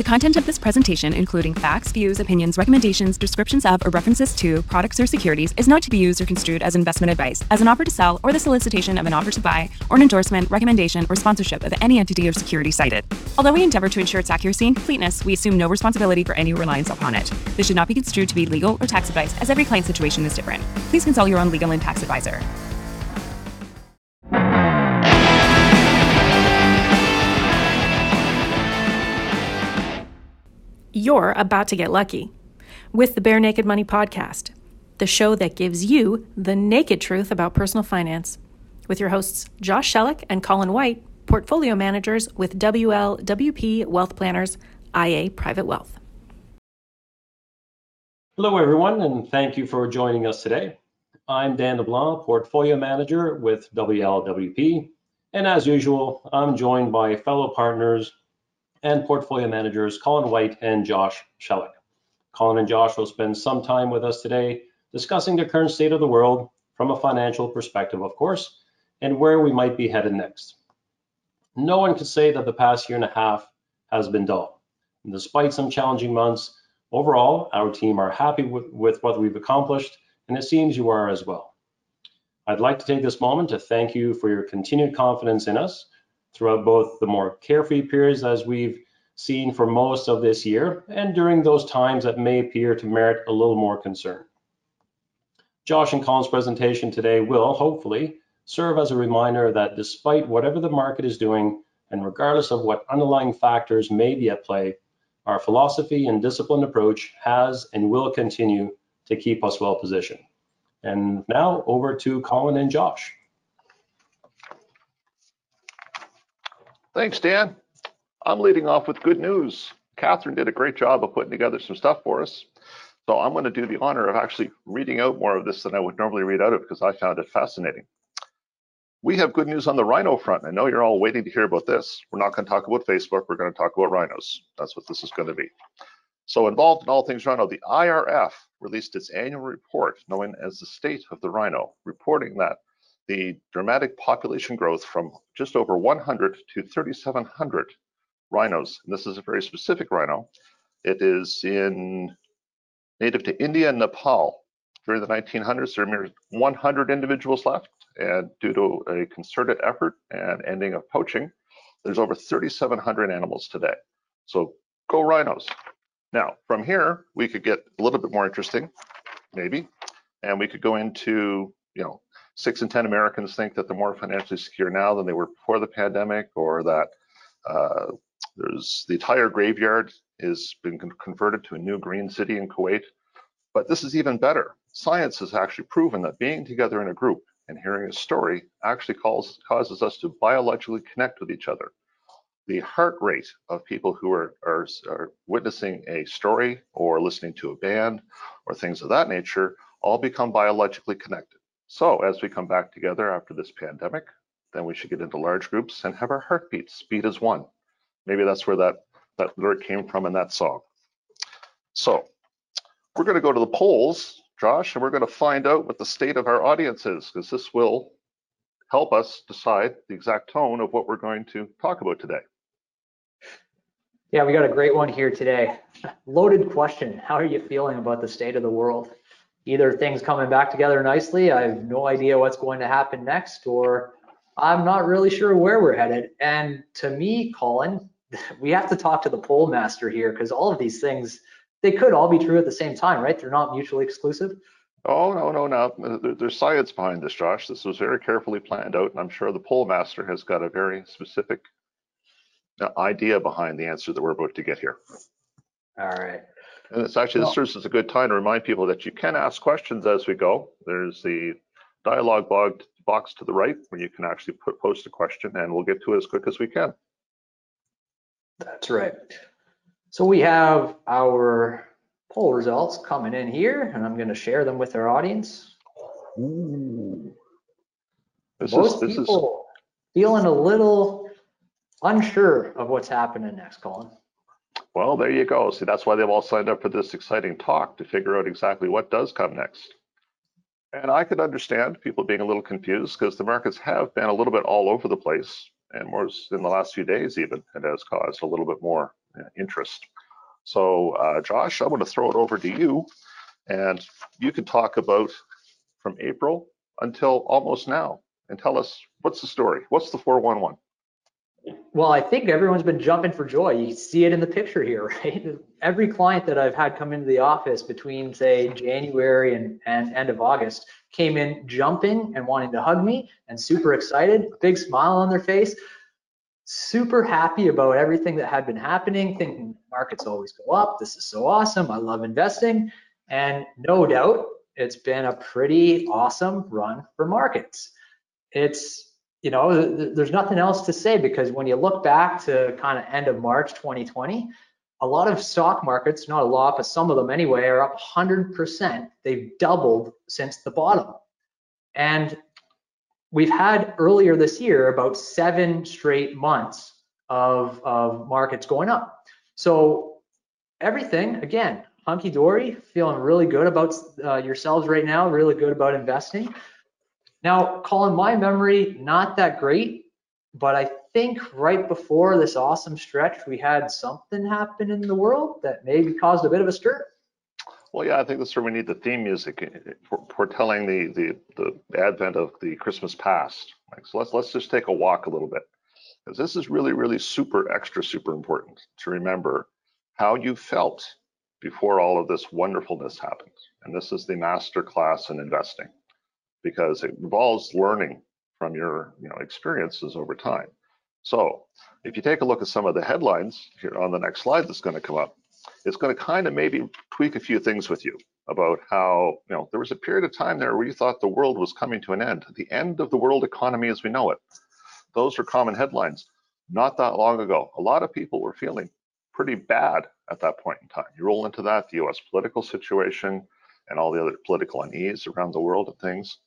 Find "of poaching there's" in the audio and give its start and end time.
160.74-161.98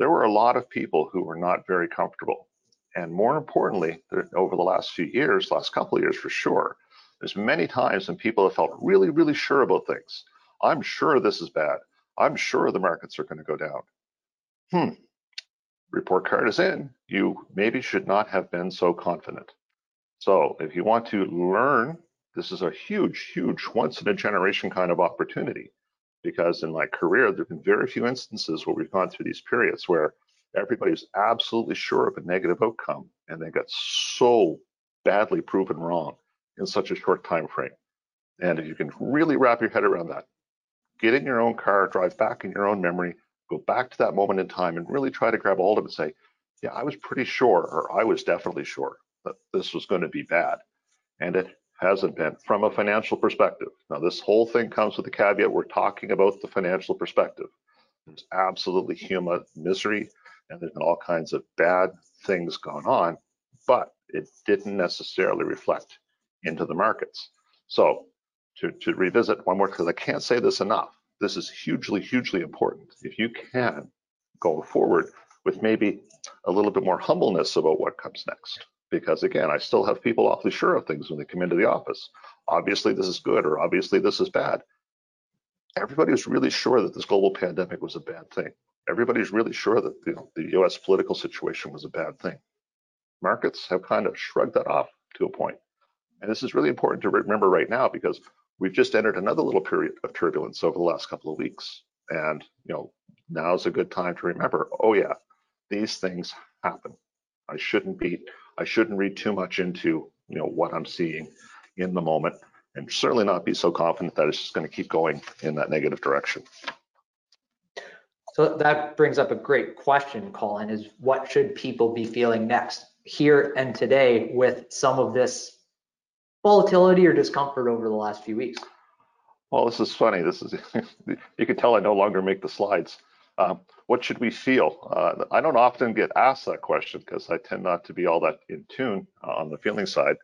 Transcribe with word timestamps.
there 0.00 0.10
were 0.10 0.24
a 0.24 0.32
lot 0.32 0.56
of 0.56 0.68
people 0.70 1.10
who 1.12 1.22
were 1.22 1.36
not 1.36 1.66
very 1.66 1.86
comfortable. 1.86 2.48
And 2.96 3.12
more 3.12 3.36
importantly, 3.36 4.02
over 4.34 4.56
the 4.56 4.62
last 4.62 4.92
few 4.92 5.04
years, 5.04 5.50
last 5.50 5.74
couple 5.74 5.98
of 5.98 6.02
years 6.02 6.16
for 6.16 6.30
sure, 6.30 6.78
there's 7.20 7.36
many 7.36 7.66
times 7.66 8.08
when 8.08 8.16
people 8.16 8.44
have 8.44 8.54
felt 8.54 8.78
really, 8.80 9.10
really 9.10 9.34
sure 9.34 9.60
about 9.60 9.86
things. 9.86 10.24
I'm 10.62 10.80
sure 10.80 11.20
this 11.20 11.42
is 11.42 11.50
bad. 11.50 11.76
I'm 12.16 12.34
sure 12.34 12.72
the 12.72 12.78
markets 12.78 13.18
are 13.18 13.24
going 13.24 13.38
to 13.38 13.44
go 13.44 13.58
down. 13.58 13.82
Hmm. 14.72 15.02
Report 15.92 16.26
card 16.26 16.48
is 16.48 16.58
in. 16.58 16.88
You 17.06 17.46
maybe 17.54 17.82
should 17.82 18.06
not 18.06 18.26
have 18.30 18.50
been 18.50 18.70
so 18.70 18.94
confident. 18.94 19.52
So 20.18 20.56
if 20.60 20.74
you 20.74 20.82
want 20.82 21.06
to 21.08 21.26
learn, 21.26 21.98
this 22.34 22.52
is 22.52 22.62
a 22.62 22.70
huge, 22.70 23.32
huge 23.34 23.66
once 23.74 24.00
in 24.00 24.08
a 24.08 24.14
generation 24.14 24.70
kind 24.70 24.90
of 24.90 24.98
opportunity 24.98 25.72
because 26.22 26.62
in 26.62 26.72
my 26.72 26.86
career, 26.86 27.30
there 27.30 27.40
have 27.40 27.48
been 27.48 27.62
very 27.62 27.86
few 27.86 28.06
instances 28.06 28.66
where 28.66 28.74
we've 28.74 28.90
gone 28.90 29.10
through 29.10 29.24
these 29.24 29.42
periods 29.48 29.88
where 29.88 30.14
everybody's 30.56 31.06
absolutely 31.16 31.74
sure 31.74 32.08
of 32.08 32.16
a 32.16 32.26
negative 32.26 32.62
outcome 32.62 33.08
and 33.28 33.40
they 33.40 33.50
got 33.50 33.68
so 33.68 34.58
badly 35.04 35.40
proven 35.40 35.78
wrong 35.78 36.16
in 36.58 36.66
such 36.66 36.90
a 36.90 36.96
short 36.96 37.24
time 37.24 37.46
frame. 37.48 37.70
And 38.40 38.58
if 38.58 38.66
you 38.66 38.74
can 38.74 38.90
really 39.00 39.36
wrap 39.36 39.60
your 39.60 39.70
head 39.70 39.84
around 39.84 40.08
that, 40.08 40.24
get 41.00 41.14
in 41.14 41.24
your 41.24 41.40
own 41.40 41.54
car, 41.54 41.88
drive 41.88 42.16
back 42.18 42.44
in 42.44 42.52
your 42.52 42.68
own 42.68 42.80
memory, 42.80 43.14
go 43.48 43.58
back 43.66 43.90
to 43.90 43.98
that 43.98 44.14
moment 44.14 44.40
in 44.40 44.48
time 44.48 44.76
and 44.76 44.88
really 44.88 45.10
try 45.10 45.30
to 45.30 45.38
grab 45.38 45.58
hold 45.58 45.78
of 45.78 45.84
it 45.84 45.88
and 45.88 45.94
say, 45.94 46.14
yeah, 46.62 46.70
I 46.70 46.82
was 46.82 46.96
pretty 46.96 47.24
sure, 47.24 47.62
or 47.62 47.98
I 47.98 48.04
was 48.04 48.22
definitely 48.22 48.64
sure 48.64 48.96
that 49.24 49.34
this 49.52 49.72
was 49.72 49.86
going 49.86 50.02
to 50.02 50.08
be 50.08 50.22
bad. 50.22 50.58
And 51.20 51.36
it 51.36 51.48
hasn't 51.80 52.16
been 52.16 52.36
from 52.44 52.64
a 52.64 52.70
financial 52.70 53.16
perspective. 53.16 53.68
Now, 53.88 53.98
this 53.98 54.20
whole 54.20 54.46
thing 54.46 54.68
comes 54.68 54.96
with 54.96 55.04
the 55.04 55.10
caveat 55.10 55.50
we're 55.50 55.64
talking 55.64 56.10
about 56.12 56.40
the 56.40 56.48
financial 56.48 56.94
perspective. 56.94 57.46
There's 58.06 58.24
absolutely 58.32 58.94
human 58.94 59.44
misery 59.56 60.10
and 60.50 60.60
there's 60.60 60.72
been 60.72 60.82
all 60.82 60.96
kinds 60.96 61.32
of 61.32 61.42
bad 61.56 61.90
things 62.26 62.56
going 62.58 62.86
on, 62.86 63.16
but 63.66 63.92
it 64.08 64.28
didn't 64.46 64.76
necessarily 64.76 65.44
reflect 65.44 65.98
into 66.44 66.66
the 66.66 66.74
markets. 66.74 67.30
So, 67.66 68.06
to, 68.58 68.72
to 68.72 68.94
revisit 68.94 69.46
one 69.46 69.56
more, 69.56 69.68
because 69.68 69.86
I 69.86 69.92
can't 69.92 70.22
say 70.22 70.38
this 70.38 70.60
enough, 70.60 70.90
this 71.20 71.36
is 71.36 71.48
hugely, 71.48 72.00
hugely 72.00 72.40
important. 72.42 72.88
If 73.02 73.18
you 73.18 73.30
can 73.30 73.88
go 74.40 74.60
forward 74.62 75.12
with 75.44 75.62
maybe 75.62 76.02
a 76.44 76.52
little 76.52 76.70
bit 76.70 76.84
more 76.84 76.98
humbleness 76.98 77.56
about 77.56 77.80
what 77.80 77.96
comes 77.96 78.24
next 78.26 78.66
because 78.90 79.22
again, 79.22 79.50
I 79.50 79.58
still 79.58 79.84
have 79.84 80.02
people 80.02 80.28
awfully 80.28 80.50
sure 80.50 80.74
of 80.74 80.86
things 80.86 81.08
when 81.08 81.18
they 81.18 81.24
come 81.24 81.42
into 81.42 81.56
the 81.56 81.68
office. 81.68 82.10
Obviously, 82.48 82.92
this 82.92 83.06
is 83.06 83.20
good, 83.20 83.46
or 83.46 83.60
obviously, 83.60 83.98
this 83.98 84.20
is 84.20 84.28
bad. 84.28 84.62
Everybody 85.76 86.10
was 86.10 86.26
really 86.26 86.50
sure 86.50 86.82
that 86.82 86.94
this 86.94 87.04
global 87.04 87.32
pandemic 87.32 87.80
was 87.80 87.96
a 87.96 88.00
bad 88.00 88.30
thing. 88.30 88.50
Everybody's 88.88 89.30
really 89.30 89.52
sure 89.52 89.80
that 89.80 89.94
you 90.06 90.14
know, 90.14 90.30
the 90.34 90.60
US 90.60 90.76
political 90.76 91.14
situation 91.14 91.72
was 91.72 91.84
a 91.84 91.90
bad 91.90 92.18
thing. 92.18 92.38
Markets 93.22 93.68
have 93.68 93.82
kind 93.82 94.06
of 94.06 94.18
shrugged 94.18 94.54
that 94.54 94.66
off 94.66 94.88
to 95.14 95.26
a 95.26 95.30
point. 95.30 95.56
And 96.20 96.30
this 96.30 96.42
is 96.42 96.54
really 96.54 96.68
important 96.68 97.02
to 97.02 97.10
remember 97.10 97.48
right 97.48 97.70
now 97.70 97.88
because 97.88 98.20
we've 98.58 98.72
just 98.72 98.94
entered 98.94 99.16
another 99.16 99.42
little 99.42 99.60
period 99.60 99.92
of 100.02 100.12
turbulence 100.12 100.64
over 100.64 100.76
the 100.76 100.84
last 100.84 101.08
couple 101.08 101.32
of 101.32 101.38
weeks. 101.38 101.82
And 102.10 102.42
you 102.64 102.74
know, 102.74 102.92
now's 103.28 103.66
a 103.66 103.70
good 103.70 103.90
time 103.90 104.16
to 104.16 104.26
remember, 104.26 104.68
oh 104.80 104.94
yeah, 104.94 105.14
these 105.70 105.98
things 105.98 106.34
happen. 106.64 106.92
I 107.48 107.56
shouldn't 107.56 107.98
be 107.98 108.20
I 108.58 108.64
shouldn't 108.64 108.98
read 108.98 109.16
too 109.16 109.32
much 109.32 109.58
into 109.58 110.10
you 110.28 110.38
know 110.38 110.46
what 110.46 110.72
I'm 110.72 110.86
seeing 110.86 111.28
in 111.76 111.94
the 111.94 112.00
moment, 112.00 112.36
and 112.74 112.90
certainly 112.90 113.24
not 113.24 113.44
be 113.44 113.54
so 113.54 113.70
confident 113.70 114.14
that 114.16 114.28
it's 114.28 114.38
just 114.38 114.54
going 114.54 114.66
to 114.66 114.72
keep 114.72 114.88
going 114.88 115.22
in 115.42 115.54
that 115.56 115.70
negative 115.70 116.00
direction. 116.00 116.42
So 118.34 118.56
that 118.56 118.96
brings 118.96 119.18
up 119.18 119.30
a 119.30 119.34
great 119.34 119.76
question, 119.76 120.32
Colin, 120.32 120.70
is 120.70 120.88
what 120.98 121.30
should 121.30 121.54
people 121.54 121.92
be 121.92 122.04
feeling 122.04 122.46
next 122.46 122.86
here 123.04 123.52
and 123.56 123.74
today 123.74 124.30
with 124.32 124.66
some 124.70 124.98
of 124.98 125.14
this 125.14 125.58
volatility 126.42 127.06
or 127.06 127.12
discomfort 127.12 127.68
over 127.68 127.88
the 127.88 127.94
last 127.94 128.24
few 128.24 128.36
weeks? 128.36 128.62
Well, 129.50 129.66
this 129.66 129.80
is 129.80 129.94
funny. 129.94 130.22
This 130.22 130.42
is 130.42 130.54
you 131.38 131.46
can 131.46 131.56
tell 131.56 131.74
I 131.74 131.80
no 131.80 131.94
longer 131.94 132.22
make 132.22 132.40
the 132.40 132.48
slides. 132.48 132.98
Um, 133.38 133.60
what 133.86 134.04
should 134.04 134.18
we 134.18 134.30
feel? 134.30 134.88
Uh, 134.94 135.24
I 135.30 135.40
don't 135.40 135.56
often 135.56 135.94
get 135.94 136.10
asked 136.14 136.46
that 136.46 136.60
question 136.60 137.00
because 137.00 137.30
I 137.30 137.38
tend 137.38 137.62
not 137.62 137.84
to 137.84 137.94
be 137.94 138.06
all 138.06 138.20
that 138.20 138.40
in 138.48 138.64
tune 138.68 139.06
uh, 139.24 139.32
on 139.32 139.50
the 139.50 139.58
feeling 139.58 139.86
side. 139.86 140.16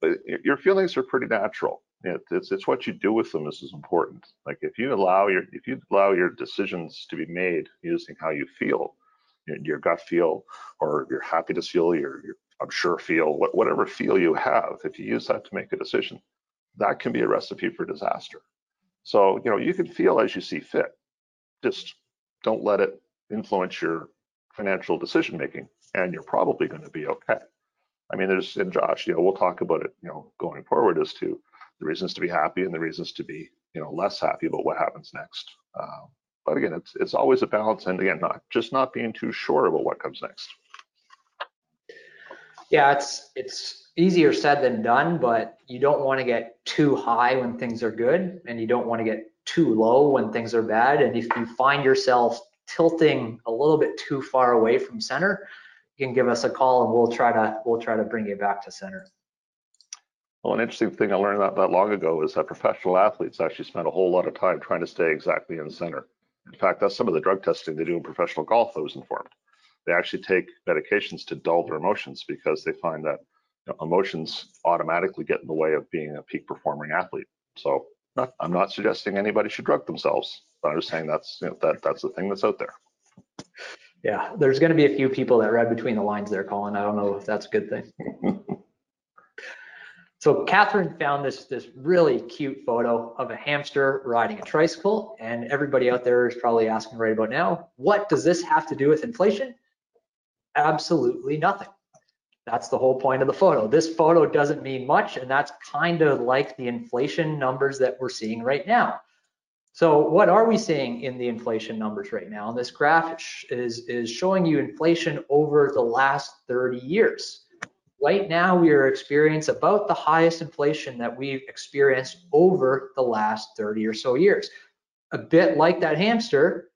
But 0.00 0.18
your 0.44 0.56
feelings 0.56 0.96
are 0.96 1.02
pretty 1.02 1.26
natural. 1.26 1.82
It, 2.02 2.22
it's 2.30 2.50
it's 2.50 2.66
what 2.66 2.86
you 2.86 2.94
do 2.94 3.12
with 3.12 3.30
them 3.30 3.46
is, 3.46 3.62
is 3.62 3.72
important. 3.74 4.26
Like 4.46 4.58
if 4.62 4.78
you 4.78 4.92
allow 4.92 5.28
your 5.28 5.42
if 5.52 5.66
you 5.66 5.80
allow 5.90 6.12
your 6.12 6.30
decisions 6.30 7.06
to 7.10 7.16
be 7.16 7.26
made 7.26 7.68
using 7.82 8.16
how 8.18 8.30
you 8.30 8.46
feel, 8.58 8.94
your, 9.46 9.58
your 9.58 9.78
gut 9.78 10.00
feel, 10.00 10.44
or 10.80 11.06
your 11.10 11.20
happiness 11.20 11.68
feel, 11.68 11.94
your, 11.94 12.24
your 12.24 12.34
I'm 12.62 12.70
sure 12.70 12.98
feel, 12.98 13.38
whatever 13.52 13.86
feel 13.86 14.18
you 14.18 14.34
have, 14.34 14.78
if 14.84 14.98
you 14.98 15.06
use 15.06 15.26
that 15.26 15.44
to 15.44 15.54
make 15.54 15.72
a 15.72 15.76
decision, 15.76 16.20
that 16.76 16.98
can 16.98 17.12
be 17.12 17.20
a 17.20 17.28
recipe 17.28 17.68
for 17.70 17.84
disaster. 17.84 18.40
So 19.02 19.40
you 19.44 19.50
know 19.50 19.58
you 19.58 19.74
can 19.74 19.86
feel 19.86 20.20
as 20.20 20.34
you 20.34 20.40
see 20.40 20.60
fit. 20.60 20.92
Just 21.62 21.94
don't 22.42 22.64
let 22.64 22.80
it 22.80 23.00
influence 23.30 23.80
your 23.80 24.08
financial 24.54 24.98
decision 24.98 25.38
making, 25.38 25.68
and 25.94 26.12
you're 26.12 26.22
probably 26.22 26.68
going 26.68 26.82
to 26.82 26.90
be 26.90 27.06
okay. 27.06 27.38
I 28.12 28.16
mean, 28.16 28.28
there's, 28.28 28.56
and 28.56 28.72
Josh, 28.72 29.06
you 29.06 29.14
know, 29.14 29.20
we'll 29.20 29.34
talk 29.34 29.60
about 29.60 29.82
it, 29.84 29.94
you 30.02 30.08
know, 30.08 30.32
going 30.38 30.64
forward 30.64 30.98
as 30.98 31.14
to 31.14 31.40
the 31.78 31.86
reasons 31.86 32.12
to 32.14 32.20
be 32.20 32.28
happy 32.28 32.62
and 32.62 32.74
the 32.74 32.80
reasons 32.80 33.12
to 33.12 33.24
be, 33.24 33.48
you 33.74 33.80
know, 33.80 33.92
less 33.92 34.20
happy 34.20 34.46
about 34.46 34.64
what 34.64 34.78
happens 34.78 35.12
next. 35.14 35.48
Uh, 35.78 36.06
but 36.44 36.56
again, 36.56 36.72
it's 36.72 36.92
it's 36.96 37.14
always 37.14 37.42
a 37.42 37.46
balance, 37.46 37.86
and 37.86 38.00
again, 38.00 38.18
not 38.20 38.42
just 38.50 38.72
not 38.72 38.92
being 38.92 39.12
too 39.12 39.30
sure 39.30 39.66
about 39.66 39.84
what 39.84 40.00
comes 40.00 40.20
next. 40.22 40.48
Yeah, 42.70 42.92
it's 42.92 43.30
it's 43.36 43.88
easier 43.96 44.32
said 44.32 44.62
than 44.62 44.82
done, 44.82 45.18
but 45.18 45.58
you 45.66 45.78
don't 45.78 46.00
want 46.00 46.18
to 46.18 46.24
get 46.24 46.64
too 46.64 46.96
high 46.96 47.36
when 47.36 47.58
things 47.58 47.82
are 47.82 47.90
good, 47.90 48.40
and 48.46 48.60
you 48.60 48.66
don't 48.66 48.86
want 48.86 49.00
to 49.00 49.04
get 49.04 49.29
too 49.44 49.74
low 49.74 50.08
when 50.08 50.32
things 50.32 50.54
are 50.54 50.62
bad. 50.62 51.02
And 51.02 51.16
if 51.16 51.26
you 51.36 51.46
find 51.56 51.84
yourself 51.84 52.40
tilting 52.66 53.40
a 53.46 53.50
little 53.50 53.78
bit 53.78 53.98
too 53.98 54.22
far 54.22 54.52
away 54.52 54.78
from 54.78 55.00
center, 55.00 55.48
you 55.96 56.06
can 56.06 56.14
give 56.14 56.28
us 56.28 56.44
a 56.44 56.50
call 56.50 56.84
and 56.84 56.92
we'll 56.92 57.10
try 57.10 57.32
to 57.32 57.60
we'll 57.64 57.80
try 57.80 57.96
to 57.96 58.04
bring 58.04 58.26
you 58.26 58.36
back 58.36 58.64
to 58.64 58.70
center. 58.70 59.06
Well, 60.42 60.54
an 60.54 60.60
interesting 60.60 60.90
thing 60.90 61.12
I 61.12 61.16
learned 61.16 61.40
not 61.40 61.56
that 61.56 61.70
long 61.70 61.92
ago 61.92 62.22
is 62.22 62.34
that 62.34 62.46
professional 62.46 62.96
athletes 62.96 63.40
actually 63.40 63.66
spend 63.66 63.86
a 63.86 63.90
whole 63.90 64.10
lot 64.10 64.26
of 64.26 64.34
time 64.34 64.58
trying 64.58 64.80
to 64.80 64.86
stay 64.86 65.10
exactly 65.10 65.58
in 65.58 65.70
center. 65.70 66.06
In 66.50 66.58
fact, 66.58 66.80
that's 66.80 66.96
some 66.96 67.08
of 67.08 67.14
the 67.14 67.20
drug 67.20 67.42
testing 67.42 67.76
they 67.76 67.84
do 67.84 67.96
in 67.96 68.02
professional 68.02 68.46
golf, 68.46 68.72
I 68.76 68.80
was 68.80 68.96
informed. 68.96 69.28
They 69.86 69.92
actually 69.92 70.22
take 70.22 70.48
medications 70.66 71.26
to 71.26 71.34
dull 71.34 71.66
their 71.66 71.76
emotions 71.76 72.24
because 72.26 72.64
they 72.64 72.72
find 72.72 73.04
that 73.04 73.18
you 73.66 73.74
know, 73.74 73.76
emotions 73.84 74.46
automatically 74.64 75.24
get 75.24 75.40
in 75.40 75.46
the 75.46 75.52
way 75.52 75.74
of 75.74 75.90
being 75.90 76.16
a 76.16 76.22
peak 76.22 76.46
performing 76.46 76.90
athlete. 76.90 77.26
So 77.56 77.86
not, 78.16 78.34
I'm 78.40 78.52
not 78.52 78.72
suggesting 78.72 79.16
anybody 79.16 79.48
should 79.48 79.64
drug 79.64 79.86
themselves, 79.86 80.42
I'm 80.64 80.76
just 80.76 80.88
saying 80.88 81.06
that's 81.06 81.38
you 81.40 81.48
know, 81.48 81.56
that 81.62 81.82
that's 81.82 82.02
the 82.02 82.10
thing 82.10 82.28
that's 82.28 82.44
out 82.44 82.58
there. 82.58 82.74
Yeah, 84.02 84.34
there's 84.38 84.58
going 84.58 84.70
to 84.70 84.76
be 84.76 84.86
a 84.86 84.96
few 84.96 85.08
people 85.08 85.38
that 85.38 85.52
read 85.52 85.74
between 85.74 85.94
the 85.94 86.02
lines 86.02 86.30
there, 86.30 86.44
Colin. 86.44 86.76
I 86.76 86.82
don't 86.82 86.96
know 86.96 87.14
if 87.14 87.26
that's 87.26 87.46
a 87.46 87.50
good 87.50 87.68
thing. 87.68 88.42
So 90.20 90.44
Catherine 90.44 90.94
found 90.98 91.24
this 91.24 91.46
this 91.46 91.68
really 91.74 92.20
cute 92.20 92.58
photo 92.66 93.14
of 93.16 93.30
a 93.30 93.36
hamster 93.36 94.02
riding 94.04 94.38
a 94.38 94.42
tricycle, 94.42 95.16
and 95.18 95.50
everybody 95.50 95.90
out 95.90 96.04
there 96.04 96.28
is 96.28 96.34
probably 96.34 96.68
asking 96.68 96.98
right 96.98 97.12
about 97.12 97.30
now, 97.30 97.70
what 97.76 98.10
does 98.10 98.22
this 98.22 98.42
have 98.42 98.66
to 98.66 98.74
do 98.74 98.90
with 98.90 99.02
inflation? 99.02 99.54
Absolutely 100.56 101.38
nothing. 101.38 101.68
That's 102.46 102.68
the 102.68 102.78
whole 102.78 102.98
point 102.98 103.22
of 103.22 103.28
the 103.28 103.34
photo. 103.34 103.68
This 103.68 103.94
photo 103.94 104.26
doesn't 104.26 104.62
mean 104.62 104.86
much, 104.86 105.16
and 105.16 105.30
that's 105.30 105.52
kind 105.72 106.02
of 106.02 106.20
like 106.20 106.56
the 106.56 106.68
inflation 106.68 107.38
numbers 107.38 107.78
that 107.78 107.96
we're 108.00 108.08
seeing 108.08 108.42
right 108.42 108.66
now. 108.66 109.00
So 109.72 109.98
what 109.98 110.28
are 110.28 110.46
we 110.46 110.58
seeing 110.58 111.02
in 111.02 111.16
the 111.16 111.28
inflation 111.28 111.78
numbers 111.78 112.12
right 112.12 112.28
now? 112.28 112.48
And 112.48 112.58
this 112.58 112.70
graph 112.70 113.22
is, 113.50 113.86
is 113.86 114.10
showing 114.10 114.44
you 114.44 114.58
inflation 114.58 115.24
over 115.28 115.70
the 115.72 115.80
last 115.80 116.32
30 116.48 116.78
years. 116.78 117.46
Right 118.02 118.28
now, 118.28 118.56
we 118.56 118.70
are 118.70 118.88
experiencing 118.88 119.54
about 119.54 119.86
the 119.86 119.94
highest 119.94 120.40
inflation 120.40 120.98
that 120.98 121.16
we've 121.16 121.42
experienced 121.48 122.24
over 122.32 122.92
the 122.96 123.02
last 123.02 123.56
30 123.56 123.86
or 123.86 123.94
so 123.94 124.14
years. 124.14 124.50
A 125.12 125.18
bit 125.18 125.56
like 125.56 125.80
that 125.80 125.98
hamster, 125.98 126.69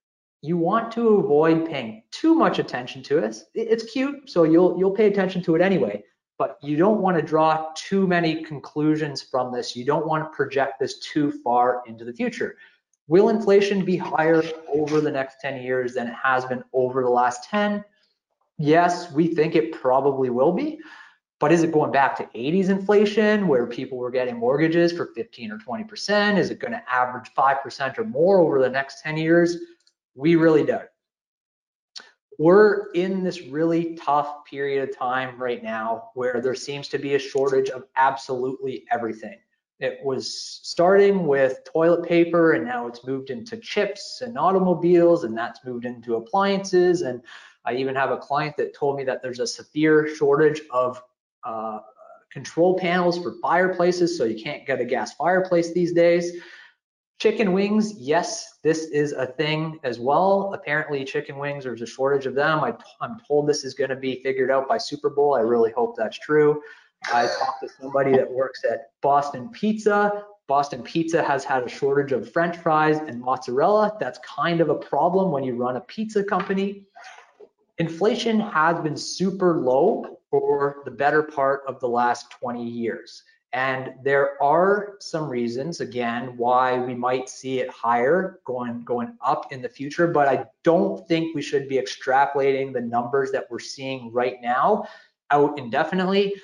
you 0.45 0.57
want 0.57 0.91
to 0.93 1.17
avoid 1.17 1.67
paying 1.67 2.03
too 2.11 2.35
much 2.35 2.59
attention 2.59 3.01
to 3.03 3.17
it. 3.17 3.37
It's 3.53 3.91
cute, 3.91 4.29
so 4.29 4.43
you'll 4.43 4.77
you'll 4.77 4.91
pay 4.91 5.07
attention 5.07 5.41
to 5.43 5.55
it 5.55 5.61
anyway, 5.61 6.03
but 6.37 6.57
you 6.61 6.77
don't 6.77 7.01
want 7.01 7.17
to 7.17 7.23
draw 7.23 7.71
too 7.75 8.05
many 8.05 8.43
conclusions 8.43 9.21
from 9.21 9.51
this. 9.51 9.75
You 9.75 9.85
don't 9.85 10.05
want 10.05 10.23
to 10.23 10.35
project 10.35 10.79
this 10.79 10.99
too 10.99 11.31
far 11.43 11.81
into 11.87 12.05
the 12.05 12.13
future. 12.13 12.57
Will 13.07 13.29
inflation 13.29 13.85
be 13.85 13.97
higher 13.97 14.43
over 14.67 14.99
the 15.01 15.11
next 15.11 15.39
10 15.39 15.61
years 15.61 15.93
than 15.93 16.07
it 16.07 16.15
has 16.21 16.45
been 16.45 16.63
over 16.73 17.03
the 17.03 17.09
last 17.09 17.49
10? 17.49 17.83
Yes, 18.57 19.11
we 19.11 19.27
think 19.27 19.55
it 19.55 19.71
probably 19.73 20.29
will 20.29 20.51
be. 20.51 20.79
But 21.39 21.51
is 21.51 21.63
it 21.63 21.71
going 21.71 21.91
back 21.91 22.15
to 22.17 22.23
80s 22.35 22.69
inflation 22.69 23.47
where 23.47 23.67
people 23.67 23.97
were 23.97 24.09
getting 24.09 24.37
mortgages 24.37 24.91
for 24.91 25.07
15 25.07 25.51
or 25.51 25.57
20%? 25.57 26.37
Is 26.37 26.49
it 26.49 26.59
going 26.59 26.71
to 26.71 26.81
average 26.91 27.29
5% 27.37 27.97
or 27.97 28.05
more 28.05 28.39
over 28.39 28.59
the 28.61 28.69
next 28.69 29.01
10 29.03 29.17
years? 29.17 29.57
We 30.15 30.35
really 30.35 30.63
don't. 30.63 30.87
We're 32.37 32.91
in 32.91 33.23
this 33.23 33.43
really 33.43 33.95
tough 33.95 34.45
period 34.45 34.87
of 34.87 34.97
time 34.97 35.37
right 35.37 35.63
now 35.63 36.09
where 36.15 36.41
there 36.41 36.55
seems 36.55 36.87
to 36.89 36.97
be 36.97 37.15
a 37.15 37.19
shortage 37.19 37.69
of 37.69 37.83
absolutely 37.95 38.85
everything. 38.91 39.37
It 39.79 39.99
was 40.03 40.59
starting 40.63 41.27
with 41.27 41.59
toilet 41.65 42.07
paper 42.07 42.53
and 42.53 42.65
now 42.65 42.87
it's 42.87 43.05
moved 43.05 43.29
into 43.29 43.57
chips 43.57 44.21
and 44.21 44.37
automobiles 44.37 45.23
and 45.25 45.37
that's 45.37 45.65
moved 45.65 45.85
into 45.85 46.15
appliances. 46.15 47.01
And 47.01 47.21
I 47.65 47.75
even 47.75 47.95
have 47.95 48.11
a 48.11 48.17
client 48.17 48.55
that 48.57 48.73
told 48.73 48.97
me 48.97 49.03
that 49.05 49.21
there's 49.21 49.39
a 49.39 49.47
severe 49.47 50.13
shortage 50.15 50.61
of 50.71 51.01
uh, 51.43 51.79
control 52.31 52.77
panels 52.77 53.17
for 53.17 53.35
fireplaces, 53.41 54.17
so 54.17 54.23
you 54.23 54.41
can't 54.41 54.65
get 54.65 54.81
a 54.81 54.85
gas 54.85 55.13
fireplace 55.13 55.73
these 55.73 55.93
days. 55.93 56.33
Chicken 57.19 57.53
wings, 57.53 57.93
yes, 57.97 58.57
this 58.61 58.85
is 58.85 59.13
a 59.13 59.25
thing 59.25 59.79
as 59.83 59.99
well. 59.99 60.53
Apparently, 60.53 61.05
chicken 61.05 61.37
wings, 61.37 61.63
there's 61.63 61.81
a 61.81 61.85
shortage 61.85 62.25
of 62.25 62.35
them. 62.35 62.59
I, 62.59 62.73
am 63.01 63.19
told 63.25 63.47
this 63.47 63.63
is 63.63 63.73
going 63.73 63.89
to 63.89 63.95
be 63.95 64.21
figured 64.21 64.51
out 64.51 64.67
by 64.67 64.77
Super 64.77 65.09
Bowl. 65.09 65.33
I 65.33 65.39
really 65.39 65.71
hope 65.71 65.95
that's 65.95 66.19
true. 66.19 66.61
I 67.13 67.27
talked 67.27 67.61
to 67.61 67.69
somebody 67.79 68.11
that 68.11 68.29
works 68.29 68.63
at 68.69 68.91
Boston 69.01 69.49
Pizza. 69.49 70.23
Boston 70.47 70.83
Pizza 70.83 71.23
has 71.23 71.43
had 71.43 71.63
a 71.63 71.69
shortage 71.69 72.11
of 72.11 72.31
French 72.31 72.57
fries 72.57 72.97
and 72.97 73.21
mozzarella. 73.21 73.95
That's 73.99 74.19
kind 74.19 74.59
of 74.61 74.69
a 74.69 74.75
problem 74.75 75.31
when 75.31 75.43
you 75.43 75.55
run 75.55 75.77
a 75.77 75.81
pizza 75.81 76.23
company. 76.23 76.85
Inflation 77.77 78.39
has 78.39 78.79
been 78.81 78.97
super 78.97 79.57
low 79.61 80.19
for 80.29 80.81
the 80.85 80.91
better 80.91 81.23
part 81.23 81.61
of 81.67 81.79
the 81.79 81.87
last 81.87 82.29
20 82.31 82.63
years. 82.63 83.23
And 83.55 83.93
there 84.03 84.41
are 84.43 84.97
some 84.99 85.29
reasons, 85.29 85.79
again, 85.79 86.35
why 86.35 86.77
we 86.77 86.93
might 86.93 87.29
see 87.29 87.61
it 87.61 87.69
higher 87.69 88.41
going, 88.43 88.83
going 88.83 89.17
up 89.21 89.53
in 89.53 89.61
the 89.61 89.69
future, 89.69 90.07
but 90.07 90.27
I 90.27 90.43
don't 90.63 91.07
think 91.07 91.33
we 91.33 91.41
should 91.41 91.69
be 91.69 91.77
extrapolating 91.77 92.73
the 92.73 92.81
numbers 92.81 93.31
that 93.31 93.49
we're 93.49 93.59
seeing 93.59 94.11
right 94.11 94.41
now 94.41 94.83
out 95.31 95.57
indefinitely. 95.57 96.35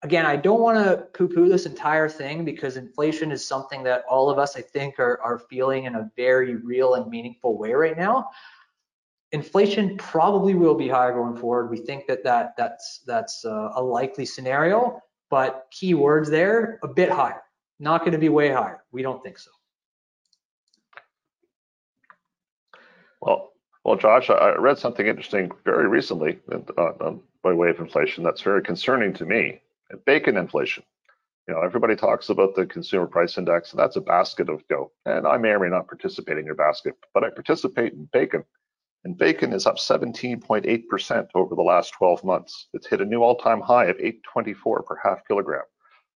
Again, 0.00 0.24
I 0.24 0.36
don't 0.36 0.62
want 0.62 0.82
to 0.82 1.04
poo-poo 1.12 1.50
this 1.50 1.66
entire 1.66 2.08
thing 2.08 2.46
because 2.46 2.78
inflation 2.78 3.30
is 3.30 3.46
something 3.46 3.82
that 3.82 4.04
all 4.08 4.30
of 4.30 4.38
us, 4.38 4.56
I 4.56 4.62
think, 4.62 4.98
are, 4.98 5.20
are 5.20 5.40
feeling 5.50 5.84
in 5.84 5.96
a 5.96 6.10
very 6.16 6.56
real 6.56 6.94
and 6.94 7.10
meaningful 7.10 7.58
way 7.58 7.74
right 7.74 7.96
now 7.96 8.30
inflation 9.32 9.96
probably 9.96 10.54
will 10.54 10.76
be 10.76 10.88
higher 10.88 11.12
going 11.12 11.36
forward. 11.36 11.68
We 11.68 11.78
think 11.78 12.06
that, 12.06 12.22
that 12.22 12.54
that's 12.56 13.00
that's 13.04 13.44
uh, 13.44 13.70
a 13.74 13.82
likely 13.82 14.24
scenario, 14.24 15.02
but 15.30 15.66
keywords 15.72 16.28
there 16.28 16.78
a 16.82 16.88
bit 16.88 17.10
higher. 17.10 17.42
Not 17.80 18.00
going 18.00 18.12
to 18.12 18.18
be 18.18 18.28
way 18.28 18.50
higher. 18.50 18.82
We 18.92 19.02
don't 19.02 19.22
think 19.22 19.38
so. 19.38 19.50
Well, 23.20 23.52
well, 23.84 23.96
Josh, 23.96 24.30
I 24.30 24.54
read 24.56 24.78
something 24.78 25.06
interesting 25.06 25.50
very 25.64 25.88
recently 25.88 26.38
by 27.42 27.52
way 27.52 27.70
of 27.70 27.78
inflation 27.80 28.24
that's 28.24 28.42
very 28.42 28.62
concerning 28.62 29.12
to 29.14 29.24
me. 29.24 29.60
Bacon 30.06 30.36
inflation. 30.36 30.84
You 31.46 31.54
know, 31.54 31.60
everybody 31.60 31.94
talks 31.94 32.30
about 32.30 32.54
the 32.54 32.64
consumer 32.64 33.06
price 33.06 33.36
index, 33.36 33.72
and 33.72 33.78
that's 33.78 33.96
a 33.96 34.00
basket 34.00 34.48
of 34.48 34.66
go. 34.68 34.92
And 35.04 35.26
I 35.26 35.36
may 35.36 35.50
or 35.50 35.60
may 35.60 35.68
not 35.68 35.86
participate 35.86 36.38
in 36.38 36.46
your 36.46 36.54
basket, 36.54 36.94
but 37.12 37.22
I 37.22 37.28
participate 37.28 37.92
in 37.92 38.08
bacon 38.12 38.44
and 39.04 39.16
bacon 39.18 39.52
is 39.52 39.66
up 39.66 39.76
17.8% 39.76 41.28
over 41.34 41.54
the 41.54 41.62
last 41.62 41.92
12 41.92 42.24
months. 42.24 42.68
It's 42.72 42.86
hit 42.86 43.00
a 43.00 43.04
new 43.04 43.22
all-time 43.22 43.60
high 43.60 43.86
of 43.86 43.96
824 43.98 44.82
per 44.82 44.98
half 45.02 45.26
kilogram. 45.28 45.62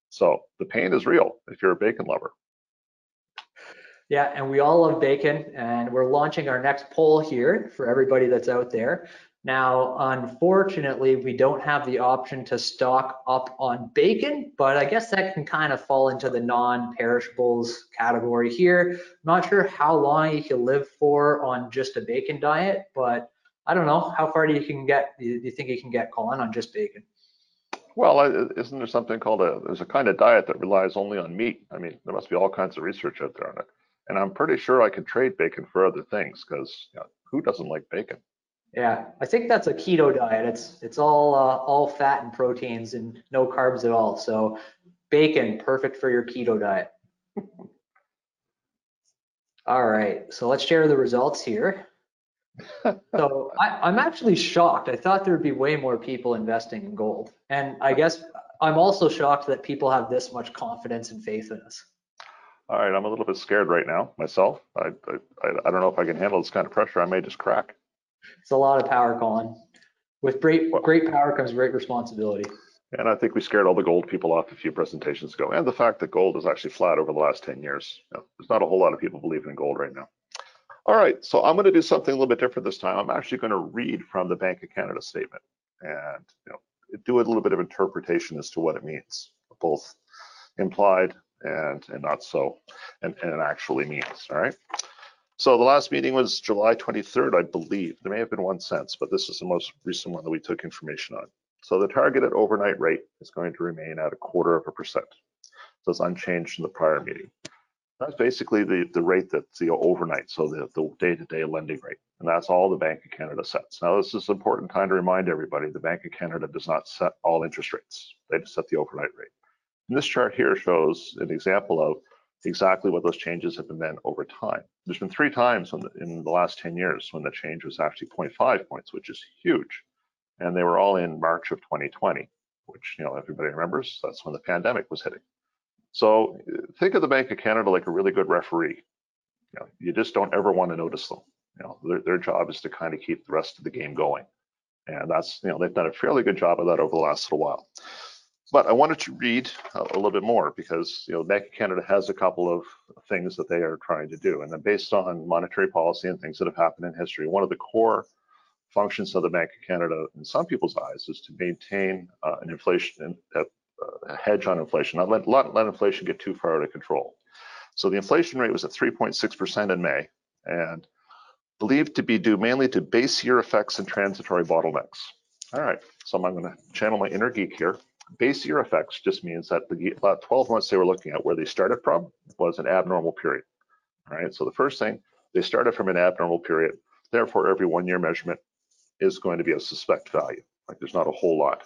So 0.08 0.40
the 0.60 0.66
pain 0.66 0.92
is 0.92 1.04
real 1.04 1.36
if 1.48 1.60
you're 1.60 1.72
a 1.72 1.76
bacon 1.76 2.06
lover. 2.06 2.32
Yeah, 4.08 4.32
and 4.36 4.48
we 4.48 4.60
all 4.60 4.82
love 4.82 5.00
bacon, 5.00 5.46
and 5.56 5.92
we're 5.92 6.08
launching 6.08 6.48
our 6.48 6.62
next 6.62 6.90
poll 6.90 7.18
here 7.18 7.72
for 7.76 7.90
everybody 7.90 8.26
that's 8.26 8.48
out 8.48 8.70
there. 8.70 9.08
Now, 9.46 9.96
unfortunately, 10.00 11.14
we 11.14 11.36
don't 11.36 11.62
have 11.62 11.86
the 11.86 12.00
option 12.00 12.44
to 12.46 12.58
stock 12.58 13.22
up 13.28 13.54
on 13.60 13.92
bacon, 13.94 14.50
but 14.58 14.76
I 14.76 14.84
guess 14.84 15.08
that 15.10 15.34
can 15.34 15.46
kind 15.46 15.72
of 15.72 15.80
fall 15.80 16.08
into 16.08 16.28
the 16.28 16.40
non-perishables 16.40 17.84
category 17.96 18.52
here. 18.52 18.98
Not 19.22 19.48
sure 19.48 19.68
how 19.68 19.94
long 19.94 20.36
you 20.36 20.42
can 20.42 20.64
live 20.64 20.88
for 20.98 21.44
on 21.44 21.70
just 21.70 21.96
a 21.96 22.00
bacon 22.00 22.40
diet, 22.40 22.86
but 22.92 23.30
I 23.68 23.74
don't 23.74 23.86
know. 23.86 24.12
How 24.18 24.32
far 24.32 24.48
do 24.48 24.52
you 24.52 24.66
can 24.66 24.84
get? 24.84 25.14
Do 25.16 25.24
you 25.24 25.52
think 25.52 25.68
you 25.68 25.80
can 25.80 25.92
get, 25.92 26.10
Colin, 26.10 26.40
on 26.40 26.52
just 26.52 26.74
bacon? 26.74 27.04
Well, 27.94 28.50
isn't 28.56 28.76
there 28.76 28.88
something 28.88 29.20
called 29.20 29.42
a, 29.42 29.60
there's 29.64 29.80
a 29.80 29.86
kind 29.86 30.08
of 30.08 30.18
diet 30.18 30.48
that 30.48 30.58
relies 30.58 30.96
only 30.96 31.18
on 31.18 31.36
meat. 31.36 31.62
I 31.70 31.78
mean, 31.78 31.96
there 32.04 32.14
must 32.14 32.28
be 32.28 32.34
all 32.34 32.50
kinds 32.50 32.78
of 32.78 32.82
research 32.82 33.20
out 33.20 33.34
there 33.38 33.50
on 33.50 33.58
it. 33.58 33.66
And 34.08 34.18
I'm 34.18 34.32
pretty 34.32 34.56
sure 34.56 34.82
I 34.82 34.90
could 34.90 35.06
trade 35.06 35.36
bacon 35.36 35.68
for 35.72 35.86
other 35.86 36.02
things 36.02 36.44
because 36.44 36.88
you 36.92 36.98
know, 36.98 37.06
who 37.30 37.42
doesn't 37.42 37.68
like 37.68 37.88
bacon? 37.92 38.16
Yeah, 38.74 39.06
I 39.20 39.26
think 39.26 39.48
that's 39.48 39.66
a 39.68 39.74
keto 39.74 40.14
diet. 40.14 40.46
It's 40.46 40.76
it's 40.82 40.98
all 40.98 41.34
uh, 41.34 41.56
all 41.56 41.88
fat 41.88 42.22
and 42.22 42.32
proteins 42.32 42.94
and 42.94 43.22
no 43.30 43.46
carbs 43.46 43.84
at 43.84 43.90
all. 43.90 44.16
So 44.16 44.58
bacon, 45.10 45.58
perfect 45.58 45.96
for 45.96 46.10
your 46.10 46.24
keto 46.24 46.60
diet. 46.60 46.90
all 49.66 49.86
right, 49.86 50.32
so 50.32 50.48
let's 50.48 50.64
share 50.64 50.88
the 50.88 50.96
results 50.96 51.42
here. 51.42 51.88
So 52.84 53.52
I, 53.60 53.78
I'm 53.82 53.98
actually 53.98 54.36
shocked. 54.36 54.88
I 54.88 54.96
thought 54.96 55.24
there'd 55.24 55.42
be 55.42 55.52
way 55.52 55.76
more 55.76 55.98
people 55.98 56.34
investing 56.34 56.84
in 56.84 56.94
gold. 56.94 57.32
And 57.50 57.76
I 57.80 57.94
guess 57.94 58.22
I'm 58.60 58.78
also 58.78 59.08
shocked 59.08 59.46
that 59.48 59.62
people 59.62 59.90
have 59.90 60.10
this 60.10 60.32
much 60.32 60.52
confidence 60.52 61.10
and 61.10 61.22
faith 61.22 61.50
in 61.50 61.60
us. 61.62 61.84
All 62.68 62.78
right, 62.78 62.92
I'm 62.92 63.04
a 63.04 63.08
little 63.08 63.24
bit 63.24 63.36
scared 63.36 63.68
right 63.68 63.86
now 63.86 64.10
myself. 64.18 64.60
I, 64.76 64.88
I, 65.08 65.48
I 65.64 65.70
don't 65.70 65.80
know 65.80 65.88
if 65.88 65.98
I 65.98 66.04
can 66.04 66.16
handle 66.16 66.40
this 66.40 66.50
kind 66.50 66.66
of 66.66 66.72
pressure. 66.72 67.00
I 67.00 67.06
may 67.06 67.20
just 67.20 67.38
crack. 67.38 67.76
It's 68.40 68.50
a 68.50 68.56
lot 68.56 68.82
of 68.82 68.88
power, 68.88 69.18
Colin. 69.18 69.54
With 70.22 70.40
great, 70.40 70.72
great 70.82 71.10
power 71.10 71.36
comes 71.36 71.52
great 71.52 71.74
responsibility. 71.74 72.48
And 72.98 73.08
I 73.08 73.14
think 73.14 73.34
we 73.34 73.40
scared 73.40 73.66
all 73.66 73.74
the 73.74 73.82
gold 73.82 74.06
people 74.08 74.32
off 74.32 74.52
a 74.52 74.54
few 74.54 74.72
presentations 74.72 75.34
ago. 75.34 75.50
And 75.50 75.66
the 75.66 75.72
fact 75.72 75.98
that 76.00 76.10
gold 76.10 76.36
is 76.36 76.46
actually 76.46 76.70
flat 76.70 76.98
over 76.98 77.12
the 77.12 77.18
last 77.18 77.42
10 77.44 77.62
years. 77.62 78.00
You 78.12 78.18
know, 78.18 78.24
there's 78.38 78.48
not 78.48 78.62
a 78.62 78.66
whole 78.66 78.80
lot 78.80 78.92
of 78.92 79.00
people 79.00 79.20
believing 79.20 79.50
in 79.50 79.56
gold 79.56 79.78
right 79.78 79.94
now. 79.94 80.08
All 80.86 80.96
right, 80.96 81.22
so 81.24 81.42
I'm 81.42 81.56
going 81.56 81.64
to 81.64 81.72
do 81.72 81.82
something 81.82 82.12
a 82.12 82.16
little 82.16 82.28
bit 82.28 82.38
different 82.38 82.64
this 82.64 82.78
time. 82.78 82.96
I'm 82.96 83.16
actually 83.16 83.38
going 83.38 83.50
to 83.50 83.56
read 83.56 84.04
from 84.04 84.28
the 84.28 84.36
Bank 84.36 84.62
of 84.62 84.70
Canada 84.72 85.02
statement 85.02 85.42
and 85.82 86.24
you 86.46 86.52
know, 86.52 86.98
do 87.04 87.16
a 87.16 87.22
little 87.26 87.40
bit 87.40 87.52
of 87.52 87.58
interpretation 87.58 88.38
as 88.38 88.50
to 88.50 88.60
what 88.60 88.76
it 88.76 88.84
means, 88.84 89.32
both 89.60 89.94
implied 90.58 91.12
and, 91.42 91.84
and 91.88 92.02
not 92.02 92.22
so, 92.22 92.58
and, 93.02 93.16
and 93.20 93.32
it 93.32 93.40
actually 93.40 93.84
means, 93.84 94.28
all 94.30 94.38
right? 94.38 94.56
So 95.38 95.58
the 95.58 95.64
last 95.64 95.92
meeting 95.92 96.14
was 96.14 96.40
July 96.40 96.74
23rd, 96.74 97.38
I 97.38 97.42
believe. 97.42 97.96
There 98.02 98.12
may 98.12 98.18
have 98.18 98.30
been 98.30 98.42
one 98.42 98.58
since, 98.58 98.96
but 98.96 99.10
this 99.10 99.28
is 99.28 99.38
the 99.38 99.44
most 99.44 99.72
recent 99.84 100.14
one 100.14 100.24
that 100.24 100.30
we 100.30 100.40
took 100.40 100.64
information 100.64 101.14
on. 101.16 101.26
So 101.62 101.78
the 101.78 101.88
targeted 101.88 102.32
overnight 102.32 102.80
rate 102.80 103.02
is 103.20 103.30
going 103.30 103.52
to 103.52 103.62
remain 103.62 103.98
at 103.98 104.14
a 104.14 104.16
quarter 104.16 104.56
of 104.56 104.64
a 104.66 104.72
percent. 104.72 105.04
So 105.82 105.90
it's 105.90 106.00
unchanged 106.00 106.54
from 106.54 106.62
the 106.62 106.68
prior 106.70 107.00
meeting. 107.00 107.30
That's 108.00 108.14
basically 108.14 108.64
the, 108.64 108.88
the 108.94 109.02
rate 109.02 109.30
that's 109.30 109.58
the 109.58 109.70
overnight, 109.70 110.30
so 110.30 110.48
the, 110.48 110.68
the 110.74 110.90
day-to-day 110.98 111.44
lending 111.44 111.80
rate. 111.82 111.96
And 112.20 112.28
that's 112.28 112.48
all 112.48 112.70
the 112.70 112.76
Bank 112.76 113.00
of 113.04 113.10
Canada 113.10 113.44
sets. 113.44 113.82
Now, 113.82 113.96
this 113.96 114.14
is 114.14 114.28
an 114.28 114.36
important 114.36 114.70
time 114.70 114.88
to 114.88 114.94
remind 114.94 115.28
everybody, 115.28 115.68
the 115.70 115.80
Bank 115.80 116.04
of 116.04 116.12
Canada 116.12 116.46
does 116.46 116.66
not 116.66 116.88
set 116.88 117.12
all 117.22 117.42
interest 117.42 117.74
rates. 117.74 118.14
They 118.30 118.38
just 118.38 118.54
set 118.54 118.68
the 118.68 118.76
overnight 118.76 119.14
rate. 119.16 119.28
And 119.88 119.98
this 119.98 120.06
chart 120.06 120.34
here 120.34 120.56
shows 120.56 121.14
an 121.20 121.30
example 121.30 121.80
of 121.80 121.98
exactly 122.46 122.90
what 122.90 123.02
those 123.02 123.16
changes 123.16 123.56
have 123.56 123.68
been 123.68 123.96
over 124.04 124.24
time. 124.24 124.62
There's 124.84 124.98
been 124.98 125.10
three 125.10 125.30
times 125.30 125.72
in 125.72 125.80
the, 125.80 125.90
in 126.00 126.22
the 126.22 126.30
last 126.30 126.58
10 126.58 126.76
years 126.76 127.08
when 127.12 127.22
the 127.22 127.30
change 127.30 127.64
was 127.64 127.80
actually 127.80 128.08
0.5 128.08 128.68
points, 128.68 128.92
which 128.92 129.10
is 129.10 129.22
huge. 129.42 129.82
And 130.40 130.56
they 130.56 130.62
were 130.62 130.78
all 130.78 130.96
in 130.96 131.20
March 131.20 131.50
of 131.50 131.60
2020, 131.60 132.28
which, 132.66 132.96
you 132.98 133.04
know, 133.04 133.14
everybody 133.14 133.48
remembers, 133.48 134.00
that's 134.02 134.24
when 134.24 134.32
the 134.32 134.40
pandemic 134.40 134.86
was 134.90 135.02
hitting. 135.02 135.20
So 135.92 136.38
uh, 136.52 136.66
think 136.78 136.94
of 136.94 137.02
the 137.02 137.08
Bank 137.08 137.30
of 137.30 137.38
Canada 137.38 137.70
like 137.70 137.86
a 137.86 137.90
really 137.90 138.12
good 138.12 138.28
referee. 138.28 138.82
You, 139.52 139.60
know, 139.60 139.66
you 139.78 139.92
just 139.92 140.14
don't 140.14 140.34
ever 140.34 140.52
want 140.52 140.70
to 140.70 140.76
notice 140.76 141.08
them. 141.08 141.20
You 141.58 141.66
know, 141.66 141.78
their, 141.82 142.00
their 142.00 142.18
job 142.18 142.50
is 142.50 142.60
to 142.60 142.68
kind 142.68 142.92
of 142.92 143.00
keep 143.00 143.26
the 143.26 143.32
rest 143.32 143.58
of 143.58 143.64
the 143.64 143.70
game 143.70 143.94
going. 143.94 144.24
And 144.88 145.10
that's, 145.10 145.40
you 145.42 145.48
know, 145.48 145.58
they've 145.58 145.72
done 145.72 145.86
a 145.86 145.92
fairly 145.92 146.22
good 146.22 146.36
job 146.36 146.60
of 146.60 146.66
that 146.66 146.80
over 146.80 146.90
the 146.90 146.98
last 146.98 147.32
little 147.32 147.44
while. 147.44 147.66
But 148.52 148.66
I 148.66 148.72
wanted 148.72 148.98
to 149.00 149.12
read 149.14 149.50
a, 149.74 149.80
a 149.80 149.96
little 149.96 150.10
bit 150.10 150.22
more 150.22 150.52
because, 150.56 151.04
you 151.08 151.14
know, 151.14 151.24
Bank 151.24 151.46
of 151.46 151.52
Canada 151.52 151.82
has 151.86 152.08
a 152.08 152.14
couple 152.14 152.52
of 152.52 152.64
things 153.08 153.36
that 153.36 153.48
they 153.48 153.56
are 153.56 153.78
trying 153.82 154.08
to 154.10 154.16
do. 154.16 154.42
And 154.42 154.52
then 154.52 154.60
based 154.60 154.92
on 154.92 155.26
monetary 155.26 155.68
policy 155.68 156.08
and 156.08 156.20
things 156.20 156.38
that 156.38 156.46
have 156.46 156.56
happened 156.56 156.86
in 156.86 156.98
history, 156.98 157.26
one 157.26 157.42
of 157.42 157.48
the 157.48 157.56
core 157.56 158.06
functions 158.70 159.14
of 159.14 159.22
the 159.22 159.30
Bank 159.30 159.50
of 159.50 159.66
Canada 159.66 160.06
in 160.16 160.24
some 160.24 160.46
people's 160.46 160.76
eyes 160.76 161.06
is 161.08 161.20
to 161.22 161.32
maintain 161.38 162.08
uh, 162.22 162.36
an 162.42 162.50
inflation, 162.50 163.16
uh, 163.34 163.40
uh, 163.40 164.16
hedge 164.22 164.46
on 164.46 164.58
inflation, 164.58 164.98
not 164.98 165.08
let, 165.08 165.26
let, 165.26 165.54
let 165.54 165.66
inflation 165.66 166.06
get 166.06 166.18
too 166.18 166.34
far 166.34 166.56
out 166.56 166.62
of 166.62 166.70
control. 166.70 167.16
So 167.74 167.90
the 167.90 167.96
inflation 167.96 168.38
rate 168.38 168.52
was 168.52 168.64
at 168.64 168.70
3.6% 168.70 169.72
in 169.72 169.82
May 169.82 170.08
and 170.44 170.86
believed 171.58 171.96
to 171.96 172.02
be 172.02 172.18
due 172.18 172.36
mainly 172.36 172.68
to 172.68 172.80
base 172.80 173.24
year 173.24 173.38
effects 173.38 173.78
and 173.78 173.88
transitory 173.88 174.44
bottlenecks. 174.44 175.00
All 175.52 175.62
right, 175.62 175.78
so 176.04 176.22
I'm 176.22 176.32
going 176.32 176.44
to 176.44 176.54
channel 176.72 176.98
my 176.98 177.08
inner 177.08 177.30
geek 177.30 177.56
here. 177.56 177.78
Base 178.18 178.46
year 178.46 178.60
effects 178.60 179.00
just 179.00 179.24
means 179.24 179.48
that 179.48 179.68
the 179.68 180.18
12 180.22 180.50
months 180.50 180.68
they 180.68 180.76
were 180.76 180.86
looking 180.86 181.12
at 181.12 181.24
where 181.24 181.34
they 181.34 181.44
started 181.44 181.78
from 181.82 182.12
was 182.38 182.58
an 182.58 182.66
abnormal 182.66 183.12
period. 183.12 183.44
All 184.10 184.16
right, 184.16 184.32
so 184.32 184.44
the 184.44 184.52
first 184.52 184.78
thing, 184.78 185.00
they 185.34 185.42
started 185.42 185.74
from 185.74 185.88
an 185.88 185.96
abnormal 185.96 186.38
period. 186.38 186.78
Therefore, 187.10 187.48
every 187.48 187.66
one 187.66 187.86
year 187.86 187.98
measurement 187.98 188.38
is 189.00 189.18
going 189.18 189.38
to 189.38 189.44
be 189.44 189.52
a 189.52 189.60
suspect 189.60 190.10
value. 190.10 190.42
Like 190.68 190.78
there's 190.78 190.94
not 190.94 191.08
a 191.08 191.12
whole 191.12 191.38
lot. 191.38 191.64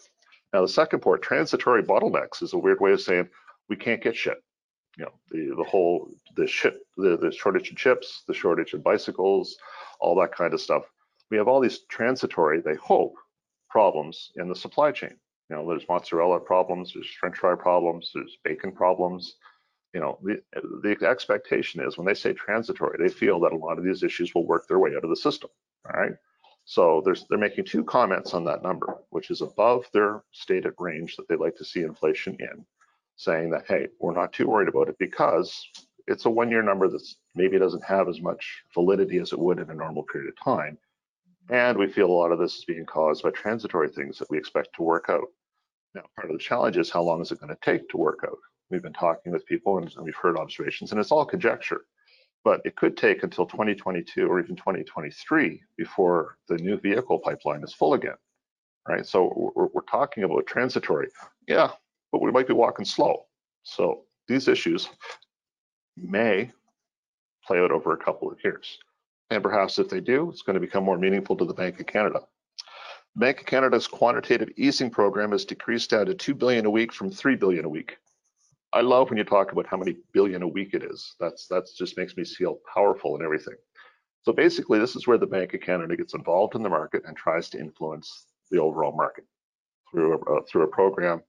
Now, 0.52 0.62
the 0.62 0.68
second 0.68 1.00
part, 1.00 1.22
transitory 1.22 1.82
bottlenecks, 1.82 2.42
is 2.42 2.54
a 2.54 2.58
weird 2.58 2.80
way 2.80 2.92
of 2.92 3.00
saying 3.00 3.28
we 3.68 3.76
can't 3.76 4.02
get 4.02 4.16
shit. 4.16 4.42
You 4.98 5.04
know, 5.04 5.12
the, 5.30 5.54
the 5.56 5.64
whole, 5.64 6.10
the 6.36 6.46
shit, 6.46 6.80
the, 6.96 7.16
the 7.16 7.30
shortage 7.30 7.70
of 7.70 7.76
chips, 7.76 8.24
the 8.26 8.34
shortage 8.34 8.72
of 8.74 8.82
bicycles, 8.82 9.56
all 10.00 10.18
that 10.20 10.34
kind 10.34 10.52
of 10.52 10.60
stuff. 10.60 10.82
We 11.30 11.36
have 11.36 11.46
all 11.46 11.60
these 11.60 11.80
transitory, 11.88 12.60
they 12.60 12.74
hope, 12.74 13.14
problems 13.68 14.32
in 14.36 14.48
the 14.48 14.56
supply 14.56 14.90
chain. 14.90 15.16
You 15.50 15.56
know, 15.56 15.68
there's 15.68 15.88
mozzarella 15.88 16.38
problems, 16.38 16.92
there's 16.94 17.10
french 17.10 17.38
fry 17.38 17.56
problems, 17.56 18.12
there's 18.14 18.38
bacon 18.44 18.70
problems. 18.70 19.34
You 19.92 20.00
know, 20.00 20.18
the, 20.22 20.40
the 20.84 21.06
expectation 21.08 21.84
is 21.84 21.98
when 21.98 22.06
they 22.06 22.14
say 22.14 22.32
transitory, 22.32 22.96
they 22.98 23.12
feel 23.12 23.40
that 23.40 23.52
a 23.52 23.56
lot 23.56 23.76
of 23.76 23.84
these 23.84 24.04
issues 24.04 24.32
will 24.32 24.46
work 24.46 24.68
their 24.68 24.78
way 24.78 24.94
out 24.96 25.02
of 25.02 25.10
the 25.10 25.16
system. 25.16 25.50
All 25.86 26.00
right. 26.00 26.12
So 26.66 27.02
they're 27.04 27.38
making 27.38 27.64
two 27.64 27.82
comments 27.82 28.32
on 28.32 28.44
that 28.44 28.62
number, 28.62 28.98
which 29.10 29.32
is 29.32 29.40
above 29.40 29.86
their 29.92 30.22
stated 30.30 30.74
range 30.78 31.16
that 31.16 31.26
they'd 31.28 31.40
like 31.40 31.56
to 31.56 31.64
see 31.64 31.82
inflation 31.82 32.36
in, 32.38 32.64
saying 33.16 33.50
that, 33.50 33.64
hey, 33.66 33.88
we're 33.98 34.14
not 34.14 34.32
too 34.32 34.46
worried 34.46 34.68
about 34.68 34.88
it 34.88 34.96
because 35.00 35.66
it's 36.06 36.26
a 36.26 36.30
one 36.30 36.50
year 36.50 36.62
number 36.62 36.86
that's 36.86 37.16
maybe 37.34 37.58
doesn't 37.58 37.82
have 37.82 38.08
as 38.08 38.20
much 38.20 38.62
validity 38.72 39.18
as 39.18 39.32
it 39.32 39.38
would 39.38 39.58
in 39.58 39.70
a 39.70 39.74
normal 39.74 40.04
period 40.04 40.28
of 40.28 40.44
time. 40.44 40.78
And 41.48 41.76
we 41.76 41.88
feel 41.88 42.06
a 42.06 42.12
lot 42.12 42.30
of 42.30 42.38
this 42.38 42.54
is 42.58 42.64
being 42.64 42.86
caused 42.86 43.24
by 43.24 43.30
transitory 43.30 43.88
things 43.88 44.16
that 44.18 44.30
we 44.30 44.38
expect 44.38 44.76
to 44.76 44.84
work 44.84 45.06
out. 45.08 45.26
Now, 45.94 46.02
part 46.16 46.30
of 46.30 46.36
the 46.36 46.42
challenge 46.42 46.76
is 46.76 46.90
how 46.90 47.02
long 47.02 47.20
is 47.20 47.32
it 47.32 47.40
going 47.40 47.54
to 47.54 47.58
take 47.62 47.88
to 47.88 47.96
work 47.96 48.20
out? 48.24 48.38
We've 48.70 48.82
been 48.82 48.92
talking 48.92 49.32
with 49.32 49.46
people 49.46 49.78
and 49.78 49.92
we've 50.02 50.14
heard 50.14 50.36
observations, 50.36 50.92
and 50.92 51.00
it's 51.00 51.10
all 51.10 51.24
conjecture 51.24 51.82
but 52.44 52.60
it 52.64 52.76
could 52.76 52.96
take 52.96 53.22
until 53.22 53.46
2022 53.46 54.26
or 54.26 54.40
even 54.40 54.56
2023 54.56 55.60
before 55.76 56.38
the 56.48 56.56
new 56.56 56.78
vehicle 56.78 57.18
pipeline 57.18 57.62
is 57.62 57.74
full 57.74 57.94
again, 57.94 58.16
right? 58.88 59.06
So 59.06 59.52
we're, 59.54 59.68
we're 59.72 59.82
talking 59.82 60.24
about 60.24 60.46
transitory, 60.46 61.08
yeah, 61.46 61.70
but 62.12 62.22
we 62.22 62.30
might 62.30 62.46
be 62.46 62.54
walking 62.54 62.84
slow. 62.84 63.26
So 63.62 64.04
these 64.26 64.48
issues 64.48 64.88
may 65.96 66.50
play 67.46 67.58
out 67.58 67.72
over 67.72 67.92
a 67.92 67.98
couple 67.98 68.30
of 68.30 68.38
years. 68.42 68.78
And 69.30 69.42
perhaps 69.42 69.78
if 69.78 69.88
they 69.88 70.00
do, 70.00 70.28
it's 70.30 70.42
going 70.42 70.54
to 70.54 70.60
become 70.60 70.84
more 70.84 70.98
meaningful 70.98 71.36
to 71.36 71.44
the 71.44 71.54
Bank 71.54 71.78
of 71.78 71.86
Canada. 71.86 72.20
Bank 73.16 73.40
of 73.40 73.46
Canada's 73.46 73.86
quantitative 73.86 74.50
easing 74.56 74.90
program 74.90 75.32
has 75.32 75.44
decreased 75.44 75.90
down 75.90 76.06
to 76.06 76.14
2 76.14 76.34
billion 76.34 76.64
a 76.66 76.70
week 76.70 76.92
from 76.92 77.10
3 77.10 77.36
billion 77.36 77.64
a 77.64 77.68
week. 77.68 77.96
I 78.72 78.82
love 78.82 79.10
when 79.10 79.18
you 79.18 79.24
talk 79.24 79.50
about 79.50 79.66
how 79.66 79.76
many 79.76 79.96
billion 80.12 80.42
a 80.42 80.48
week 80.48 80.74
it 80.74 80.84
is. 80.84 81.16
That's 81.18 81.48
that's 81.48 81.72
just 81.72 81.96
makes 81.98 82.16
me 82.16 82.24
feel 82.24 82.60
powerful 82.72 83.16
and 83.16 83.24
everything. 83.24 83.56
So 84.22 84.32
basically, 84.32 84.78
this 84.78 84.94
is 84.94 85.06
where 85.06 85.18
the 85.18 85.26
Bank 85.26 85.54
of 85.54 85.60
Canada 85.60 85.96
gets 85.96 86.14
involved 86.14 86.54
in 86.54 86.62
the 86.62 86.68
market 86.68 87.02
and 87.06 87.16
tries 87.16 87.48
to 87.50 87.58
influence 87.58 88.26
the 88.50 88.60
overall 88.60 88.92
market 88.92 89.24
through 89.90 90.14
a, 90.14 90.36
uh, 90.36 90.42
through 90.48 90.62
a 90.62 90.68
program 90.68 91.22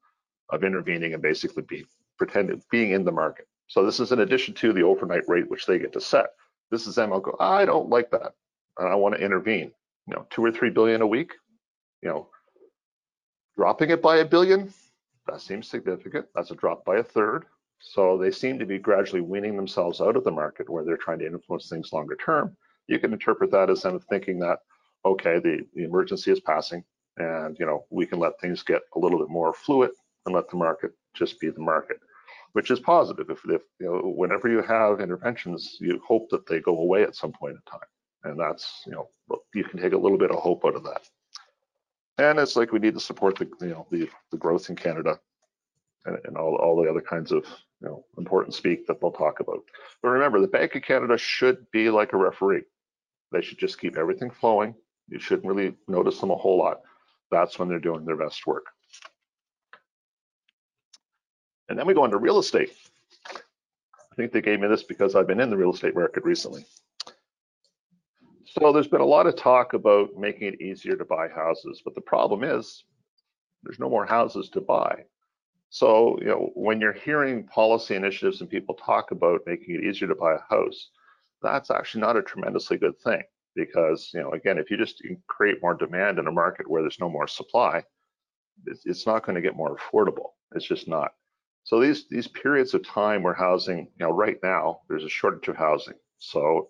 of 0.49 0.63
intervening 0.63 1.13
and 1.13 1.21
basically 1.21 1.63
be 1.63 1.85
pretending 2.17 2.61
being 2.69 2.91
in 2.91 3.05
the 3.05 3.11
market. 3.11 3.47
So 3.67 3.85
this 3.85 3.99
is 3.99 4.11
in 4.11 4.19
addition 4.19 4.53
to 4.55 4.73
the 4.73 4.83
overnight 4.83 5.27
rate 5.27 5.49
which 5.49 5.65
they 5.65 5.79
get 5.79 5.93
to 5.93 6.01
set. 6.01 6.27
This 6.69 6.85
is 6.85 6.95
them. 6.95 7.09
go. 7.09 7.35
I 7.39 7.65
don't 7.65 7.89
like 7.89 8.11
that, 8.11 8.33
and 8.77 8.87
I 8.87 8.95
want 8.95 9.15
to 9.15 9.21
intervene. 9.21 9.71
You 10.07 10.15
know, 10.15 10.27
two 10.29 10.45
or 10.45 10.51
three 10.51 10.69
billion 10.69 11.01
a 11.01 11.07
week. 11.07 11.33
You 12.01 12.09
know, 12.09 12.29
dropping 13.55 13.91
it 13.91 14.01
by 14.01 14.17
a 14.17 14.25
billion 14.25 14.73
that 15.27 15.41
seems 15.41 15.67
significant. 15.67 16.25
That's 16.35 16.51
a 16.51 16.55
drop 16.55 16.83
by 16.83 16.97
a 16.97 17.03
third. 17.03 17.45
So 17.79 18.17
they 18.17 18.31
seem 18.31 18.59
to 18.59 18.65
be 18.65 18.77
gradually 18.77 19.21
weaning 19.21 19.55
themselves 19.55 20.01
out 20.01 20.15
of 20.15 20.23
the 20.23 20.31
market 20.31 20.69
where 20.69 20.83
they're 20.83 20.97
trying 20.97 21.19
to 21.19 21.25
influence 21.25 21.69
things 21.69 21.93
longer 21.93 22.15
term. 22.15 22.55
You 22.87 22.99
can 22.99 23.13
interpret 23.13 23.51
that 23.51 23.69
as 23.69 23.81
them 23.81 23.99
thinking 23.99 24.39
that, 24.39 24.59
okay, 25.05 25.39
the, 25.39 25.65
the 25.73 25.83
emergency 25.83 26.31
is 26.31 26.39
passing 26.39 26.83
and 27.17 27.57
you 27.59 27.65
know 27.65 27.85
we 27.89 28.05
can 28.05 28.19
let 28.19 28.39
things 28.39 28.63
get 28.63 28.81
a 28.95 28.99
little 28.99 29.19
bit 29.19 29.29
more 29.29 29.53
fluid 29.53 29.91
and 30.25 30.33
let 30.33 30.49
the 30.49 30.55
market 30.55 30.91
just 31.13 31.39
be 31.39 31.49
the 31.49 31.59
market, 31.59 31.97
which 32.53 32.71
is 32.71 32.79
positive. 32.79 33.29
If, 33.29 33.39
if 33.49 33.61
you 33.79 33.87
know 33.87 34.13
whenever 34.15 34.47
you 34.47 34.61
have 34.61 35.01
interventions, 35.01 35.77
you 35.79 36.01
hope 36.05 36.29
that 36.29 36.47
they 36.47 36.59
go 36.59 36.77
away 36.77 37.03
at 37.03 37.15
some 37.15 37.31
point 37.31 37.55
in 37.55 37.61
time. 37.71 37.87
And 38.23 38.39
that's, 38.39 38.83
you 38.85 38.91
know, 38.91 39.09
you 39.55 39.63
can 39.63 39.81
take 39.81 39.93
a 39.93 39.97
little 39.97 40.17
bit 40.17 40.29
of 40.29 40.37
hope 40.37 40.63
out 40.63 40.75
of 40.75 40.83
that. 40.83 41.01
And 42.17 42.39
it's 42.39 42.55
like 42.55 42.71
we 42.71 42.79
need 42.79 42.93
to 42.93 42.99
support 42.99 43.37
the 43.37 43.49
you 43.61 43.69
know 43.69 43.87
the, 43.91 44.09
the 44.31 44.37
growth 44.37 44.69
in 44.69 44.75
Canada 44.75 45.19
and, 46.05 46.17
and 46.25 46.37
all, 46.37 46.55
all 46.55 46.81
the 46.81 46.89
other 46.89 47.01
kinds 47.01 47.31
of 47.31 47.45
you 47.81 47.87
know 47.87 48.05
important 48.17 48.53
speak 48.53 48.87
that 48.87 48.99
they'll 48.99 49.11
talk 49.11 49.39
about. 49.39 49.63
But 50.01 50.09
remember, 50.09 50.39
the 50.39 50.47
Bank 50.47 50.75
of 50.75 50.83
Canada 50.83 51.17
should 51.17 51.69
be 51.71 51.89
like 51.89 52.13
a 52.13 52.17
referee. 52.17 52.63
They 53.31 53.41
should 53.41 53.57
just 53.57 53.79
keep 53.79 53.97
everything 53.97 54.29
flowing. 54.29 54.75
You 55.07 55.19
shouldn't 55.19 55.47
really 55.47 55.75
notice 55.87 56.19
them 56.19 56.31
a 56.31 56.35
whole 56.35 56.57
lot. 56.57 56.81
That's 57.31 57.57
when 57.57 57.69
they're 57.69 57.79
doing 57.79 58.05
their 58.05 58.17
best 58.17 58.45
work. 58.45 58.65
And 61.69 61.79
then 61.79 61.87
we 61.87 61.93
go 61.93 62.03
into 62.03 62.17
real 62.17 62.39
estate. 62.39 62.73
I 64.11 64.15
think 64.15 64.33
they 64.33 64.41
gave 64.41 64.59
me 64.59 64.67
this 64.67 64.83
because 64.83 65.15
I've 65.15 65.27
been 65.27 65.39
in 65.39 65.49
the 65.49 65.55
real 65.57 65.73
estate 65.73 65.95
market 65.95 66.25
recently. 66.25 66.65
So 68.59 68.73
there's 68.73 68.87
been 68.87 68.99
a 68.99 69.05
lot 69.05 69.27
of 69.27 69.37
talk 69.37 69.73
about 69.73 70.09
making 70.17 70.49
it 70.49 70.61
easier 70.61 70.97
to 70.97 71.05
buy 71.05 71.29
houses, 71.29 71.81
but 71.85 71.95
the 71.95 72.01
problem 72.01 72.43
is 72.43 72.83
there's 73.63 73.79
no 73.79 73.89
more 73.89 74.05
houses 74.05 74.49
to 74.49 74.59
buy. 74.59 75.05
So, 75.69 76.17
you 76.19 76.27
know, 76.27 76.51
when 76.53 76.81
you're 76.81 76.91
hearing 76.91 77.47
policy 77.47 77.95
initiatives 77.95 78.41
and 78.41 78.49
people 78.49 78.75
talk 78.75 79.11
about 79.11 79.39
making 79.45 79.75
it 79.75 79.85
easier 79.85 80.09
to 80.09 80.15
buy 80.15 80.33
a 80.33 80.53
house, 80.53 80.89
that's 81.41 81.71
actually 81.71 82.01
not 82.01 82.17
a 82.17 82.21
tremendously 82.21 82.77
good 82.77 82.99
thing 82.99 83.23
because, 83.55 84.11
you 84.13 84.19
know, 84.19 84.31
again, 84.31 84.57
if 84.57 84.69
you 84.69 84.75
just 84.75 85.01
create 85.27 85.61
more 85.61 85.73
demand 85.73 86.19
in 86.19 86.27
a 86.27 86.31
market 86.31 86.69
where 86.69 86.81
there's 86.81 86.99
no 86.99 87.09
more 87.09 87.27
supply, 87.27 87.81
it's 88.65 89.07
not 89.07 89.25
going 89.25 89.35
to 89.35 89.41
get 89.41 89.55
more 89.55 89.77
affordable. 89.77 90.31
It's 90.55 90.67
just 90.67 90.89
not. 90.89 91.11
So 91.63 91.79
these 91.79 92.09
these 92.09 92.27
periods 92.27 92.73
of 92.73 92.85
time 92.85 93.23
where 93.23 93.33
housing, 93.33 93.77
you 93.97 94.05
know, 94.05 94.11
right 94.11 94.37
now 94.43 94.81
there's 94.89 95.05
a 95.05 95.09
shortage 95.09 95.47
of 95.47 95.55
housing. 95.55 95.95
So 96.21 96.69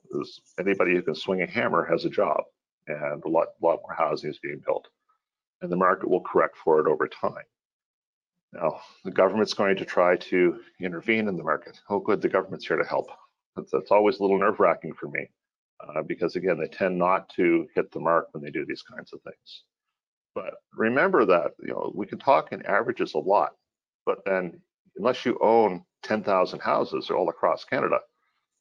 anybody 0.58 0.96
who 0.96 1.02
can 1.02 1.14
swing 1.14 1.42
a 1.42 1.46
hammer 1.46 1.86
has 1.86 2.06
a 2.06 2.10
job, 2.10 2.42
and 2.88 3.22
a 3.24 3.28
lot 3.28 3.50
lot 3.62 3.82
more 3.84 3.94
housing 3.94 4.30
is 4.30 4.40
being 4.40 4.62
built, 4.66 4.88
and 5.62 5.70
the 5.70 5.76
market 5.76 6.10
will 6.10 6.22
correct 6.22 6.56
for 6.64 6.80
it 6.80 6.90
over 6.90 7.06
time. 7.06 7.44
Now, 8.54 8.80
the 9.04 9.12
government's 9.12 9.54
going 9.54 9.76
to 9.76 9.86
try 9.86 10.16
to 10.16 10.62
intervene 10.80 11.28
in 11.28 11.36
the 11.36 11.44
market. 11.44 11.82
Oh, 11.90 12.00
good, 12.00 12.22
the 12.22 12.30
government's 12.30 12.66
here 12.66 12.78
to 12.78 12.88
help. 12.88 13.10
That's, 13.58 13.72
that's 13.72 13.92
always 13.92 14.20
a 14.20 14.22
little 14.22 14.40
nerve 14.40 14.62
wracking 14.62 14.94
for 14.94 15.10
me 15.10 15.30
uh, 15.86 16.02
because, 16.02 16.38
again, 16.38 16.58
they 16.58 16.68
tend 16.68 16.98
not 16.98 17.28
to 17.36 17.68
hit 17.76 17.92
the 17.92 18.00
mark 18.00 18.30
when 18.32 18.42
they 18.42 18.52
do 18.52 18.66
these 18.66 18.84
kinds 18.84 19.12
of 19.12 19.22
things. 19.22 19.64
But 20.34 20.54
remember 20.74 21.26
that, 21.26 21.52
you 21.60 21.74
know, 21.74 21.92
we 21.94 22.06
can 22.06 22.20
talk 22.20 22.54
in 22.54 22.66
averages 22.66 23.16
a 23.16 23.20
lot, 23.20 23.56
but 24.06 24.20
then 24.26 24.62
unless 24.96 25.26
you 25.26 25.38
own 25.42 25.84
10,000 26.04 26.60
houses 26.60 27.10
all 27.10 27.30
across 27.30 27.66
Canada, 27.66 28.00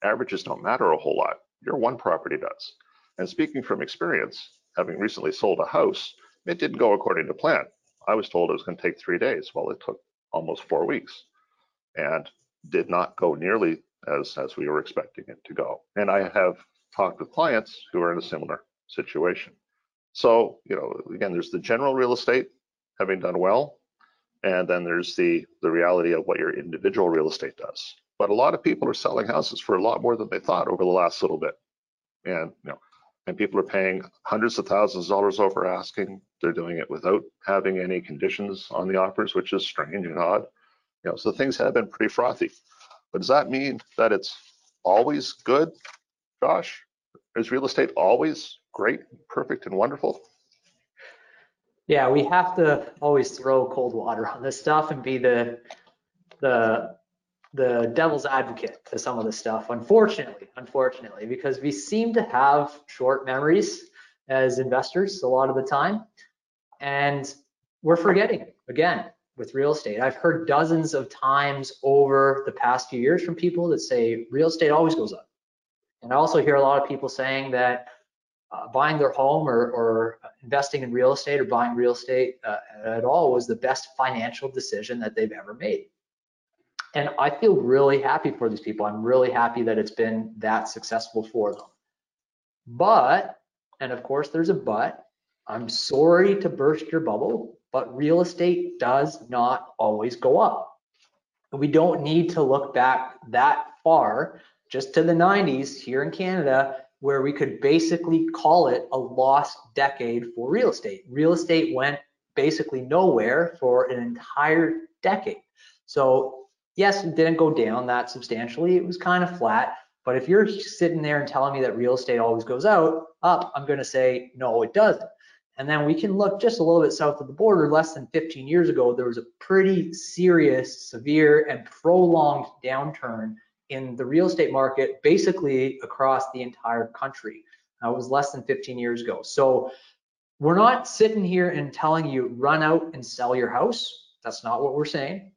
averages 0.02 0.42
don't 0.42 0.62
matter 0.62 0.92
a 0.92 0.96
whole 0.96 1.16
lot. 1.16 1.38
Your 1.64 1.76
one 1.76 1.96
property 1.96 2.36
does. 2.36 2.72
And 3.18 3.28
speaking 3.28 3.62
from 3.62 3.82
experience, 3.82 4.50
having 4.76 4.98
recently 4.98 5.32
sold 5.32 5.60
a 5.60 5.66
house, 5.66 6.14
it 6.46 6.58
didn't 6.58 6.78
go 6.78 6.92
according 6.92 7.26
to 7.26 7.34
plan. 7.34 7.64
I 8.08 8.14
was 8.14 8.28
told 8.28 8.50
it 8.50 8.54
was 8.54 8.62
going 8.62 8.76
to 8.76 8.82
take 8.82 8.98
three 8.98 9.18
days. 9.18 9.50
Well, 9.54 9.70
it 9.70 9.80
took 9.84 10.00
almost 10.32 10.64
four 10.64 10.86
weeks 10.86 11.24
and 11.96 12.28
did 12.68 12.88
not 12.88 13.16
go 13.16 13.34
nearly 13.34 13.82
as, 14.08 14.36
as 14.38 14.56
we 14.56 14.68
were 14.68 14.80
expecting 14.80 15.24
it 15.28 15.42
to 15.44 15.54
go. 15.54 15.82
And 15.96 16.10
I 16.10 16.28
have 16.30 16.56
talked 16.96 17.20
with 17.20 17.32
clients 17.32 17.78
who 17.92 18.00
are 18.00 18.12
in 18.12 18.18
a 18.18 18.22
similar 18.22 18.62
situation. 18.88 19.52
So, 20.12 20.58
you 20.64 20.76
know, 20.76 21.14
again, 21.14 21.32
there's 21.32 21.50
the 21.50 21.58
general 21.58 21.94
real 21.94 22.12
estate 22.12 22.48
having 22.98 23.20
done 23.20 23.38
well, 23.38 23.78
and 24.42 24.66
then 24.66 24.84
there's 24.84 25.14
the 25.14 25.46
the 25.62 25.70
reality 25.70 26.12
of 26.12 26.24
what 26.26 26.38
your 26.38 26.52
individual 26.58 27.08
real 27.08 27.28
estate 27.28 27.56
does. 27.56 27.94
But 28.20 28.28
a 28.28 28.34
lot 28.34 28.52
of 28.52 28.62
people 28.62 28.86
are 28.86 28.92
selling 28.92 29.26
houses 29.26 29.60
for 29.60 29.76
a 29.76 29.82
lot 29.82 30.02
more 30.02 30.14
than 30.14 30.28
they 30.30 30.40
thought 30.40 30.68
over 30.68 30.84
the 30.84 30.90
last 30.90 31.22
little 31.22 31.38
bit. 31.38 31.54
And 32.26 32.52
you 32.62 32.70
know, 32.70 32.78
and 33.26 33.34
people 33.34 33.58
are 33.58 33.62
paying 33.62 34.02
hundreds 34.24 34.58
of 34.58 34.68
thousands 34.68 35.06
of 35.06 35.08
dollars 35.08 35.40
over 35.40 35.66
asking. 35.66 36.20
They're 36.42 36.52
doing 36.52 36.76
it 36.76 36.90
without 36.90 37.22
having 37.46 37.78
any 37.78 38.02
conditions 38.02 38.66
on 38.72 38.88
the 38.88 39.00
offers, 39.00 39.34
which 39.34 39.54
is 39.54 39.66
strange 39.66 40.04
and 40.04 40.18
odd. 40.18 40.42
You 41.02 41.12
know, 41.12 41.16
so 41.16 41.32
things 41.32 41.56
have 41.56 41.72
been 41.72 41.88
pretty 41.88 42.12
frothy. 42.12 42.50
But 43.10 43.20
does 43.22 43.28
that 43.28 43.48
mean 43.48 43.80
that 43.96 44.12
it's 44.12 44.36
always 44.84 45.32
good, 45.32 45.70
Josh? 46.44 46.78
Is 47.36 47.50
real 47.50 47.64
estate 47.64 47.90
always 47.96 48.58
great, 48.74 49.00
perfect, 49.30 49.64
and 49.64 49.74
wonderful? 49.74 50.20
Yeah, 51.86 52.10
we 52.10 52.24
have 52.24 52.54
to 52.56 52.86
always 53.00 53.38
throw 53.38 53.66
cold 53.68 53.94
water 53.94 54.28
on 54.28 54.42
this 54.42 54.60
stuff 54.60 54.90
and 54.90 55.02
be 55.02 55.16
the 55.16 55.60
the 56.40 56.99
the 57.52 57.90
devil's 57.94 58.26
advocate 58.26 58.78
to 58.86 58.98
some 58.98 59.18
of 59.18 59.24
this 59.24 59.38
stuff, 59.38 59.70
unfortunately, 59.70 60.48
unfortunately, 60.56 61.26
because 61.26 61.60
we 61.60 61.72
seem 61.72 62.14
to 62.14 62.22
have 62.22 62.80
short 62.86 63.26
memories 63.26 63.90
as 64.28 64.58
investors 64.58 65.22
a 65.22 65.28
lot 65.28 65.50
of 65.50 65.56
the 65.56 65.62
time. 65.62 66.04
And 66.80 67.32
we're 67.82 67.96
forgetting 67.96 68.46
again 68.68 69.06
with 69.36 69.54
real 69.54 69.72
estate. 69.72 70.00
I've 70.00 70.14
heard 70.14 70.46
dozens 70.46 70.94
of 70.94 71.08
times 71.08 71.72
over 71.82 72.42
the 72.46 72.52
past 72.52 72.88
few 72.88 73.00
years 73.00 73.24
from 73.24 73.34
people 73.34 73.68
that 73.68 73.80
say 73.80 74.26
real 74.30 74.48
estate 74.48 74.70
always 74.70 74.94
goes 74.94 75.12
up. 75.12 75.28
And 76.02 76.12
I 76.12 76.16
also 76.16 76.42
hear 76.42 76.54
a 76.54 76.62
lot 76.62 76.80
of 76.80 76.88
people 76.88 77.08
saying 77.08 77.50
that 77.52 77.88
uh, 78.52 78.68
buying 78.68 78.98
their 78.98 79.12
home 79.12 79.48
or, 79.48 79.70
or, 79.70 80.18
investing 80.42 80.82
in 80.82 80.90
real 80.90 81.12
estate 81.12 81.38
or 81.38 81.44
buying 81.44 81.76
real 81.76 81.92
estate 81.92 82.36
uh, 82.44 82.56
at 82.84 83.04
all 83.04 83.30
was 83.30 83.46
the 83.46 83.54
best 83.54 83.88
financial 83.94 84.50
decision 84.50 84.98
that 84.98 85.14
they've 85.14 85.32
ever 85.32 85.52
made. 85.52 85.84
And 86.94 87.10
I 87.18 87.30
feel 87.30 87.56
really 87.56 88.02
happy 88.02 88.32
for 88.32 88.48
these 88.48 88.60
people. 88.60 88.86
I'm 88.86 89.02
really 89.02 89.30
happy 89.30 89.62
that 89.62 89.78
it's 89.78 89.92
been 89.92 90.34
that 90.38 90.68
successful 90.68 91.22
for 91.22 91.52
them. 91.54 91.66
But, 92.66 93.38
and 93.80 93.92
of 93.92 94.02
course 94.02 94.28
there's 94.30 94.48
a 94.48 94.54
but, 94.54 95.06
I'm 95.46 95.68
sorry 95.68 96.40
to 96.40 96.48
burst 96.48 96.86
your 96.92 97.00
bubble, 97.00 97.58
but 97.72 97.96
real 97.96 98.20
estate 98.20 98.78
does 98.78 99.28
not 99.28 99.74
always 99.78 100.16
go 100.16 100.38
up. 100.40 100.78
We 101.52 101.68
don't 101.68 102.02
need 102.02 102.30
to 102.30 102.42
look 102.42 102.74
back 102.74 103.16
that 103.30 103.66
far, 103.82 104.40
just 104.70 104.94
to 104.94 105.02
the 105.02 105.12
90s 105.12 105.80
here 105.80 106.02
in 106.02 106.10
Canada, 106.12 106.76
where 107.00 107.22
we 107.22 107.32
could 107.32 107.60
basically 107.60 108.28
call 108.28 108.68
it 108.68 108.86
a 108.92 108.98
lost 108.98 109.58
decade 109.74 110.26
for 110.34 110.50
real 110.50 110.70
estate. 110.70 111.02
Real 111.08 111.32
estate 111.32 111.74
went 111.74 111.98
basically 112.36 112.82
nowhere 112.82 113.56
for 113.58 113.90
an 113.90 114.00
entire 114.00 114.82
decade. 115.02 115.38
So 115.86 116.39
yes, 116.80 117.04
it 117.04 117.14
didn't 117.14 117.36
go 117.36 117.52
down 117.52 117.86
that 117.86 118.08
substantially. 118.08 118.76
It 118.76 118.86
was 118.86 118.96
kind 118.96 119.22
of 119.22 119.36
flat. 119.36 119.74
But 120.06 120.16
if 120.16 120.30
you're 120.30 120.48
sitting 120.48 121.02
there 121.02 121.20
and 121.20 121.28
telling 121.28 121.52
me 121.52 121.60
that 121.60 121.76
real 121.76 121.94
estate 121.94 122.18
always 122.18 122.42
goes 122.42 122.64
out 122.64 123.04
up, 123.22 123.52
I'm 123.54 123.66
going 123.66 123.78
to 123.78 123.84
say 123.84 124.32
no, 124.34 124.62
it 124.62 124.72
doesn't. 124.72 125.08
And 125.58 125.68
then 125.68 125.84
we 125.84 125.92
can 125.92 126.16
look 126.16 126.40
just 126.40 126.58
a 126.58 126.62
little 126.62 126.80
bit 126.80 126.92
south 126.92 127.20
of 127.20 127.26
the 127.26 127.34
border. 127.34 127.68
Less 127.68 127.92
than 127.92 128.08
15 128.14 128.48
years 128.48 128.70
ago, 128.70 128.94
there 128.94 129.04
was 129.04 129.18
a 129.18 129.24
pretty 129.40 129.92
serious, 129.92 130.88
severe, 130.88 131.46
and 131.50 131.66
prolonged 131.66 132.46
downturn 132.64 133.34
in 133.68 133.94
the 133.94 134.06
real 134.06 134.26
estate 134.26 134.50
market, 134.50 135.02
basically 135.02 135.78
across 135.82 136.30
the 136.32 136.40
entire 136.40 136.86
country. 136.86 137.44
That 137.82 137.94
was 137.94 138.08
less 138.08 138.32
than 138.32 138.42
15 138.44 138.78
years 138.78 139.02
ago. 139.02 139.20
So 139.22 139.70
we're 140.38 140.56
not 140.56 140.88
sitting 140.88 141.26
here 141.26 141.50
and 141.50 141.74
telling 141.74 142.08
you 142.08 142.28
run 142.38 142.62
out 142.62 142.90
and 142.94 143.04
sell 143.04 143.36
your 143.36 143.50
house. 143.50 144.06
That's 144.24 144.42
not 144.42 144.62
what 144.62 144.74
we're 144.74 144.86
saying. 144.86 145.30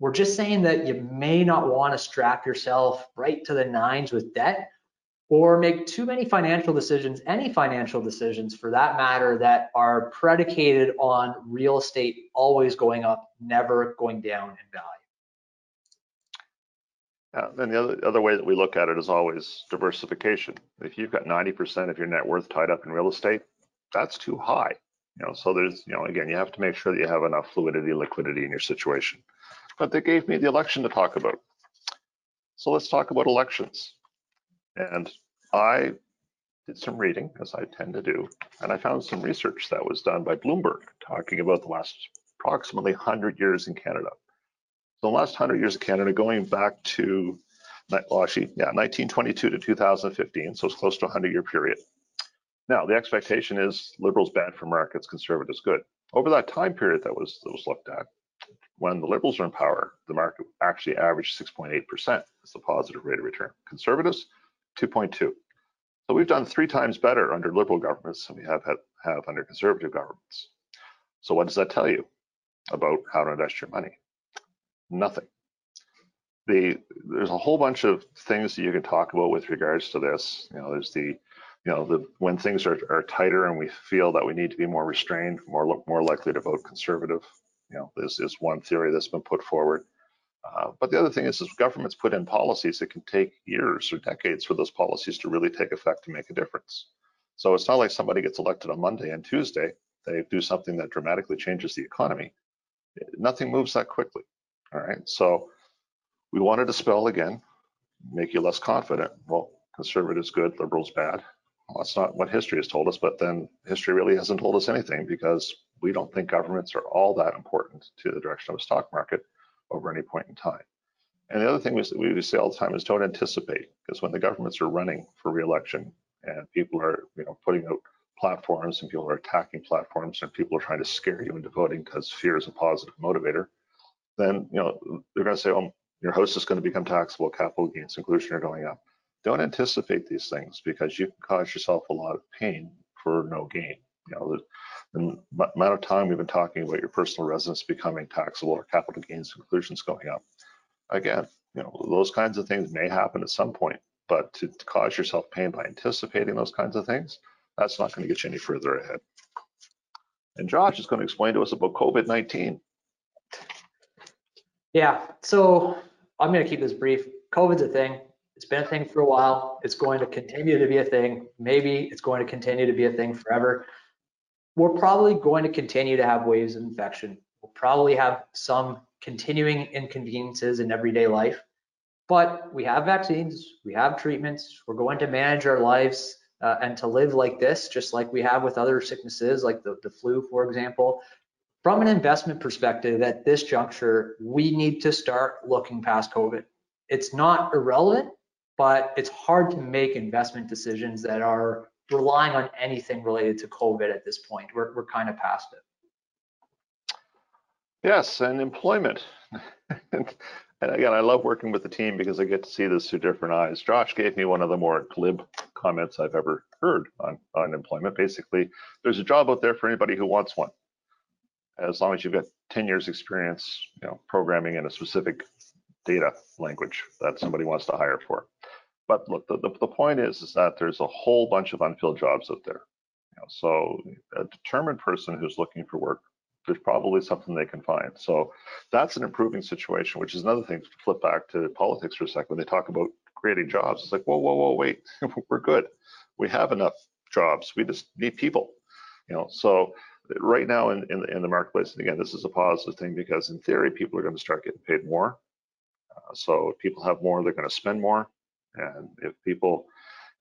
We're 0.00 0.12
just 0.12 0.36
saying 0.36 0.62
that 0.62 0.86
you 0.86 0.94
may 1.10 1.42
not 1.42 1.68
want 1.68 1.92
to 1.92 1.98
strap 1.98 2.46
yourself 2.46 3.08
right 3.16 3.44
to 3.44 3.54
the 3.54 3.64
nines 3.64 4.12
with 4.12 4.32
debt 4.32 4.70
or 5.28 5.58
make 5.58 5.86
too 5.86 6.06
many 6.06 6.24
financial 6.24 6.72
decisions, 6.72 7.20
any 7.26 7.52
financial 7.52 8.00
decisions 8.00 8.54
for 8.54 8.70
that 8.70 8.96
matter, 8.96 9.36
that 9.38 9.70
are 9.74 10.10
predicated 10.10 10.94
on 11.00 11.34
real 11.46 11.78
estate 11.78 12.30
always 12.32 12.76
going 12.76 13.04
up, 13.04 13.32
never 13.40 13.94
going 13.98 14.20
down 14.20 14.50
in 14.50 14.56
value. 14.72 14.84
Yeah, 17.34 17.62
and 17.62 17.72
the 17.72 17.82
other, 17.82 18.06
other 18.06 18.20
way 18.22 18.36
that 18.36 18.46
we 18.46 18.54
look 18.54 18.76
at 18.76 18.88
it 18.88 18.96
is 18.96 19.10
always 19.10 19.64
diversification. 19.68 20.54
If 20.80 20.96
you've 20.96 21.10
got 21.10 21.24
90% 21.24 21.90
of 21.90 21.98
your 21.98 22.06
net 22.06 22.26
worth 22.26 22.48
tied 22.48 22.70
up 22.70 22.86
in 22.86 22.92
real 22.92 23.08
estate, 23.08 23.42
that's 23.92 24.16
too 24.16 24.38
high. 24.38 24.72
You 25.18 25.26
know, 25.26 25.34
so 25.34 25.52
there's, 25.52 25.82
you 25.86 25.92
know, 25.92 26.04
again, 26.06 26.28
you 26.28 26.36
have 26.36 26.52
to 26.52 26.60
make 26.60 26.76
sure 26.76 26.94
that 26.94 27.00
you 27.00 27.08
have 27.08 27.24
enough 27.24 27.50
fluidity, 27.52 27.92
liquidity 27.92 28.44
in 28.44 28.50
your 28.50 28.60
situation 28.60 29.20
but 29.78 29.92
they 29.92 30.00
gave 30.00 30.28
me 30.28 30.36
the 30.36 30.48
election 30.48 30.82
to 30.82 30.88
talk 30.88 31.16
about. 31.16 31.40
So 32.56 32.70
let's 32.70 32.88
talk 32.88 33.10
about 33.10 33.26
elections. 33.26 33.94
And 34.76 35.10
I 35.52 35.92
did 36.66 36.76
some 36.76 36.98
reading, 36.98 37.30
as 37.40 37.54
I 37.54 37.64
tend 37.64 37.94
to 37.94 38.02
do, 38.02 38.28
and 38.60 38.72
I 38.72 38.76
found 38.76 39.02
some 39.02 39.22
research 39.22 39.68
that 39.70 39.84
was 39.84 40.02
done 40.02 40.24
by 40.24 40.36
Bloomberg 40.36 40.82
talking 41.00 41.40
about 41.40 41.62
the 41.62 41.68
last 41.68 41.96
approximately 42.38 42.92
100 42.92 43.38
years 43.38 43.68
in 43.68 43.74
Canada. 43.74 44.10
So 45.00 45.08
the 45.08 45.16
last 45.16 45.38
100 45.38 45.60
years 45.60 45.76
of 45.76 45.80
Canada, 45.80 46.12
going 46.12 46.44
back 46.44 46.82
to, 46.82 47.38
well, 47.90 48.22
actually, 48.22 48.50
yeah, 48.56 48.72
1922 48.72 49.50
to 49.50 49.58
2015, 49.58 50.54
so 50.54 50.66
it's 50.66 50.76
close 50.76 50.98
to 50.98 51.06
a 51.06 51.08
100 51.08 51.32
year 51.32 51.42
period. 51.42 51.78
Now, 52.68 52.84
the 52.84 52.94
expectation 52.94 53.58
is 53.58 53.94
liberals 53.98 54.30
bad 54.30 54.54
for 54.54 54.66
markets, 54.66 55.06
conservatives 55.06 55.60
good. 55.60 55.80
Over 56.12 56.28
that 56.30 56.48
time 56.48 56.74
period 56.74 57.02
that 57.04 57.16
was, 57.16 57.40
that 57.44 57.52
was 57.52 57.64
looked 57.66 57.88
at, 57.88 58.06
when 58.78 59.00
the 59.00 59.06
Liberals 59.06 59.40
are 59.40 59.44
in 59.44 59.50
power, 59.50 59.94
the 60.06 60.14
market 60.14 60.46
actually 60.62 60.96
averaged 60.96 61.40
6.8% 61.40 61.82
as 62.44 62.52
the 62.52 62.58
positive 62.60 63.04
rate 63.04 63.18
of 63.18 63.24
return. 63.24 63.50
Conservatives, 63.68 64.26
2.2. 64.78 65.18
So 65.18 66.14
we've 66.14 66.26
done 66.26 66.46
three 66.46 66.66
times 66.66 66.96
better 66.96 67.34
under 67.34 67.52
Liberal 67.52 67.78
governments 67.78 68.26
than 68.26 68.36
we 68.36 68.44
have 68.44 68.64
had, 68.64 68.76
have 69.04 69.24
under 69.28 69.44
Conservative 69.44 69.92
governments. 69.92 70.48
So 71.20 71.34
what 71.34 71.46
does 71.46 71.56
that 71.56 71.70
tell 71.70 71.88
you 71.88 72.06
about 72.70 72.98
how 73.12 73.24
to 73.24 73.32
invest 73.32 73.60
your 73.60 73.70
money? 73.70 73.98
Nothing. 74.90 75.26
The, 76.46 76.78
there's 77.04 77.30
a 77.30 77.36
whole 77.36 77.58
bunch 77.58 77.84
of 77.84 78.06
things 78.16 78.56
that 78.56 78.62
you 78.62 78.72
can 78.72 78.82
talk 78.82 79.12
about 79.12 79.30
with 79.30 79.50
regards 79.50 79.90
to 79.90 79.98
this. 79.98 80.48
You 80.52 80.60
know, 80.60 80.70
there's 80.70 80.92
the, 80.92 81.02
you 81.02 81.18
know, 81.66 81.84
the 81.84 82.06
when 82.18 82.38
things 82.38 82.64
are, 82.64 82.78
are 82.88 83.02
tighter 83.02 83.46
and 83.46 83.58
we 83.58 83.68
feel 83.68 84.12
that 84.12 84.24
we 84.24 84.32
need 84.32 84.50
to 84.52 84.56
be 84.56 84.64
more 84.64 84.86
restrained, 84.86 85.40
more 85.46 85.82
more 85.86 86.02
likely 86.02 86.32
to 86.32 86.40
vote 86.40 86.64
conservative. 86.64 87.22
You 87.70 87.78
know, 87.78 87.92
this 87.96 88.20
is 88.20 88.36
one 88.40 88.60
theory 88.60 88.92
that's 88.92 89.08
been 89.08 89.22
put 89.22 89.42
forward. 89.42 89.84
Uh, 90.44 90.70
but 90.80 90.90
the 90.90 90.98
other 90.98 91.10
thing 91.10 91.26
is, 91.26 91.40
is 91.40 91.52
governments 91.58 91.94
put 91.94 92.14
in 92.14 92.24
policies 92.24 92.78
that 92.78 92.90
can 92.90 93.02
take 93.02 93.34
years 93.44 93.92
or 93.92 93.98
decades 93.98 94.44
for 94.44 94.54
those 94.54 94.70
policies 94.70 95.18
to 95.18 95.28
really 95.28 95.50
take 95.50 95.72
effect 95.72 96.06
and 96.06 96.16
make 96.16 96.30
a 96.30 96.34
difference. 96.34 96.86
So 97.36 97.54
it's 97.54 97.68
not 97.68 97.78
like 97.78 97.90
somebody 97.90 98.22
gets 98.22 98.38
elected 98.38 98.70
on 98.70 98.80
Monday 98.80 99.10
and 99.10 99.24
Tuesday, 99.24 99.72
they 100.06 100.22
do 100.30 100.40
something 100.40 100.76
that 100.78 100.90
dramatically 100.90 101.36
changes 101.36 101.74
the 101.74 101.82
economy. 101.82 102.32
Nothing 103.18 103.50
moves 103.50 103.74
that 103.74 103.88
quickly. 103.88 104.22
All 104.72 104.80
right. 104.80 105.06
So 105.06 105.50
we 106.32 106.40
wanted 106.40 106.66
to 106.66 106.72
spell 106.72 107.06
again, 107.06 107.42
make 108.10 108.34
you 108.34 108.40
less 108.40 108.58
confident. 108.58 109.12
Well, 109.26 109.50
conservatives 109.74 110.30
good, 110.30 110.58
liberals 110.58 110.90
bad. 110.90 111.22
Well, 111.68 111.78
that's 111.78 111.96
not 111.96 112.16
what 112.16 112.30
history 112.30 112.58
has 112.58 112.68
told 112.68 112.88
us, 112.88 112.98
but 112.98 113.18
then 113.18 113.48
history 113.66 113.94
really 113.94 114.16
hasn't 114.16 114.40
told 114.40 114.56
us 114.56 114.68
anything 114.68 115.06
because 115.06 115.54
we 115.80 115.92
don't 115.92 116.12
think 116.12 116.30
governments 116.30 116.74
are 116.74 116.82
all 116.82 117.14
that 117.14 117.34
important 117.34 117.86
to 118.02 118.10
the 118.10 118.20
direction 118.20 118.54
of 118.54 118.60
a 118.60 118.62
stock 118.62 118.88
market 118.92 119.20
over 119.70 119.90
any 119.92 120.02
point 120.02 120.26
in 120.28 120.34
time. 120.34 120.62
And 121.30 121.42
the 121.42 121.48
other 121.48 121.58
thing 121.58 121.74
we, 121.74 122.12
we 122.14 122.22
say 122.22 122.38
all 122.38 122.50
the 122.50 122.56
time 122.56 122.74
is 122.74 122.84
don't 122.84 123.02
anticipate, 123.02 123.68
because 123.86 124.00
when 124.00 124.12
the 124.12 124.18
governments 124.18 124.60
are 124.60 124.68
running 124.68 125.06
for 125.22 125.30
reelection 125.30 125.92
and 126.24 126.50
people 126.52 126.80
are, 126.80 127.04
you 127.16 127.24
know, 127.24 127.38
putting 127.44 127.66
out 127.66 127.78
platforms 128.18 128.80
and 128.80 128.90
people 128.90 129.08
are 129.08 129.14
attacking 129.14 129.62
platforms 129.62 130.20
and 130.22 130.32
people 130.32 130.56
are 130.56 130.60
trying 130.60 130.78
to 130.78 130.84
scare 130.84 131.22
you 131.22 131.36
into 131.36 131.48
voting 131.50 131.82
because 131.82 132.10
fear 132.10 132.36
is 132.36 132.48
a 132.48 132.52
positive 132.52 132.94
motivator, 133.00 133.46
then 134.16 134.48
you 134.50 134.58
know 134.58 134.78
they're 135.14 135.24
going 135.24 135.36
to 135.36 135.40
say, 135.40 135.50
"Oh, 135.50 135.72
your 136.02 136.12
house 136.12 136.36
is 136.36 136.44
going 136.44 136.60
to 136.60 136.68
become 136.68 136.84
taxable, 136.84 137.30
capital 137.30 137.68
gains 137.68 137.96
inclusion 137.96 138.34
are 138.34 138.40
going 138.40 138.64
up." 138.64 138.82
Don't 139.24 139.40
anticipate 139.40 140.06
these 140.06 140.28
things 140.28 140.62
because 140.64 140.98
you 140.98 141.06
can 141.06 141.16
cause 141.22 141.54
yourself 141.54 141.84
a 141.90 141.94
lot 141.94 142.14
of 142.14 142.22
pain 142.38 142.70
for 143.02 143.28
no 143.30 143.46
gain. 143.46 143.76
You 144.08 144.16
know, 144.16 144.38
the, 144.94 145.18
amount 145.54 145.74
of 145.74 145.80
time 145.80 146.08
we've 146.08 146.18
been 146.18 146.26
talking 146.26 146.62
about 146.62 146.80
your 146.80 146.88
personal 146.88 147.28
residence 147.28 147.62
becoming 147.62 148.06
taxable 148.06 148.52
or 148.52 148.64
capital 148.64 149.02
gains 149.02 149.34
inclusions 149.36 149.82
going 149.82 150.08
up. 150.08 150.22
Again, 150.90 151.26
you 151.54 151.62
know, 151.62 151.86
those 151.90 152.10
kinds 152.10 152.38
of 152.38 152.46
things 152.46 152.72
may 152.72 152.88
happen 152.88 153.22
at 153.22 153.30
some 153.30 153.52
point, 153.52 153.78
but 154.08 154.32
to, 154.34 154.48
to 154.48 154.64
cause 154.64 154.96
yourself 154.96 155.30
pain 155.30 155.50
by 155.50 155.64
anticipating 155.64 156.34
those 156.34 156.52
kinds 156.52 156.76
of 156.76 156.86
things, 156.86 157.18
that's 157.56 157.78
not 157.78 157.92
going 157.92 158.06
to 158.06 158.12
get 158.12 158.22
you 158.22 158.30
any 158.30 158.38
further 158.38 158.76
ahead. 158.76 159.00
And 160.36 160.48
Josh 160.48 160.78
is 160.78 160.86
going 160.86 161.00
to 161.00 161.04
explain 161.04 161.34
to 161.34 161.42
us 161.42 161.52
about 161.52 161.74
COVID-19. 161.74 162.60
Yeah, 164.72 165.00
so 165.22 165.78
I'm 166.20 166.32
going 166.32 166.44
to 166.44 166.48
keep 166.48 166.60
this 166.60 166.72
brief. 166.72 167.06
COVID's 167.32 167.62
a 167.62 167.68
thing. 167.68 168.00
It's 168.36 168.44
been 168.44 168.62
a 168.62 168.66
thing 168.66 168.84
for 168.84 169.00
a 169.00 169.04
while. 169.04 169.58
It's 169.64 169.74
going 169.74 169.98
to 169.98 170.06
continue 170.06 170.58
to 170.58 170.66
be 170.68 170.76
a 170.76 170.84
thing. 170.84 171.26
Maybe 171.40 171.88
it's 171.90 172.00
going 172.00 172.24
to 172.24 172.30
continue 172.30 172.66
to 172.66 172.72
be 172.72 172.84
a 172.84 172.92
thing 172.92 173.12
forever. 173.12 173.66
We're 174.58 174.70
probably 174.70 175.14
going 175.14 175.44
to 175.44 175.48
continue 175.50 175.96
to 175.96 176.04
have 176.04 176.26
waves 176.26 176.56
of 176.56 176.64
infection. 176.64 177.16
We'll 177.40 177.52
probably 177.54 177.94
have 177.94 178.24
some 178.32 178.80
continuing 179.00 179.66
inconveniences 179.66 180.58
in 180.58 180.72
everyday 180.72 181.06
life, 181.06 181.40
but 182.08 182.52
we 182.52 182.64
have 182.64 182.84
vaccines, 182.84 183.46
we 183.64 183.72
have 183.74 183.96
treatments, 184.02 184.60
we're 184.66 184.74
going 184.74 184.98
to 184.98 185.06
manage 185.06 185.46
our 185.46 185.60
lives 185.60 186.16
uh, 186.40 186.56
and 186.60 186.76
to 186.78 186.88
live 186.88 187.14
like 187.14 187.38
this, 187.38 187.68
just 187.68 187.94
like 187.94 188.12
we 188.12 188.20
have 188.20 188.42
with 188.42 188.58
other 188.58 188.80
sicknesses 188.80 189.44
like 189.44 189.62
the, 189.62 189.76
the 189.84 189.90
flu, 189.90 190.26
for 190.28 190.44
example. 190.44 191.02
From 191.62 191.80
an 191.80 191.86
investment 191.86 192.40
perspective, 192.40 193.00
at 193.00 193.24
this 193.24 193.44
juncture, 193.44 194.16
we 194.20 194.50
need 194.56 194.80
to 194.80 194.90
start 194.90 195.36
looking 195.46 195.82
past 195.82 196.12
COVID. 196.12 196.42
It's 196.88 197.14
not 197.14 197.54
irrelevant, 197.54 198.08
but 198.56 198.92
it's 198.96 199.10
hard 199.10 199.52
to 199.52 199.58
make 199.58 199.92
investment 199.92 200.48
decisions 200.48 201.00
that 201.02 201.22
are 201.22 201.68
relying 201.90 202.34
on 202.34 202.50
anything 202.58 203.02
related 203.02 203.38
to 203.38 203.48
COVID 203.48 203.92
at 203.92 204.04
this 204.04 204.18
point. 204.18 204.48
We're, 204.54 204.74
we're 204.74 204.86
kind 204.86 205.08
of 205.08 205.16
past 205.16 205.48
it. 205.52 205.60
Yes, 207.84 208.20
and 208.20 208.40
employment. 208.40 209.04
and 209.92 210.14
again, 210.60 210.92
I 210.92 211.00
love 211.00 211.24
working 211.24 211.52
with 211.52 211.62
the 211.62 211.68
team 211.68 211.96
because 211.96 212.18
I 212.18 212.24
get 212.24 212.42
to 212.42 212.50
see 212.50 212.66
this 212.66 212.90
through 212.90 212.98
different 213.00 213.34
eyes. 213.34 213.62
Josh 213.62 213.94
gave 213.94 214.16
me 214.16 214.24
one 214.24 214.42
of 214.42 214.48
the 214.48 214.56
more 214.56 214.86
glib 214.94 215.24
comments 215.54 216.00
I've 216.00 216.14
ever 216.14 216.44
heard 216.60 216.88
on, 217.00 217.18
on 217.34 217.54
employment. 217.54 217.96
Basically, 217.96 218.50
there's 218.82 218.98
a 218.98 219.04
job 219.04 219.30
out 219.30 219.40
there 219.40 219.54
for 219.54 219.68
anybody 219.68 219.96
who 219.96 220.06
wants 220.06 220.36
one. 220.36 220.50
As 221.58 221.80
long 221.80 221.94
as 221.94 222.04
you've 222.04 222.12
got 222.12 222.24
10 222.50 222.66
years 222.66 222.88
experience, 222.88 223.58
you 223.80 223.88
know, 223.88 224.00
programming 224.08 224.56
in 224.56 224.66
a 224.66 224.70
specific 224.70 225.22
data 225.84 226.12
language 226.38 226.82
that 227.00 227.18
somebody 227.18 227.44
wants 227.44 227.66
to 227.66 227.72
hire 227.72 228.00
for. 228.06 228.26
But 228.88 229.08
look, 229.08 229.26
the, 229.28 229.38
the, 229.38 229.50
the 229.60 229.66
point 229.66 230.00
is, 230.00 230.22
is 230.22 230.32
that 230.32 230.58
there's 230.58 230.80
a 230.80 230.86
whole 230.86 231.28
bunch 231.28 231.52
of 231.52 231.60
unfilled 231.60 231.98
jobs 231.98 232.30
out 232.30 232.42
there. 232.44 232.62
You 233.14 233.22
know, 233.22 233.26
so 233.28 233.82
a 234.16 234.24
determined 234.24 234.78
person 234.78 235.18
who's 235.18 235.38
looking 235.38 235.64
for 235.66 235.78
work 235.78 236.00
there's 236.48 236.58
probably 236.58 237.00
something 237.00 237.34
they 237.34 237.44
can 237.44 237.60
find. 237.62 237.92
So 237.94 238.32
that's 238.72 238.96
an 238.96 239.04
improving 239.04 239.42
situation, 239.42 240.00
which 240.00 240.14
is 240.14 240.22
another 240.22 240.42
thing 240.42 240.60
to 240.60 240.68
flip 240.82 241.00
back 241.00 241.28
to 241.28 241.48
politics 241.50 241.96
for 241.96 242.04
a 242.04 242.08
second. 242.08 242.26
When 242.30 242.38
they 242.38 242.44
talk 242.44 242.68
about 242.68 242.88
creating 243.14 243.50
jobs, 243.50 243.82
it's 243.82 243.92
like, 243.92 244.04
whoa, 244.04 244.16
whoa, 244.16 244.34
whoa, 244.34 244.54
wait, 244.54 244.82
we're 245.28 245.40
good. 245.40 245.66
We 246.16 246.28
have 246.30 246.50
enough 246.50 246.72
jobs. 247.12 247.52
We 247.56 247.64
just 247.64 247.86
need 247.96 248.16
people. 248.16 248.54
You 249.08 249.16
know, 249.16 249.26
so 249.30 249.74
right 250.18 250.46
now 250.46 250.70
in, 250.70 250.84
in, 250.90 251.04
in 251.14 251.22
the 251.22 251.28
marketplace, 251.28 251.72
and 251.72 251.80
again, 251.82 251.98
this 251.98 252.14
is 252.14 252.24
a 252.24 252.30
positive 252.30 252.78
thing 252.78 252.94
because 252.94 253.30
in 253.30 253.38
theory, 253.40 253.70
people 253.70 253.98
are 253.98 254.02
going 254.02 254.16
to 254.16 254.20
start 254.20 254.44
getting 254.44 254.60
paid 254.66 254.86
more. 254.86 255.18
Uh, 255.94 256.14
so 256.14 256.50
if 256.50 256.58
people 256.58 256.82
have 256.82 257.02
more, 257.02 257.22
they're 257.22 257.32
going 257.32 257.48
to 257.48 257.54
spend 257.54 257.80
more. 257.80 258.08
And 258.58 258.88
if 259.02 259.12
people, 259.24 259.66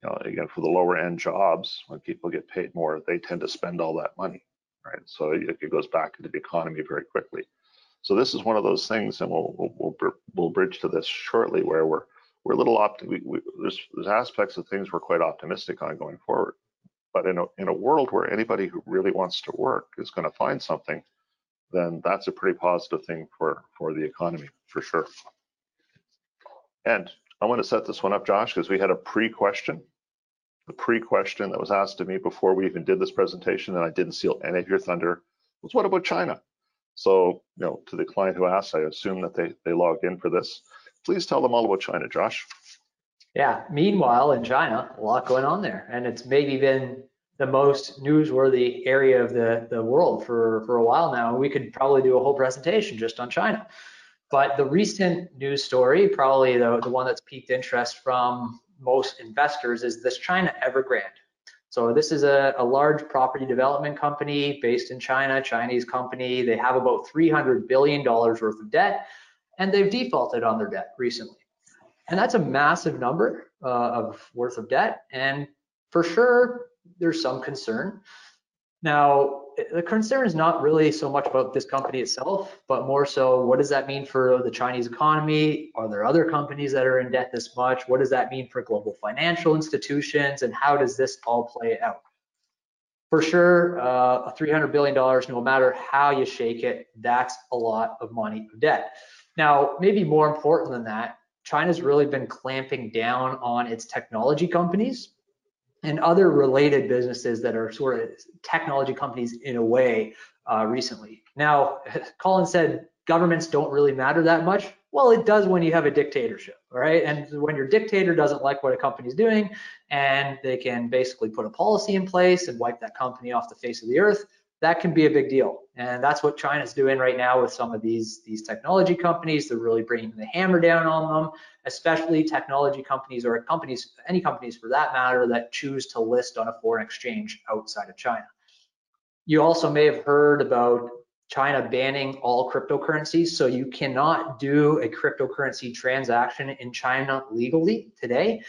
you 0.04 0.10
know, 0.10 0.18
again, 0.22 0.48
for 0.48 0.62
the 0.62 0.68
lower 0.68 0.98
end 0.98 1.20
jobs, 1.20 1.84
when 1.88 2.00
people 2.00 2.30
get 2.30 2.48
paid 2.48 2.74
more, 2.76 3.02
they 3.06 3.18
tend 3.18 3.42
to 3.42 3.48
spend 3.48 3.82
all 3.82 3.96
that 3.96 4.18
money 4.18 4.44
right? 4.88 5.02
So 5.06 5.32
it, 5.32 5.58
it 5.62 5.72
goes 5.72 5.88
back 5.88 6.14
into 6.18 6.30
the 6.30 6.38
economy 6.38 6.82
very 6.88 7.04
quickly. 7.04 7.44
So 8.02 8.16
this 8.16 8.34
is 8.34 8.44
one 8.44 8.56
of 8.56 8.64
those 8.64 8.88
things, 8.88 9.22
and 9.22 9.30
we'll 9.30 9.54
we'll 9.58 9.96
we'll, 10.00 10.14
we'll 10.36 10.50
bridge 10.50 10.80
to 10.80 10.88
this 10.88 11.06
shortly, 11.06 11.64
where 11.64 11.86
we're 11.86 12.04
we're 12.44 12.54
a 12.54 12.58
little 12.58 12.78
opt. 12.78 13.04
We, 13.04 13.22
we, 13.26 13.40
there's 13.62 13.80
there's 13.94 14.08
aspects 14.08 14.58
of 14.58 14.68
things 14.68 14.92
we're 14.92 15.00
quite 15.00 15.22
optimistic 15.22 15.82
on 15.82 15.98
going 15.98 16.18
forward, 16.26 16.54
but 17.14 17.26
in 17.26 17.38
a 17.38 17.46
in 17.58 17.68
a 17.68 17.74
world 17.74 18.12
where 18.12 18.32
anybody 18.32 18.68
who 18.68 18.82
really 18.86 19.12
wants 19.12 19.42
to 19.42 19.52
work 19.56 19.88
is 19.98 20.12
going 20.12 20.30
to 20.30 20.38
find 20.38 20.62
something, 20.62 21.04
then 21.72 22.02
that's 22.04 22.28
a 22.28 22.32
pretty 22.32 22.58
positive 22.58 23.04
thing 23.06 23.28
for 23.38 23.64
for 23.78 23.94
the 23.94 24.04
economy 24.04 24.50
for 24.68 24.82
sure. 24.82 25.08
And 26.86 27.12
I 27.42 27.46
want 27.46 27.62
to 27.62 27.68
set 27.68 27.86
this 27.86 28.02
one 28.02 28.14
up, 28.14 28.26
Josh, 28.26 28.54
because 28.54 28.70
we 28.70 28.80
had 28.80 28.90
a 28.90 28.96
pre-question 28.96 29.82
the 30.68 30.74
pre-question 30.74 31.50
that 31.50 31.60
was 31.60 31.72
asked 31.72 32.02
of 32.02 32.08
me 32.08 32.18
before 32.18 32.54
we 32.54 32.66
even 32.66 32.84
did 32.84 33.00
this 33.00 33.12
presentation, 33.12 33.76
and 33.76 33.86
I 33.86 33.90
didn't 33.90 34.14
steal 34.14 34.40
any 34.44 34.60
of 34.60 34.68
your 34.68 34.80
thunder, 34.80 35.24
was 35.62 35.74
what 35.74 35.86
about 35.86 36.04
China? 36.04 36.42
So, 36.96 37.42
you 37.56 37.66
know, 37.66 37.82
to 37.88 37.96
the 37.96 38.06
client 38.06 38.36
who 38.36 38.46
asked, 38.46 38.76
I 38.76 38.82
assume 38.82 39.22
that 39.22 39.34
they, 39.34 39.54
they 39.66 39.74
logged 39.74 40.04
in 40.04 40.18
for 40.18 40.30
this. 40.30 40.62
Please 41.06 41.26
tell 41.26 41.42
them 41.42 41.54
all 41.54 41.66
about 41.66 41.80
China, 41.80 42.08
Josh. 42.10 42.46
Yeah, 43.34 43.64
meanwhile, 43.72 44.34
in 44.34 44.44
China, 44.44 44.94
a 44.98 45.02
lot 45.02 45.26
going 45.26 45.46
on 45.46 45.62
there. 45.62 45.88
And 45.92 46.06
it's 46.06 46.26
maybe 46.26 46.58
been 46.58 47.04
the 47.38 47.46
most 47.46 48.04
newsworthy 48.04 48.82
area 48.86 49.24
of 49.24 49.32
the, 49.32 49.68
the 49.70 49.82
world 49.82 50.26
for, 50.26 50.64
for 50.66 50.78
a 50.78 50.84
while 50.84 51.14
now. 51.14 51.38
We 51.38 51.50
could 51.50 51.72
probably 51.72 52.02
do 52.02 52.18
a 52.18 52.20
whole 52.20 52.34
presentation 52.34 52.98
just 52.98 53.20
on 53.20 53.30
China. 53.30 53.68
But 54.30 54.58
the 54.58 54.66
recent 54.66 55.36
news 55.38 55.64
story, 55.64 56.08
probably 56.10 56.58
the, 56.58 56.80
the 56.82 56.90
one 56.90 57.06
that's 57.06 57.22
piqued 57.22 57.50
interest 57.50 58.04
from 58.04 58.60
most 58.80 59.20
investors 59.20 59.84
is 59.84 60.04
this 60.04 60.18
China 60.18 60.54
Evergrande. 60.66 61.04
So 61.70 61.94
this 61.94 62.12
is 62.12 62.24
a, 62.24 62.54
a, 62.58 62.64
large 62.64 63.08
property 63.10 63.46
development 63.46 64.00
company 64.00 64.60
based 64.62 64.90
in 64.90 65.00
China, 65.00 65.42
Chinese 65.42 65.86
company. 65.86 66.42
They 66.42 66.58
have 66.58 66.76
about 66.76 67.08
$300 67.08 67.68
billion 67.68 68.04
worth 68.04 68.42
of 68.42 68.72
debt, 68.72 69.08
and 69.60 69.72
they've 69.72 69.90
defaulted 69.90 70.44
on 70.44 70.58
their 70.58 70.70
debt 70.70 70.94
recently. 70.98 71.38
And 72.10 72.18
that's 72.18 72.36
a 72.36 72.40
massive 72.40 73.00
number 73.00 73.52
uh, 73.64 73.68
of 73.68 74.30
worth 74.34 74.58
of 74.58 74.70
debt. 74.70 75.02
And 75.12 75.48
for 75.92 76.04
sure, 76.04 76.68
there's 77.00 77.22
some 77.22 77.42
concern 77.42 78.02
now, 78.84 79.44
the 79.74 79.82
concern 79.82 80.26
is 80.26 80.36
not 80.36 80.62
really 80.62 80.92
so 80.92 81.10
much 81.10 81.26
about 81.26 81.54
this 81.54 81.66
company 81.66 82.00
itself, 82.00 82.60
but 82.68 82.86
more 82.86 83.06
so 83.06 83.44
what 83.44 83.58
does 83.58 83.70
that 83.70 83.88
mean 83.88 84.06
for 84.06 84.42
the 84.44 84.52
Chinese 84.52 84.88
economy? 84.88 85.72
Are 85.76 85.90
there 85.90 86.06
other 86.06 86.26
companies 86.26 86.72
that 86.74 86.86
are 86.86 87.00
in 87.00 87.12
debt 87.12 87.32
this 87.34 87.56
much? 87.56 87.84
What 87.88 88.00
does 88.00 88.10
that 88.12 88.30
mean 88.32 88.48
for 88.50 88.62
global 88.62 88.96
financial 89.02 89.56
institutions? 89.56 90.44
And 90.44 90.54
how 90.54 90.78
does 90.78 90.96
this 90.96 91.18
all 91.26 91.46
play 91.46 91.80
out? 91.80 92.02
For 93.10 93.22
sure, 93.22 93.80
uh, 93.80 94.32
$300 94.34 94.72
billion, 94.72 94.94
no 94.94 95.42
matter 95.42 95.74
how 95.74 96.12
you 96.12 96.26
shake 96.26 96.64
it, 96.64 96.88
that's 96.98 97.36
a 97.52 97.56
lot 97.56 97.98
of 98.02 98.12
money 98.12 98.48
of 98.54 98.60
debt. 98.60 98.98
Now, 99.38 99.76
maybe 99.80 100.04
more 100.04 100.28
important 100.28 100.72
than 100.72 100.84
that, 100.84 101.20
China's 101.44 101.82
really 101.82 102.06
been 102.06 102.28
clamping 102.28 102.92
down 102.92 103.38
on 103.42 103.68
its 103.68 103.86
technology 103.86 104.48
companies 104.48 105.14
and 105.88 106.02
other 106.02 106.30
related 106.32 106.90
businesses 106.90 107.42
that 107.42 107.56
are 107.56 107.72
sort 107.72 108.02
of 108.02 108.10
technology 108.44 108.94
companies 108.94 109.38
in 109.44 109.56
a 109.56 109.64
way 109.64 110.14
uh, 110.52 110.66
recently. 110.66 111.24
Now, 111.38 111.80
Colin 112.18 112.46
said 112.46 112.88
governments 113.06 113.48
don't 113.48 113.72
really 113.72 113.94
matter 113.94 114.22
that 114.24 114.44
much. 114.44 114.68
Well, 114.92 115.12
it 115.12 115.26
does 115.26 115.48
when 115.48 115.64
you 115.64 115.72
have 115.72 115.86
a 115.86 115.92
dictatorship, 115.92 116.56
right? 116.72 117.04
And 117.04 117.42
when 117.42 117.56
your 117.56 117.68
dictator 117.68 118.16
doesn't 118.16 118.44
like 118.44 118.64
what 118.64 118.74
a 118.74 118.78
company's 118.78 119.16
doing 119.16 119.50
and 119.90 120.38
they 120.44 120.58
can 120.58 120.90
basically 120.90 121.30
put 121.30 121.46
a 121.46 121.50
policy 121.50 121.96
in 121.96 122.06
place 122.06 122.50
and 122.50 122.60
wipe 122.60 122.82
that 122.82 122.96
company 122.96 123.32
off 123.32 123.48
the 123.48 123.56
face 123.56 123.82
of 123.82 123.88
the 123.88 124.00
earth, 124.00 124.26
that 124.62 124.80
can 124.80 124.94
be 124.94 125.06
a 125.06 125.10
big 125.10 125.30
deal. 125.30 125.60
And 125.76 126.04
that's 126.04 126.24
what 126.24 126.38
China's 126.38 126.74
doing 126.74 126.98
right 126.98 127.18
now 127.18 127.42
with 127.42 127.54
some 127.54 127.72
of 127.72 127.82
these, 127.82 128.24
these 128.24 128.42
technology 128.42 128.96
companies. 128.96 129.48
They're 129.48 129.60
really 129.60 129.84
bringing 129.84 130.12
the 130.18 130.26
hammer 130.26 130.60
down 130.60 130.88
on 130.88 131.24
them, 131.24 131.32
especially 131.66 132.24
technology 132.24 132.82
companies 132.82 133.26
or 133.26 133.40
companies, 133.44 133.94
any 134.08 134.20
companies 134.20 134.58
for 134.58 134.70
that 134.70 134.94
matter, 134.94 135.28
that 135.28 135.52
choose 135.52 135.86
to 135.88 136.00
list 136.00 136.40
on 136.40 136.48
a 136.48 136.54
foreign 136.62 136.84
exchange 136.84 137.44
outside 137.52 137.90
of 137.90 137.96
China. 137.96 138.26
You 139.28 139.44
also 139.44 139.70
may 139.70 139.86
have 139.86 140.04
heard 140.04 140.42
about 140.42 140.90
China 141.30 141.68
banning 141.70 142.16
all 142.24 142.50
cryptocurrencies. 142.52 143.28
So 143.28 143.46
you 143.46 143.68
cannot 143.68 144.40
do 144.40 144.80
a 144.80 144.88
cryptocurrency 144.88 145.74
transaction 145.74 146.50
in 146.50 146.72
China 146.72 147.24
legally 147.30 147.92
today. 148.00 148.42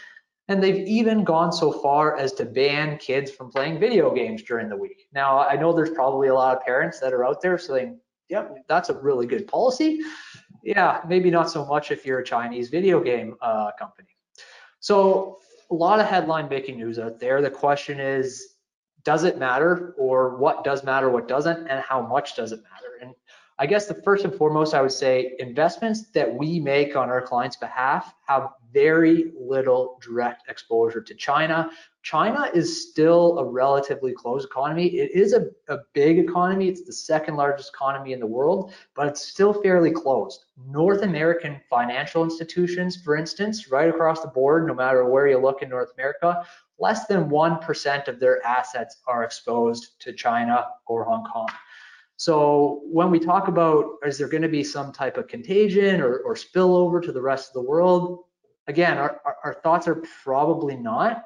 And 0.49 0.61
they've 0.61 0.87
even 0.87 1.23
gone 1.23 1.53
so 1.53 1.71
far 1.71 2.17
as 2.17 2.33
to 2.33 2.45
ban 2.45 2.97
kids 2.97 3.29
from 3.31 3.51
playing 3.51 3.79
video 3.79 4.13
games 4.13 4.41
during 4.41 4.67
the 4.67 4.75
week. 4.75 5.07
Now, 5.13 5.39
I 5.47 5.55
know 5.55 5.71
there's 5.71 5.91
probably 5.91 6.27
a 6.27 6.33
lot 6.33 6.57
of 6.57 6.63
parents 6.63 6.99
that 6.99 7.13
are 7.13 7.23
out 7.23 7.39
there 7.41 7.57
saying, 7.57 7.99
yep, 8.29 8.55
that's 8.67 8.89
a 8.89 8.99
really 8.99 9.27
good 9.27 9.47
policy. 9.47 10.01
Yeah, 10.63 11.01
maybe 11.07 11.29
not 11.29 11.49
so 11.51 11.65
much 11.65 11.91
if 11.91 12.03
you're 12.05 12.19
a 12.19 12.25
Chinese 12.25 12.69
video 12.69 13.01
game 13.01 13.35
uh, 13.41 13.71
company. 13.77 14.09
So 14.79 15.37
a 15.69 15.75
lot 15.75 15.99
of 15.99 16.07
headline 16.07 16.49
making 16.49 16.77
news 16.77 16.97
out 16.97 17.19
there. 17.19 17.41
The 17.41 17.51
question 17.51 17.99
is, 17.99 18.55
does 19.03 19.23
it 19.23 19.37
matter 19.37 19.93
or 19.97 20.35
what 20.37 20.63
does 20.63 20.83
matter, 20.83 21.09
what 21.09 21.27
doesn't, 21.27 21.67
and 21.67 21.79
how 21.81 22.01
much 22.01 22.35
does 22.35 22.51
it 22.51 22.61
matter? 22.63 22.97
And 23.01 23.13
I 23.61 23.65
guess 23.65 23.87
the 23.87 24.01
first 24.05 24.23
and 24.23 24.33
foremost, 24.33 24.73
I 24.73 24.81
would 24.81 24.93
say 24.93 25.35
investments 25.37 26.11
that 26.11 26.33
we 26.33 26.61
make 26.61 26.95
on 26.95 27.09
our 27.09 27.21
clients' 27.21 27.57
behalf 27.57 28.13
have 28.25 28.51
very 28.71 29.33
little 29.37 29.99
direct 30.01 30.47
exposure 30.47 31.01
to 31.01 31.13
China. 31.13 31.69
China 32.01 32.49
is 32.53 32.89
still 32.89 33.37
a 33.37 33.43
relatively 33.43 34.13
closed 34.13 34.45
economy. 34.45 34.85
It 34.87 35.11
is 35.11 35.33
a, 35.33 35.47
a 35.67 35.79
big 35.93 36.19
economy. 36.19 36.69
It's 36.69 36.85
the 36.85 36.93
second 36.93 37.35
largest 37.35 37.71
economy 37.75 38.13
in 38.13 38.21
the 38.21 38.25
world, 38.25 38.71
but 38.95 39.07
it's 39.07 39.27
still 39.27 39.51
fairly 39.51 39.91
closed. 39.91 40.45
North 40.65 41.01
American 41.01 41.59
financial 41.69 42.23
institutions, 42.23 42.95
for 43.03 43.17
instance, 43.17 43.69
right 43.69 43.89
across 43.89 44.21
the 44.21 44.29
board, 44.29 44.67
no 44.67 44.73
matter 44.73 45.03
where 45.03 45.27
you 45.27 45.37
look 45.37 45.63
in 45.63 45.67
North 45.67 45.91
America, 45.97 46.45
less 46.79 47.07
than 47.07 47.29
1% 47.29 48.07
of 48.07 48.21
their 48.21 48.41
assets 48.45 49.01
are 49.05 49.25
exposed 49.25 49.99
to 49.99 50.13
China 50.13 50.65
or 50.87 51.03
Hong 51.03 51.25
Kong. 51.25 51.49
So 52.19 52.81
when 52.83 53.11
we 53.11 53.17
talk 53.17 53.47
about 53.47 53.85
is 54.05 54.17
there 54.17 54.27
going 54.27 54.41
to 54.41 54.49
be 54.49 54.61
some 54.61 54.91
type 54.91 55.15
of 55.15 55.29
contagion 55.29 56.01
or, 56.01 56.17
or 56.17 56.35
spillover 56.35 57.01
to 57.01 57.13
the 57.13 57.21
rest 57.21 57.47
of 57.47 57.53
the 57.53 57.61
world, 57.61 58.25
again, 58.67 58.97
our, 58.97 59.21
our, 59.23 59.37
our 59.45 59.53
thoughts 59.63 59.87
are 59.87 60.03
probably 60.21 60.75
not. 60.75 61.23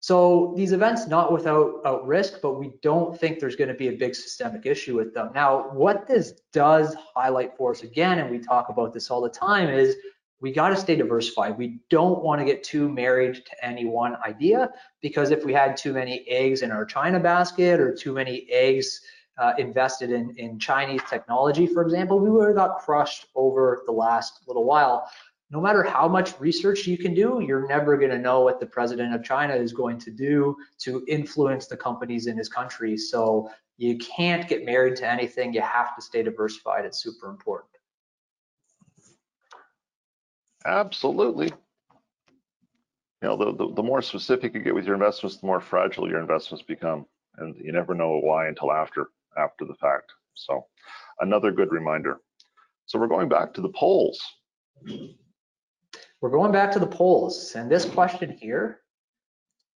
So 0.00 0.52
these 0.54 0.72
events 0.72 1.06
not 1.06 1.32
without 1.32 2.06
risk, 2.06 2.42
but 2.42 2.58
we 2.60 2.74
don't 2.82 3.18
think 3.18 3.40
there's 3.40 3.56
going 3.56 3.68
to 3.68 3.74
be 3.74 3.88
a 3.88 3.92
big 3.92 4.14
systemic 4.14 4.66
issue 4.66 4.96
with 4.96 5.14
them. 5.14 5.30
Now, 5.34 5.70
what 5.70 6.06
this 6.06 6.42
does 6.52 6.94
highlight 7.14 7.56
for 7.56 7.70
us 7.70 7.84
again, 7.84 8.18
and 8.18 8.30
we 8.30 8.40
talk 8.40 8.68
about 8.68 8.92
this 8.92 9.10
all 9.10 9.22
the 9.22 9.30
time, 9.30 9.70
is 9.70 9.96
we 10.42 10.52
got 10.52 10.68
to 10.68 10.76
stay 10.76 10.94
diversified. 10.94 11.56
We 11.56 11.80
don't 11.88 12.22
want 12.22 12.38
to 12.38 12.44
get 12.44 12.62
too 12.62 12.86
married 12.86 13.36
to 13.36 13.64
any 13.64 13.86
one 13.86 14.16
idea 14.16 14.68
because 15.00 15.30
if 15.30 15.42
we 15.42 15.54
had 15.54 15.74
too 15.74 15.94
many 15.94 16.22
eggs 16.28 16.60
in 16.60 16.70
our 16.70 16.84
China 16.84 17.18
basket 17.18 17.80
or 17.80 17.94
too 17.94 18.12
many 18.12 18.46
eggs 18.50 19.00
uh, 19.38 19.52
invested 19.58 20.10
in, 20.10 20.34
in 20.36 20.58
Chinese 20.58 21.00
technology, 21.08 21.66
for 21.66 21.82
example, 21.82 22.18
we 22.18 22.30
would 22.30 22.46
have 22.46 22.56
got 22.56 22.78
crushed 22.78 23.26
over 23.34 23.82
the 23.86 23.92
last 23.92 24.40
little 24.46 24.64
while. 24.64 25.08
No 25.50 25.60
matter 25.60 25.82
how 25.82 26.08
much 26.08 26.38
research 26.40 26.86
you 26.86 26.96
can 26.96 27.14
do, 27.14 27.42
you're 27.46 27.68
never 27.68 27.96
going 27.96 28.10
to 28.10 28.18
know 28.18 28.40
what 28.40 28.58
the 28.60 28.66
president 28.66 29.14
of 29.14 29.22
China 29.22 29.54
is 29.54 29.72
going 29.72 29.98
to 30.00 30.10
do 30.10 30.56
to 30.78 31.04
influence 31.06 31.66
the 31.66 31.76
companies 31.76 32.26
in 32.26 32.36
his 32.36 32.48
country. 32.48 32.96
So 32.96 33.50
you 33.76 33.98
can't 33.98 34.48
get 34.48 34.64
married 34.64 34.96
to 34.96 35.08
anything. 35.08 35.52
You 35.52 35.60
have 35.60 35.94
to 35.96 36.02
stay 36.02 36.22
diversified. 36.22 36.84
It's 36.84 37.02
super 37.02 37.28
important. 37.28 37.70
Absolutely. 40.64 41.52
You 43.22 43.28
know, 43.28 43.36
the, 43.36 43.54
the, 43.54 43.74
the 43.74 43.82
more 43.82 44.02
specific 44.02 44.54
you 44.54 44.60
get 44.60 44.74
with 44.74 44.86
your 44.86 44.94
investments, 44.94 45.38
the 45.38 45.46
more 45.46 45.60
fragile 45.60 46.08
your 46.08 46.20
investments 46.20 46.62
become. 46.62 47.06
And 47.36 47.56
you 47.56 47.72
never 47.72 47.94
know 47.94 48.20
why 48.22 48.48
until 48.48 48.72
after 48.72 49.08
after 49.36 49.64
the 49.64 49.74
fact. 49.74 50.12
So 50.34 50.66
another 51.20 51.50
good 51.50 51.72
reminder. 51.72 52.18
So 52.86 52.98
we're 52.98 53.08
going 53.08 53.28
back 53.28 53.54
to 53.54 53.60
the 53.60 53.70
polls. 53.70 54.20
We're 56.20 56.30
going 56.30 56.52
back 56.52 56.70
to 56.72 56.78
the 56.78 56.86
polls 56.86 57.54
and 57.54 57.70
this 57.70 57.84
question 57.84 58.36
here, 58.40 58.80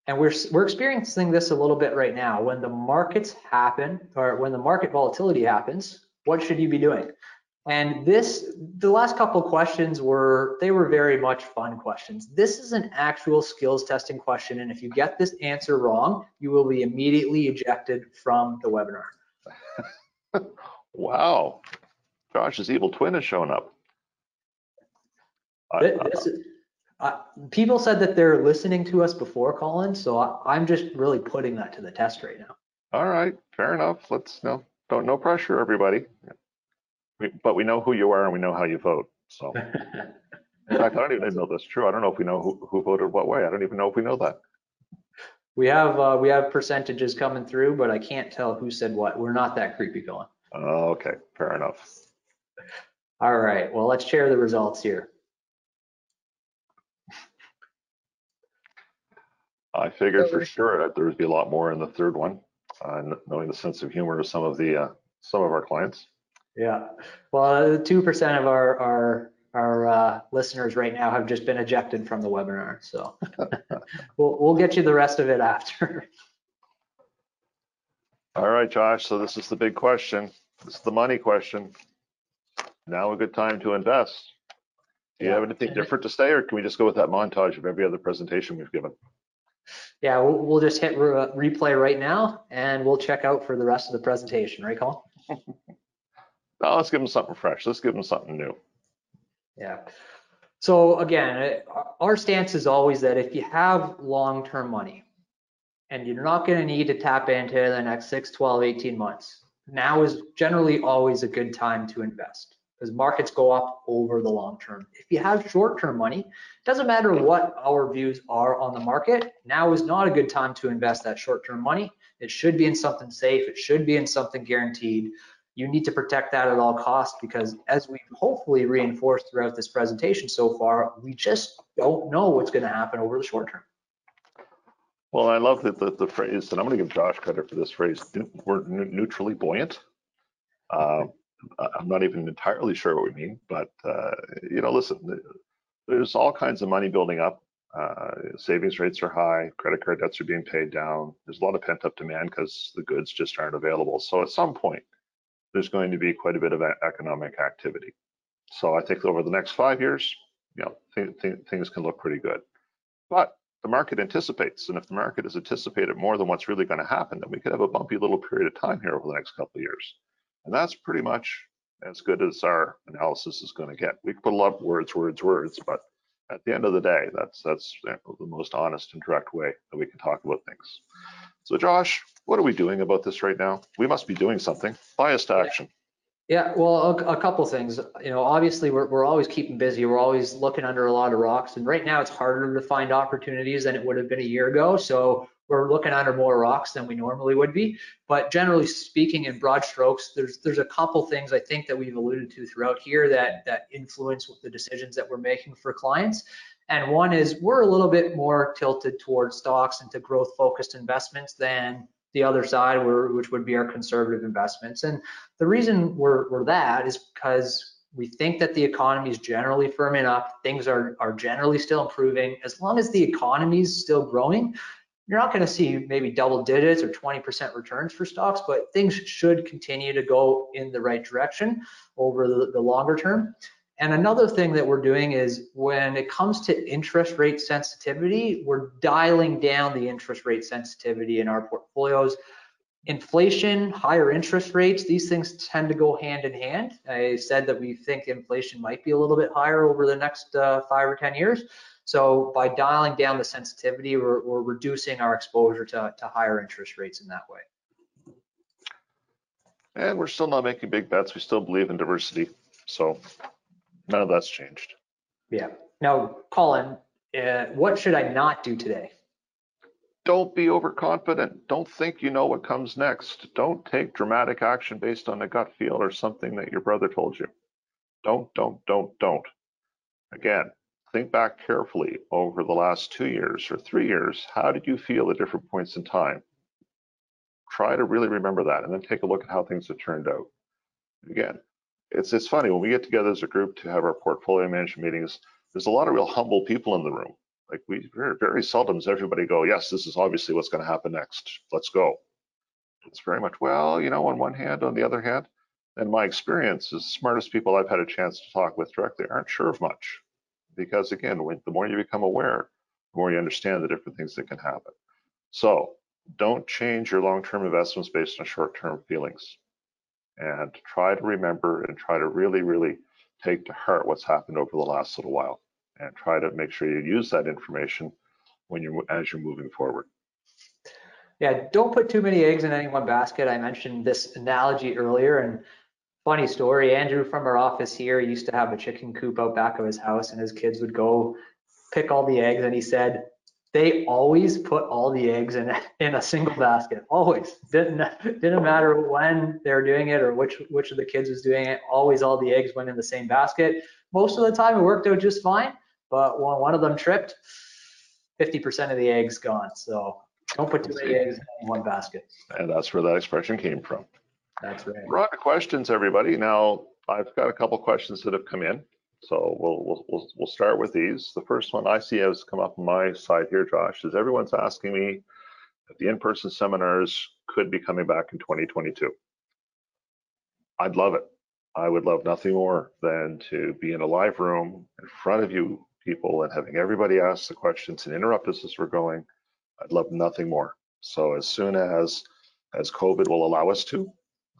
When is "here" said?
54.83-55.09, 168.81-168.93, 202.79-203.07, 337.75-337.99, 373.29-373.45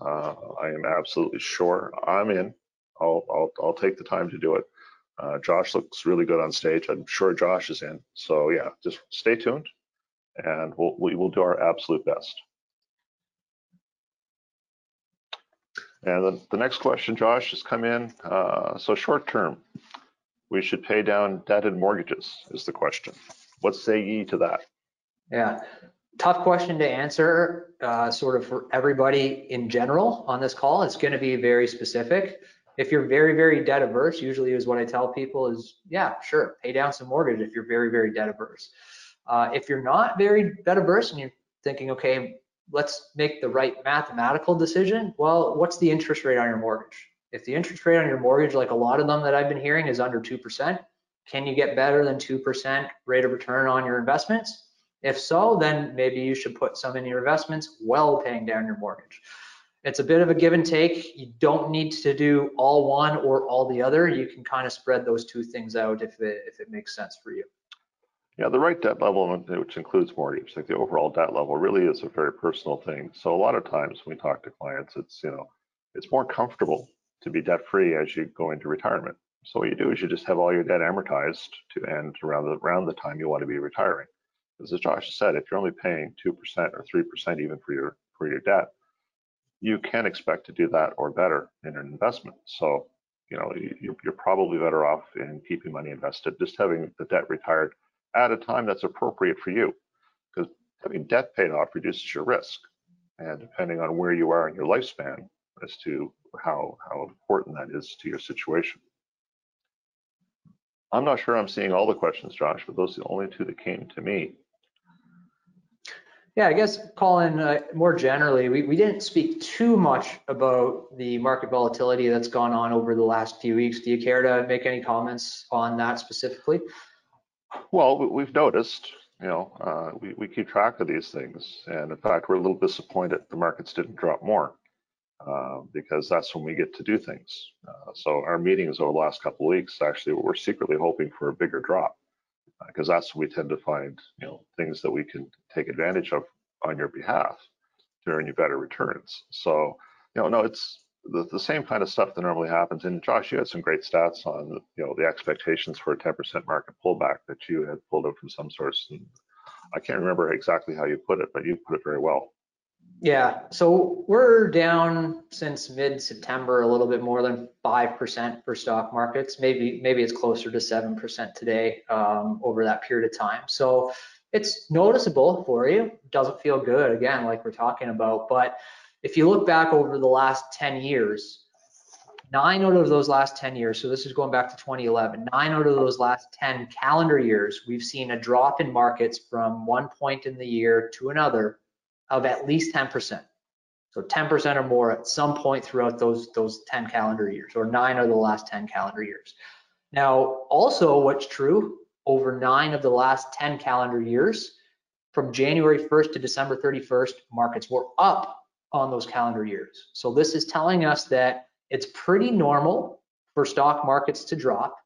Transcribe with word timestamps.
uh, 0.01 0.33
I 0.61 0.69
am 0.69 0.85
absolutely 0.85 1.39
sure 1.39 1.91
I'm 2.07 2.29
in. 2.29 2.53
I'll, 3.01 3.25
I'll, 3.29 3.51
I'll 3.61 3.73
take 3.73 3.97
the 3.97 4.03
time 4.03 4.29
to 4.29 4.37
do 4.37 4.55
it. 4.55 4.63
Uh, 5.19 5.39
Josh 5.39 5.73
looks 5.73 6.05
really 6.05 6.25
good 6.25 6.39
on 6.39 6.51
stage. 6.51 6.87
I'm 6.89 7.05
sure 7.07 7.33
Josh 7.33 7.69
is 7.69 7.81
in. 7.81 7.99
So 8.13 8.49
yeah, 8.49 8.69
just 8.83 8.99
stay 9.09 9.35
tuned 9.35 9.67
and 10.37 10.73
we'll, 10.77 10.95
we 10.99 11.15
will 11.15 11.29
do 11.29 11.41
our 11.41 11.61
absolute 11.61 12.05
best. 12.05 12.35
And 16.03 16.23
the, 16.23 16.41
the 16.51 16.57
next 16.57 16.77
question, 16.77 17.15
Josh, 17.15 17.49
has 17.51 17.63
come 17.63 17.83
in. 17.83 18.13
Uh, 18.23 18.77
so 18.77 18.93
short 18.93 19.27
term, 19.27 19.57
we 20.49 20.61
should 20.61 20.83
pay 20.83 21.01
down 21.01 21.41
debt 21.47 21.65
and 21.65 21.79
mortgages 21.79 22.35
is 22.51 22.65
the 22.65 22.71
question. 22.71 23.13
What 23.61 23.75
say 23.75 24.03
ye 24.03 24.23
to 24.25 24.37
that? 24.37 24.61
Yeah, 25.31 25.59
tough 26.17 26.43
question 26.43 26.77
to 26.79 26.87
answer 26.87 27.73
uh, 27.81 28.11
sort 28.11 28.39
of 28.39 28.47
for 28.47 28.67
everybody 28.71 29.47
in 29.49 29.69
general 29.69 30.23
on 30.27 30.39
this 30.39 30.53
call. 30.53 30.83
It's 30.83 30.95
going 30.95 31.11
to 31.11 31.17
be 31.17 31.35
very 31.35 31.67
specific 31.67 32.39
if 32.77 32.91
you're 32.91 33.07
very, 33.07 33.35
very 33.35 33.63
debt 33.63 33.81
averse, 33.81 34.21
usually 34.21 34.53
is 34.53 34.67
what 34.67 34.77
I 34.77 34.85
tell 34.85 35.07
people 35.07 35.47
is, 35.47 35.77
yeah, 35.89 36.13
sure, 36.21 36.57
pay 36.63 36.71
down 36.71 36.93
some 36.93 37.07
mortgage 37.07 37.41
if 37.41 37.53
you're 37.53 37.67
very, 37.67 37.89
very 37.89 38.13
debt 38.13 38.29
averse. 38.29 38.69
Uh, 39.25 39.49
if 39.53 39.67
you're 39.67 39.83
not 39.83 40.17
very 40.17 40.53
debt 40.63 40.77
averse 40.77 41.11
and 41.11 41.19
you're 41.19 41.33
thinking, 41.63 41.91
okay, 41.91 42.35
let's 42.71 43.11
make 43.15 43.41
the 43.41 43.49
right 43.49 43.75
mathematical 43.83 44.53
decision, 44.53 45.13
well, 45.17 45.55
what's 45.55 45.77
the 45.79 45.89
interest 45.89 46.23
rate 46.23 46.37
on 46.37 46.47
your 46.47 46.57
mortgage? 46.57 47.07
If 47.31 47.43
the 47.45 47.55
interest 47.55 47.85
rate 47.85 47.97
on 47.97 48.07
your 48.07 48.19
mortgage, 48.19 48.53
like 48.53 48.71
a 48.71 48.75
lot 48.75 48.99
of 48.99 49.07
them 49.07 49.21
that 49.23 49.33
I've 49.33 49.49
been 49.49 49.59
hearing, 49.59 49.87
is 49.87 49.99
under 49.99 50.21
2%, 50.21 50.79
Can 51.27 51.45
you 51.45 51.55
get 51.55 51.75
better 51.75 52.05
than 52.05 52.15
2% 52.15 52.89
rate 53.05 53.25
of 53.25 53.31
return 53.31 53.67
on 53.67 53.85
your 53.85 53.99
investments? 53.99 54.65
If 55.03 55.19
so, 55.19 55.57
then 55.59 55.93
maybe 55.95 56.21
you 56.21 56.33
should 56.35 56.55
put 56.55 56.77
some 56.77 56.95
in 56.95 57.05
your 57.05 57.19
investments 57.19 57.77
while 57.79 58.21
paying 58.21 58.45
down 58.45 58.65
your 58.65 58.77
mortgage. 58.77 59.21
It's 59.83 59.99
a 59.99 60.03
bit 60.03 60.21
of 60.21 60.29
a 60.29 60.35
give 60.35 60.53
and 60.53 60.65
take. 60.65 61.17
You 61.17 61.31
don't 61.39 61.71
need 61.71 61.91
to 61.91 62.13
do 62.13 62.51
all 62.57 62.89
one 62.89 63.17
or 63.17 63.47
all 63.47 63.69
the 63.69 63.81
other. 63.81 64.09
You 64.09 64.27
can 64.27 64.43
kind 64.43 64.65
of 64.65 64.73
spread 64.73 65.05
those 65.05 65.25
two 65.25 65.43
things 65.43 65.75
out 65.75 66.01
if 66.01 66.19
it, 66.19 66.43
if 66.47 66.59
it 66.59 66.69
makes 66.69 66.95
sense 66.95 67.19
for 67.23 67.31
you. 67.31 67.43
Yeah, 68.37 68.49
the 68.49 68.59
right 68.59 68.79
debt 68.79 69.01
level, 69.01 69.35
which 69.35 69.77
includes 69.77 70.15
mortgage, 70.15 70.53
like 70.55 70.67
the 70.67 70.75
overall 70.75 71.09
debt 71.09 71.33
level, 71.33 71.57
really 71.57 71.85
is 71.85 72.03
a 72.03 72.09
very 72.09 72.31
personal 72.31 72.77
thing. 72.77 73.09
So 73.13 73.33
a 73.33 73.37
lot 73.37 73.55
of 73.55 73.65
times 73.65 74.01
when 74.03 74.15
we 74.15 74.21
talk 74.21 74.43
to 74.43 74.51
clients, 74.51 74.93
it's 74.95 75.21
you 75.23 75.31
know, 75.31 75.47
it's 75.95 76.11
more 76.11 76.25
comfortable 76.25 76.87
to 77.21 77.31
be 77.31 77.41
debt 77.41 77.61
free 77.69 77.95
as 77.95 78.15
you 78.15 78.25
go 78.37 78.51
into 78.51 78.67
retirement. 78.67 79.17
So 79.43 79.59
what 79.59 79.69
you 79.69 79.75
do 79.75 79.91
is 79.91 80.01
you 80.01 80.07
just 80.07 80.27
have 80.27 80.37
all 80.37 80.53
your 80.53 80.63
debt 80.63 80.81
amortized 80.81 81.49
to 81.73 81.85
end 81.85 82.15
around 82.23 82.45
the 82.45 82.57
around 82.57 82.85
the 82.85 82.93
time 82.93 83.19
you 83.19 83.29
want 83.29 83.41
to 83.41 83.47
be 83.47 83.57
retiring. 83.57 84.07
As 84.61 84.71
Josh 84.71 85.17
said, 85.17 85.35
if 85.35 85.45
you're 85.49 85.59
only 85.59 85.71
paying 85.71 86.13
two 86.21 86.33
percent 86.33 86.73
or 86.73 86.85
three 86.89 87.03
percent 87.03 87.39
even 87.39 87.57
for 87.65 87.73
your 87.73 87.97
for 88.17 88.27
your 88.27 88.41
debt, 88.41 88.65
you 89.61 89.79
can 89.79 90.05
expect 90.05 90.45
to 90.45 90.51
do 90.51 90.67
that 90.69 90.93
or 90.97 91.09
better 91.09 91.49
in 91.63 91.77
an 91.77 91.87
investment. 91.87 92.37
So 92.45 92.87
you 93.29 93.37
know 93.37 93.51
you, 93.55 93.95
you're 94.03 94.13
probably 94.13 94.57
better 94.57 94.85
off 94.85 95.03
in 95.15 95.41
keeping 95.47 95.71
money 95.71 95.89
invested, 95.91 96.35
just 96.39 96.57
having 96.57 96.91
the 96.99 97.05
debt 97.05 97.29
retired 97.29 97.73
at 98.15 98.31
a 98.31 98.37
time 98.37 98.65
that's 98.65 98.83
appropriate 98.83 99.39
for 99.39 99.51
you. 99.51 99.73
Because 100.33 100.51
having 100.83 101.03
debt 101.05 101.35
paid 101.35 101.51
off 101.51 101.69
reduces 101.75 102.13
your 102.13 102.23
risk. 102.23 102.59
And 103.19 103.39
depending 103.39 103.79
on 103.79 103.97
where 103.97 104.13
you 104.13 104.29
are 104.31 104.47
in 104.47 104.55
your 104.55 104.65
lifespan 104.65 105.27
as 105.63 105.75
to 105.77 106.13
how, 106.43 106.77
how 106.87 107.03
important 107.03 107.55
that 107.55 107.75
is 107.75 107.95
to 108.01 108.09
your 108.09 108.19
situation. 108.19 108.79
I'm 110.91 111.03
not 111.03 111.19
sure 111.19 111.35
I'm 111.35 111.47
seeing 111.47 111.73
all 111.73 111.87
the 111.87 111.95
questions, 111.95 112.35
Josh, 112.35 112.63
but 112.65 112.75
those 112.75 112.97
are 112.97 113.01
the 113.01 113.07
only 113.07 113.27
two 113.27 113.43
that 113.45 113.59
came 113.59 113.87
to 113.95 114.01
me. 114.01 114.33
Yeah, 116.37 116.49
I 116.49 116.53
guess, 116.53 116.77
Colin, 116.95 117.39
uh, 117.39 117.61
more 117.73 117.95
generally, 117.95 118.47
we, 118.47 118.61
we 118.61 118.75
didn't 118.75 119.01
speak 119.01 119.41
too 119.41 119.75
much 119.75 120.19
about 120.27 120.95
the 120.95 121.17
market 121.17 121.49
volatility 121.49 122.09
that's 122.09 122.27
gone 122.27 122.53
on 122.53 122.71
over 122.71 122.93
the 122.93 123.01
last 123.03 123.41
few 123.41 123.55
weeks. 123.55 123.79
Do 123.79 123.89
you 123.89 123.99
care 123.99 124.21
to 124.21 124.45
make 124.47 124.67
any 124.67 124.79
comments 124.79 125.47
on 125.51 125.77
that 125.77 125.97
specifically? 125.97 126.59
Well, 127.71 128.07
we've 128.07 128.35
noticed, 128.35 128.91
you 129.19 129.29
know, 129.29 129.51
uh, 129.61 129.97
we, 129.99 130.13
we 130.15 130.27
keep 130.27 130.47
track 130.47 130.79
of 130.79 130.87
these 130.87 131.09
things. 131.09 131.63
And 131.65 131.89
in 131.89 131.97
fact, 131.97 132.29
we're 132.29 132.35
a 132.35 132.39
little 132.39 132.59
disappointed 132.59 133.21
the 133.31 133.35
markets 133.35 133.73
didn't 133.73 133.95
drop 133.95 134.21
more 134.21 134.57
uh, 135.25 135.61
because 135.73 136.07
that's 136.07 136.35
when 136.35 136.43
we 136.43 136.53
get 136.53 136.71
to 136.75 136.83
do 136.83 136.99
things. 136.99 137.51
Uh, 137.67 137.93
so 137.95 138.11
our 138.11 138.37
meetings 138.37 138.79
over 138.79 138.91
the 138.91 138.99
last 138.99 139.23
couple 139.23 139.47
of 139.47 139.55
weeks, 139.57 139.81
actually, 139.81 140.13
we're 140.13 140.35
secretly 140.35 140.77
hoping 140.79 141.09
for 141.17 141.29
a 141.29 141.33
bigger 141.33 141.61
drop 141.61 141.97
because 142.65 142.89
uh, 142.89 142.93
that's 142.93 143.15
we 143.15 143.27
tend 143.27 143.49
to 143.49 143.57
find, 143.57 143.99
you 144.19 144.27
know, 144.27 144.45
things 144.57 144.81
that 144.81 144.91
we 144.91 145.03
can 145.03 145.29
take 145.53 145.67
advantage 145.67 146.11
of 146.11 146.23
on 146.65 146.77
your 146.77 146.87
behalf 146.87 147.37
to 148.03 148.11
earn 148.11 148.27
you 148.27 148.33
better 148.33 148.57
returns. 148.57 149.23
So, 149.29 149.77
you 150.15 150.21
know, 150.21 150.29
no, 150.29 150.39
it's 150.41 150.81
the, 151.05 151.27
the 151.31 151.39
same 151.39 151.63
kind 151.63 151.83
of 151.83 151.89
stuff 151.89 152.15
that 152.15 152.21
normally 152.21 152.49
happens. 152.49 152.85
And 152.85 153.03
Josh, 153.03 153.31
you 153.31 153.37
had 153.37 153.47
some 153.47 153.61
great 153.61 153.83
stats 153.83 154.25
on 154.25 154.59
you 154.77 154.85
know 154.85 154.93
the 154.97 155.05
expectations 155.05 155.79
for 155.79 155.93
a 155.93 155.97
10% 155.97 156.15
market 156.47 156.75
pullback 156.83 157.17
that 157.27 157.47
you 157.47 157.65
had 157.65 157.77
pulled 157.89 158.05
up 158.05 158.15
from 158.19 158.29
some 158.29 158.49
source. 158.49 158.87
And 158.89 159.05
I 159.75 159.79
can't 159.79 159.99
remember 159.99 160.33
exactly 160.33 160.75
how 160.75 160.85
you 160.85 160.97
put 160.97 161.19
it, 161.19 161.29
but 161.33 161.45
you 161.45 161.57
put 161.67 161.75
it 161.75 161.81
very 161.83 161.99
well. 161.99 162.33
Yeah, 162.99 163.41
so 163.51 164.03
we're 164.07 164.49
down 164.49 165.23
since 165.29 165.69
mid-September 165.69 166.61
a 166.61 166.67
little 166.67 166.87
bit 166.87 167.03
more 167.03 167.21
than 167.21 167.47
five 167.61 167.95
percent 167.97 168.43
for 168.43 168.55
stock 168.55 168.91
markets. 168.91 169.39
Maybe 169.39 169.79
maybe 169.83 170.01
it's 170.01 170.11
closer 170.11 170.49
to 170.49 170.59
seven 170.59 170.95
percent 170.95 171.35
today 171.35 171.83
um, 171.89 172.39
over 172.43 172.63
that 172.63 172.81
period 172.81 173.09
of 173.09 173.17
time. 173.17 173.43
So 173.45 173.93
it's 174.33 174.71
noticeable 174.71 175.43
for 175.43 175.69
you. 175.69 175.91
Doesn't 176.11 176.41
feel 176.41 176.59
good 176.59 176.91
again, 176.91 177.25
like 177.25 177.45
we're 177.45 177.51
talking 177.51 177.89
about, 177.89 178.27
but 178.29 178.57
if 179.03 179.15
you 179.15 179.29
look 179.29 179.45
back 179.45 179.73
over 179.73 179.99
the 179.99 180.07
last 180.07 180.51
10 180.53 180.81
years, 180.81 181.45
nine 182.33 182.63
out 182.63 182.75
of 182.75 182.89
those 182.89 183.07
last 183.07 183.37
10 183.37 183.55
years, 183.55 183.79
so 183.79 183.87
this 183.87 184.05
is 184.05 184.13
going 184.13 184.31
back 184.31 184.49
to 184.49 184.55
2011, 184.57 185.27
nine 185.31 185.51
out 185.51 185.67
of 185.67 185.75
those 185.75 185.99
last 185.99 186.33
10 186.33 186.67
calendar 186.67 187.19
years, 187.19 187.61
we've 187.67 187.83
seen 187.83 188.11
a 188.11 188.19
drop 188.19 188.59
in 188.59 188.71
markets 188.71 189.19
from 189.29 189.65
one 189.65 189.87
point 189.87 190.25
in 190.25 190.37
the 190.37 190.45
year 190.45 190.91
to 190.95 191.09
another 191.09 191.59
of 192.09 192.25
at 192.25 192.47
least 192.47 192.75
10%. 192.75 193.21
So 193.91 194.01
10% 194.01 194.55
or 194.55 194.63
more 194.63 194.91
at 194.91 195.07
some 195.07 195.35
point 195.35 195.63
throughout 195.63 195.97
those, 195.97 196.31
those 196.33 196.63
10 196.67 196.89
calendar 196.89 197.31
years, 197.31 197.53
or 197.55 197.65
nine 197.65 197.97
of 197.97 198.07
the 198.07 198.15
last 198.15 198.47
10 198.47 198.67
calendar 198.67 199.03
years. 199.03 199.33
Now, 199.91 200.43
also 200.49 200.99
what's 200.99 201.27
true, 201.27 201.77
over 202.05 202.37
nine 202.37 202.73
of 202.73 202.81
the 202.81 202.89
last 202.89 203.33
10 203.33 203.57
calendar 203.57 204.01
years, 204.01 204.57
from 205.13 205.33
January 205.33 205.79
1st 205.79 206.13
to 206.13 206.19
December 206.19 206.57
31st, 206.57 207.13
markets 207.31 207.71
were 207.71 207.87
up 207.97 208.43
on 208.71 208.91
those 208.91 209.07
calendar 209.07 209.45
years. 209.45 209.87
So 209.93 210.13
this 210.13 210.35
is 210.35 210.45
telling 210.45 210.85
us 210.85 211.05
that 211.05 211.47
it's 211.69 211.87
pretty 211.95 212.29
normal 212.29 213.01
for 213.33 213.45
stock 213.45 213.83
markets 213.85 214.23
to 214.25 214.35
drop, 214.35 214.77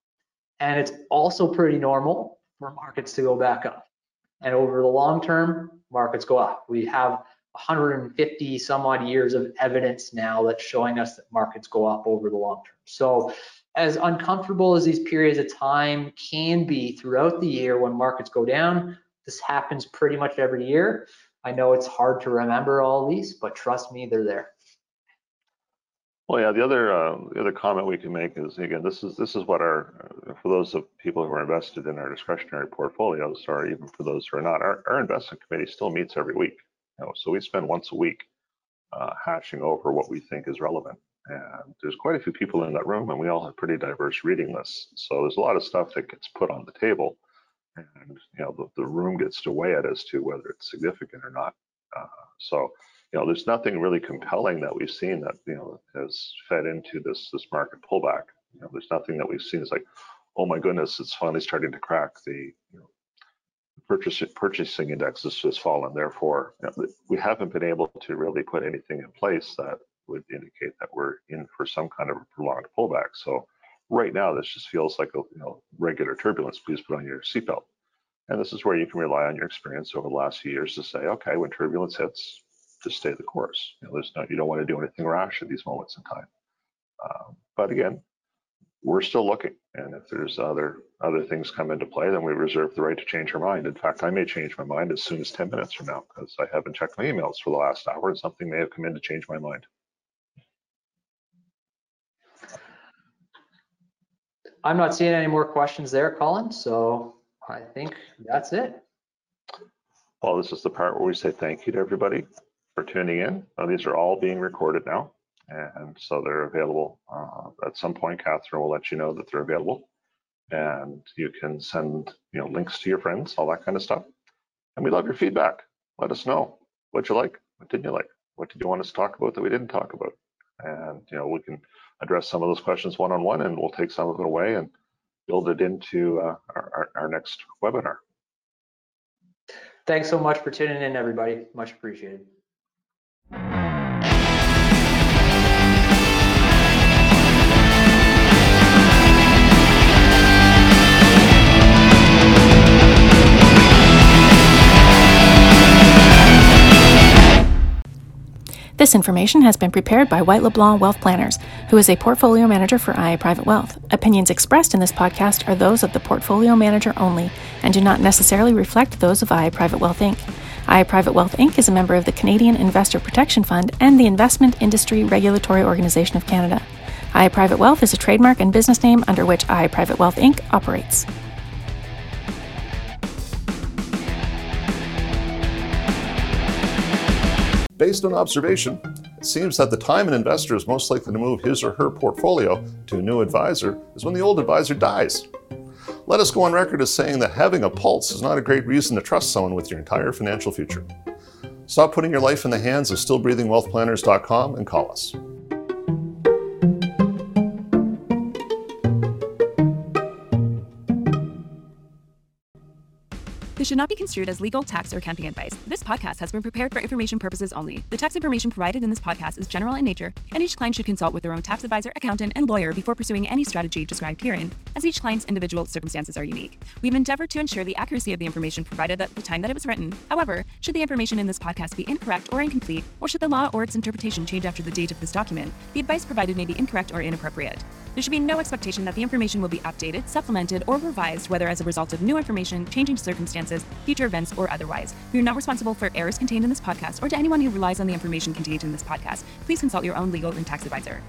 and 0.62 0.80
it's 0.80 0.94
also 1.10 1.54
pretty 1.54 1.78
normal 1.78 2.40
for 2.60 2.72
markets 2.72 3.12
to 3.14 3.22
go 3.24 3.36
back 3.36 3.66
up. 3.66 3.88
And 4.42 4.56
over 4.56 4.82
the 4.82 4.88
long 4.88 5.22
term, 5.22 5.81
markets 5.92 6.26
go 6.26 6.38
up. 6.38 6.66
We 6.70 6.86
have 6.86 7.24
150 7.54 8.60
some 8.60 8.86
odd 8.86 9.08
years 9.08 9.34
of 9.34 9.52
evidence 9.60 10.14
now 10.14 10.44
that's 10.44 10.64
showing 10.64 11.00
us 11.00 11.16
that 11.18 11.26
markets 11.32 11.68
go 11.68 11.86
up 11.86 12.04
over 12.06 12.30
the 12.30 12.38
long 12.38 12.62
term. 12.66 12.76
So 12.86 13.34
as 13.76 13.98
uncomfortable 13.98 14.76
as 14.76 14.86
these 14.86 15.00
periods 15.00 15.38
of 15.38 15.54
time 15.54 16.12
can 16.12 16.66
be 16.66 16.96
throughout 16.98 17.42
the 17.42 17.48
year 17.48 17.78
when 17.80 17.94
markets 17.94 18.30
go 18.30 18.46
down, 18.46 18.98
this 19.26 19.40
happens 19.40 19.86
pretty 19.86 20.18
much 20.18 20.40
every 20.40 20.66
year. 20.66 21.08
I 21.44 21.52
know 21.52 21.74
it's 21.74 21.88
hard 21.88 22.22
to 22.22 22.30
remember 22.30 22.82
all 22.82 23.10
these, 23.10 23.36
but 23.36 23.56
trust 23.56 23.92
me, 23.92 24.06
they're 24.06 24.24
there. 24.24 24.50
Well, 26.32 26.40
yeah. 26.42 26.54
The 26.54 26.64
other 26.64 26.94
uh, 26.94 27.18
the 27.34 27.42
other 27.42 27.52
comment 27.52 27.88
we 27.88 27.98
can 27.98 28.14
make 28.14 28.34
is 28.38 28.58
again, 28.58 28.84
this 28.84 29.04
is 29.04 29.18
this 29.18 29.36
is 29.36 29.44
what 29.48 29.60
our 29.60 30.10
uh, 30.30 30.34
for 30.42 30.48
those 30.48 30.74
of 30.74 30.86
people 30.98 31.26
who 31.26 31.34
are 31.34 31.42
invested 31.42 31.88
in 31.88 32.00
our 32.00 32.10
discretionary 32.10 32.68
portfolios, 32.68 33.44
or 33.50 33.68
even 33.68 33.86
for 33.90 34.04
those 34.04 34.26
who 34.28 34.38
are 34.38 34.42
not, 34.42 34.62
our, 34.62 34.82
our 34.88 35.02
investment 35.02 35.44
committee 35.46 35.70
still 35.70 35.92
meets 35.92 36.16
every 36.16 36.34
week. 36.34 36.56
You 37.00 37.06
know, 37.06 37.12
so 37.18 37.32
we 37.32 37.42
spend 37.42 37.68
once 37.68 37.92
a 37.92 37.98
week 37.98 38.24
uh, 38.94 39.12
hashing 39.26 39.62
over 39.62 39.92
what 39.92 40.10
we 40.10 40.22
think 40.22 40.48
is 40.48 40.62
relevant. 40.62 40.98
And 41.28 41.76
there's 41.84 41.98
quite 42.00 42.16
a 42.16 42.22
few 42.24 42.32
people 42.32 42.64
in 42.64 42.74
that 42.76 42.88
room, 42.88 43.10
and 43.10 43.20
we 43.20 43.28
all 43.28 43.46
have 43.46 43.58
pretty 43.58 43.78
diverse 43.78 44.24
reading 44.24 44.56
lists. 44.56 44.88
So 44.96 45.22
there's 45.22 45.38
a 45.38 45.42
lot 45.42 45.58
of 45.58 45.64
stuff 45.64 45.90
that 45.96 46.10
gets 46.10 46.30
put 46.30 46.50
on 46.50 46.66
the 46.66 46.80
table 46.80 47.18
and 47.78 48.18
you 48.38 48.46
know 48.46 48.54
the, 48.58 48.68
the 48.82 48.88
room 48.88 49.18
gets 49.18 49.42
to 49.44 49.52
weigh 49.52 49.74
it 49.74 49.86
as 49.90 50.04
to 50.06 50.20
whether 50.24 50.50
it's 50.50 50.72
significant 50.72 51.24
or 51.26 51.32
not. 51.32 51.56
Uh, 51.98 52.06
so 52.40 52.72
you 53.12 53.20
know 53.20 53.26
there's 53.26 53.48
nothing 53.48 53.80
really 53.80 54.00
compelling 54.00 54.60
that 54.62 54.76
we've 54.76 54.90
seen 54.90 55.22
that 55.22 55.36
you 55.46 55.56
know 55.56 55.80
has 55.96 56.34
fed 56.48 56.66
into 56.66 57.02
this 57.04 57.30
this 57.32 57.48
market 57.52 57.80
pullback. 57.90 58.24
You 58.54 58.62
know 58.62 58.70
there's 58.72 58.88
nothing 58.92 59.18
that 59.18 59.28
we've 59.28 59.42
seen. 59.42 59.62
It's 59.62 59.72
like 59.72 59.86
oh 60.38 60.46
my 60.46 60.60
goodness, 60.60 61.00
it's 61.00 61.14
finally 61.14 61.42
starting 61.42 61.72
to 61.72 61.80
crack. 61.80 62.12
The 62.26 62.54
you 62.74 62.80
know 62.80 62.90
purchase, 63.88 64.24
purchasing 64.36 64.90
index 64.90 65.24
has 65.24 65.36
just 65.36 65.60
fallen. 65.60 65.94
Therefore, 65.94 66.56
you 66.62 66.70
know, 66.70 66.88
we 67.10 67.18
haven't 67.18 67.54
been 67.54 67.64
able 67.64 67.88
to 68.02 68.16
really 68.16 68.44
put 68.44 68.64
anything 68.64 69.00
in 69.00 69.12
place 69.12 69.56
that 69.58 69.80
would 70.08 70.24
indicate 70.32 70.78
that 70.80 70.90
we're 70.94 71.16
in 71.30 71.48
for 71.56 71.66
some 71.66 71.90
kind 71.90 72.10
of 72.10 72.18
a 72.18 72.26
prolonged 72.34 72.66
pullback. 72.78 73.10
So 73.14 73.46
right 73.90 74.14
now, 74.14 74.34
this 74.34 74.48
just 74.48 74.70
feels 74.70 75.00
like 75.00 75.10
a 75.16 75.20
you 75.20 75.40
know 75.40 75.62
regular 75.78 76.16
turbulence. 76.16 76.60
Please 76.60 76.82
put 76.82 76.98
on 76.98 77.06
your 77.06 77.22
seatbelt. 77.22 77.64
And 78.30 78.40
this 78.40 78.54
is 78.54 78.64
where 78.64 78.78
you 78.78 78.86
can 78.86 79.00
rely 79.00 79.26
on 79.26 79.36
your 79.36 79.46
experience 79.46 79.94
over 79.94 80.08
the 80.08 80.16
last 80.16 80.40
few 80.40 80.54
years 80.54 80.76
to 80.76 80.84
say, 80.84 81.00
okay, 81.00 81.36
when 81.36 81.50
turbulence 81.50 81.98
hits, 81.98 82.42
just 82.84 82.98
stay 82.98 83.14
the 83.14 83.24
course. 83.24 83.76
You 83.82 83.88
know, 83.88 83.94
there's 83.94 84.12
no, 84.16 84.26
you 84.30 84.36
don't 84.36 84.48
want 84.48 84.62
to 84.62 84.66
do 84.66 84.80
anything 84.80 85.06
rash 85.06 85.42
at 85.42 85.50
these 85.50 85.66
moments 85.66 85.98
in 85.98 86.04
time. 86.04 86.28
Um, 87.04 87.36
but 87.56 87.72
again, 87.72 88.02
we're 88.84 89.02
still 89.02 89.26
looking, 89.26 89.56
and 89.76 89.94
if 89.94 90.08
there's 90.10 90.40
other 90.40 90.78
other 91.02 91.24
things 91.24 91.52
come 91.52 91.70
into 91.70 91.86
play, 91.86 92.10
then 92.10 92.24
we 92.24 92.34
reserve 92.34 92.74
the 92.74 92.82
right 92.82 92.98
to 92.98 93.06
change 93.06 93.34
our 93.34 93.40
mind. 93.40 93.68
In 93.68 93.76
fact, 93.76 94.04
I 94.04 94.10
may 94.10 94.26
change 94.26 94.58
my 94.58 94.64
mind 94.64 94.92
as 94.92 95.04
soon 95.04 95.22
as 95.22 95.32
10 95.32 95.52
minutes 95.52 95.74
from 95.74 95.88
now 95.88 96.04
because 96.10 96.36
I 96.40 96.46
haven't 96.52 96.76
checked 96.76 96.98
my 96.98 97.06
emails 97.06 97.36
for 97.44 97.52
the 97.52 97.58
last 97.58 97.88
hour, 97.88 98.10
and 98.10 98.18
something 98.18 98.50
may 98.50 98.58
have 98.58 98.72
come 98.72 98.86
in 98.86 98.94
to 98.94 99.00
change 99.00 99.26
my 99.30 99.38
mind. 99.38 99.66
I'm 104.64 104.78
not 104.78 104.96
seeing 104.96 105.14
any 105.14 105.28
more 105.28 105.46
questions 105.46 105.92
there, 105.92 106.16
Colin. 106.16 106.52
So 106.52 107.16
I 107.50 107.62
think 107.74 107.96
that's 108.26 108.54
it. 108.54 108.76
Well, 110.22 110.38
this 110.38 110.52
is 110.52 110.62
the 110.62 110.70
part 110.70 110.96
where 110.96 111.08
we 111.08 111.14
say 111.16 111.32
thank 111.32 111.66
you 111.66 111.74
to 111.74 111.80
everybody 111.80 112.26
for 112.82 112.92
tuning 112.92 113.20
in. 113.20 113.44
Now, 113.58 113.66
these 113.66 113.86
are 113.86 113.96
all 113.96 114.20
being 114.20 114.40
recorded 114.40 114.86
now, 114.86 115.12
and 115.50 115.96
so 116.00 116.22
they're 116.24 116.44
available 116.44 117.00
uh, 117.14 117.50
at 117.66 117.78
some 117.78 117.94
point. 117.94 118.24
Catherine 118.24 118.62
will 118.62 118.72
let 118.72 118.92
you 118.92 118.98
know 118.98 119.14
that 119.14 119.32
they're 119.32 119.42
available, 119.42 119.90
and 120.52 121.02
you 121.18 121.32
can 121.40 121.60
send 121.60 122.12
you 122.34 122.40
know 122.40 122.48
links 122.48 122.80
to 122.80 122.90
your 122.90 123.00
friends, 123.00 123.36
all 123.38 123.50
that 123.50 123.64
kind 123.64 123.78
of 123.78 123.84
stuff. 123.84 124.04
And 124.76 124.86
we 124.86 124.92
love 124.92 125.06
your 125.06 125.14
feedback. 125.14 125.62
Let 126.00 126.12
us 126.12 126.26
know 126.26 126.58
what 126.92 127.10
you 127.10 127.16
like, 127.16 127.40
what 127.58 127.70
didn't 127.70 127.86
you 127.86 127.92
like, 127.92 128.10
what 128.36 128.50
did 128.50 128.62
you 128.62 128.68
want 128.68 128.82
us 128.82 128.88
to 128.88 128.94
talk 128.94 129.18
about 129.18 129.36
that 129.36 129.42
we 129.42 129.50
didn't 129.50 129.68
talk 129.68 129.94
about, 129.94 130.14
and 130.64 131.02
you 131.12 131.18
know 131.18 131.28
we 131.28 131.42
can 131.42 131.62
address 132.02 132.28
some 132.28 132.42
of 132.42 132.50
those 132.50 132.62
questions 132.64 132.98
one 132.98 133.12
on 133.12 133.24
one, 133.24 133.42
and 133.42 133.58
we'll 133.58 133.70
take 133.70 133.92
some 133.92 134.10
of 134.10 134.20
it 134.20 134.26
away 134.26 134.56
and 134.56 134.70
build 135.28 135.50
it 135.50 135.62
into 135.62 136.20
uh, 136.20 136.36
our, 136.56 136.72
our, 136.76 136.90
our 136.96 137.08
next 137.08 137.44
webinar. 137.64 137.98
Thanks 139.86 140.10
so 140.10 140.20
much 140.20 140.40
for 140.40 140.50
tuning 140.52 140.82
in, 140.82 140.96
everybody. 140.96 141.46
Much 141.54 141.72
appreciated. 141.72 142.22
This 158.82 158.96
information 158.96 159.44
has 159.44 159.58
been 159.58 159.70
prepared 159.70 160.10
by 160.10 160.24
White 160.24 160.42
LeBlanc 160.42 160.82
Wealth 160.82 161.00
Planners, 161.00 161.38
who 161.70 161.78
is 161.78 161.88
a 161.88 161.96
portfolio 161.96 162.48
manager 162.48 162.80
for 162.80 163.00
IA 163.00 163.16
Private 163.16 163.46
Wealth. 163.46 163.78
Opinions 163.92 164.32
expressed 164.32 164.74
in 164.74 164.80
this 164.80 164.92
podcast 164.92 165.48
are 165.48 165.54
those 165.54 165.84
of 165.84 165.94
the 165.94 166.00
portfolio 166.00 166.56
manager 166.56 166.92
only 166.98 167.30
and 167.62 167.76
do 167.76 167.80
not 167.80 168.00
necessarily 168.00 168.56
reflect 168.56 169.00
those 169.00 169.22
of 169.22 169.30
IA 169.30 169.52
Private 169.52 169.78
Wealth 169.78 170.00
Inc. 170.00 170.18
IA 170.68 170.84
Private 170.84 171.14
Wealth 171.14 171.38
Inc. 171.38 171.60
is 171.60 171.70
a 171.70 171.72
member 171.72 171.94
of 171.94 172.06
the 172.06 172.12
Canadian 172.12 172.56
Investor 172.56 173.00
Protection 173.00 173.44
Fund 173.44 173.70
and 173.80 174.00
the 174.00 174.08
Investment 174.08 174.60
Industry 174.60 175.04
Regulatory 175.04 175.62
Organization 175.62 176.18
of 176.18 176.26
Canada. 176.26 176.60
IA 177.14 177.30
Private 177.30 177.60
Wealth 177.60 177.84
is 177.84 177.94
a 177.94 177.98
trademark 177.98 178.40
and 178.40 178.52
business 178.52 178.82
name 178.82 179.04
under 179.08 179.28
which 179.28 179.48
IA 179.48 179.70
Private 179.70 180.00
Wealth 180.00 180.16
Inc. 180.16 180.40
operates. 180.52 181.06
Based 187.82 188.06
on 188.06 188.14
observation, 188.14 188.80
it 189.18 189.26
seems 189.26 189.58
that 189.58 189.72
the 189.72 189.76
time 189.76 190.08
an 190.08 190.14
investor 190.14 190.56
is 190.56 190.68
most 190.68 190.92
likely 190.92 191.12
to 191.14 191.18
move 191.18 191.42
his 191.42 191.64
or 191.64 191.72
her 191.72 191.90
portfolio 191.90 192.64
to 192.86 193.00
a 193.00 193.02
new 193.02 193.22
advisor 193.22 193.76
is 193.96 194.06
when 194.06 194.14
the 194.14 194.20
old 194.20 194.40
advisor 194.40 194.76
dies. 194.76 195.28
Let 196.06 196.20
us 196.20 196.30
go 196.30 196.44
on 196.44 196.54
record 196.54 196.84
as 196.84 196.94
saying 196.94 197.18
that 197.18 197.32
having 197.32 197.64
a 197.64 197.72
pulse 197.72 198.12
is 198.12 198.22
not 198.22 198.38
a 198.38 198.42
great 198.42 198.68
reason 198.68 198.96
to 198.98 199.02
trust 199.02 199.32
someone 199.32 199.56
with 199.56 199.72
your 199.72 199.80
entire 199.80 200.12
financial 200.14 200.52
future. 200.52 200.86
Stop 201.66 201.92
putting 201.92 202.12
your 202.12 202.22
life 202.22 202.46
in 202.46 202.52
the 202.52 202.60
hands 202.60 202.92
of 202.92 203.00
stillbreathingwealthplanners.com 203.00 204.56
and 204.58 204.68
call 204.68 204.92
us. 204.92 205.16
This 213.62 213.68
should 213.68 213.78
not 213.78 213.90
be 213.90 213.96
construed 213.96 214.28
as 214.28 214.42
legal, 214.42 214.64
tax, 214.64 214.92
or 214.92 214.98
accounting 214.98 215.28
advice. 215.28 215.52
This 215.68 215.84
podcast 215.84 216.18
has 216.18 216.32
been 216.32 216.42
prepared 216.42 216.74
for 216.74 216.80
information 216.80 217.20
purposes 217.20 217.54
only. 217.54 217.84
The 217.92 217.98
tax 217.98 218.16
information 218.16 218.50
provided 218.50 218.84
in 218.84 218.90
this 218.90 218.98
podcast 218.98 219.38
is 219.38 219.46
general 219.46 219.76
in 219.76 219.86
nature, 219.86 220.16
and 220.32 220.42
each 220.42 220.58
client 220.58 220.74
should 220.74 220.88
consult 220.88 221.14
with 221.14 221.22
their 221.22 221.32
own 221.32 221.44
tax 221.44 221.64
advisor, 221.64 221.92
accountant, 221.96 222.34
and 222.36 222.50
lawyer 222.50 222.74
before 222.74 222.96
pursuing 222.96 223.30
any 223.30 223.44
strategy 223.44 223.86
described 223.86 224.20
herein, 224.20 224.52
as 224.76 224.84
each 224.84 225.00
client's 225.00 225.26
individual 225.26 225.68
circumstances 225.68 226.18
are 226.18 226.24
unique. 226.24 226.60
We've 226.82 226.96
endeavored 226.96 227.30
to 227.30 227.40
ensure 227.40 227.64
the 227.64 227.76
accuracy 227.76 228.14
of 228.14 228.18
the 228.18 228.26
information 228.26 228.64
provided 228.64 229.00
at 229.00 229.14
the 229.14 229.22
time 229.22 229.44
that 229.44 229.52
it 229.52 229.54
was 229.54 229.68
written. 229.68 229.94
However, 230.10 230.44
should 230.62 230.74
the 230.74 230.82
information 230.82 231.20
in 231.20 231.28
this 231.28 231.38
podcast 231.38 231.78
be 231.78 231.88
incorrect 231.88 232.30
or 232.32 232.42
incomplete, 232.42 232.84
or 233.00 233.08
should 233.08 233.22
the 233.22 233.30
law 233.30 233.52
or 233.54 233.62
its 233.62 233.76
interpretation 233.76 234.26
change 234.26 234.48
after 234.48 234.64
the 234.64 234.72
date 234.72 234.90
of 234.90 235.00
this 235.00 235.12
document, 235.12 235.54
the 235.74 235.82
advice 235.82 236.04
provided 236.04 236.36
may 236.36 236.46
be 236.46 236.58
incorrect 236.58 236.96
or 236.96 237.04
inappropriate. 237.04 237.64
There 237.94 238.02
should 238.02 238.10
be 238.10 238.20
no 238.20 238.40
expectation 238.40 238.86
that 238.86 238.96
the 238.96 239.04
information 239.04 239.40
will 239.40 239.50
be 239.50 239.60
updated, 239.60 240.08
supplemented, 240.08 240.64
or 240.66 240.78
revised, 240.78 241.30
whether 241.30 241.48
as 241.48 241.62
a 241.62 241.66
result 241.66 241.94
of 241.94 242.02
new 242.02 242.18
information, 242.18 242.66
changing 242.68 242.98
future 243.60 244.06
events, 244.06 244.34
or 244.38 244.50
otherwise. 244.52 244.94
We 245.14 245.20
are 245.20 245.24
not 245.24 245.36
responsible 245.36 245.74
for 245.74 245.90
errors 245.96 246.18
contained 246.18 246.44
in 246.44 246.50
this 246.50 246.62
podcast 246.62 247.04
or 247.04 247.10
to 247.10 247.18
anyone 247.18 247.42
who 247.42 247.50
relies 247.50 247.80
on 247.80 247.88
the 247.88 247.94
information 247.94 248.34
contained 248.34 248.64
in 248.64 248.72
this 248.72 248.84
podcast. 248.84 249.24
Please 249.46 249.60
consult 249.60 249.84
your 249.84 249.96
own 249.96 250.12
legal 250.12 250.32
and 250.32 250.46
tax 250.46 250.66
advisor. 250.66 251.02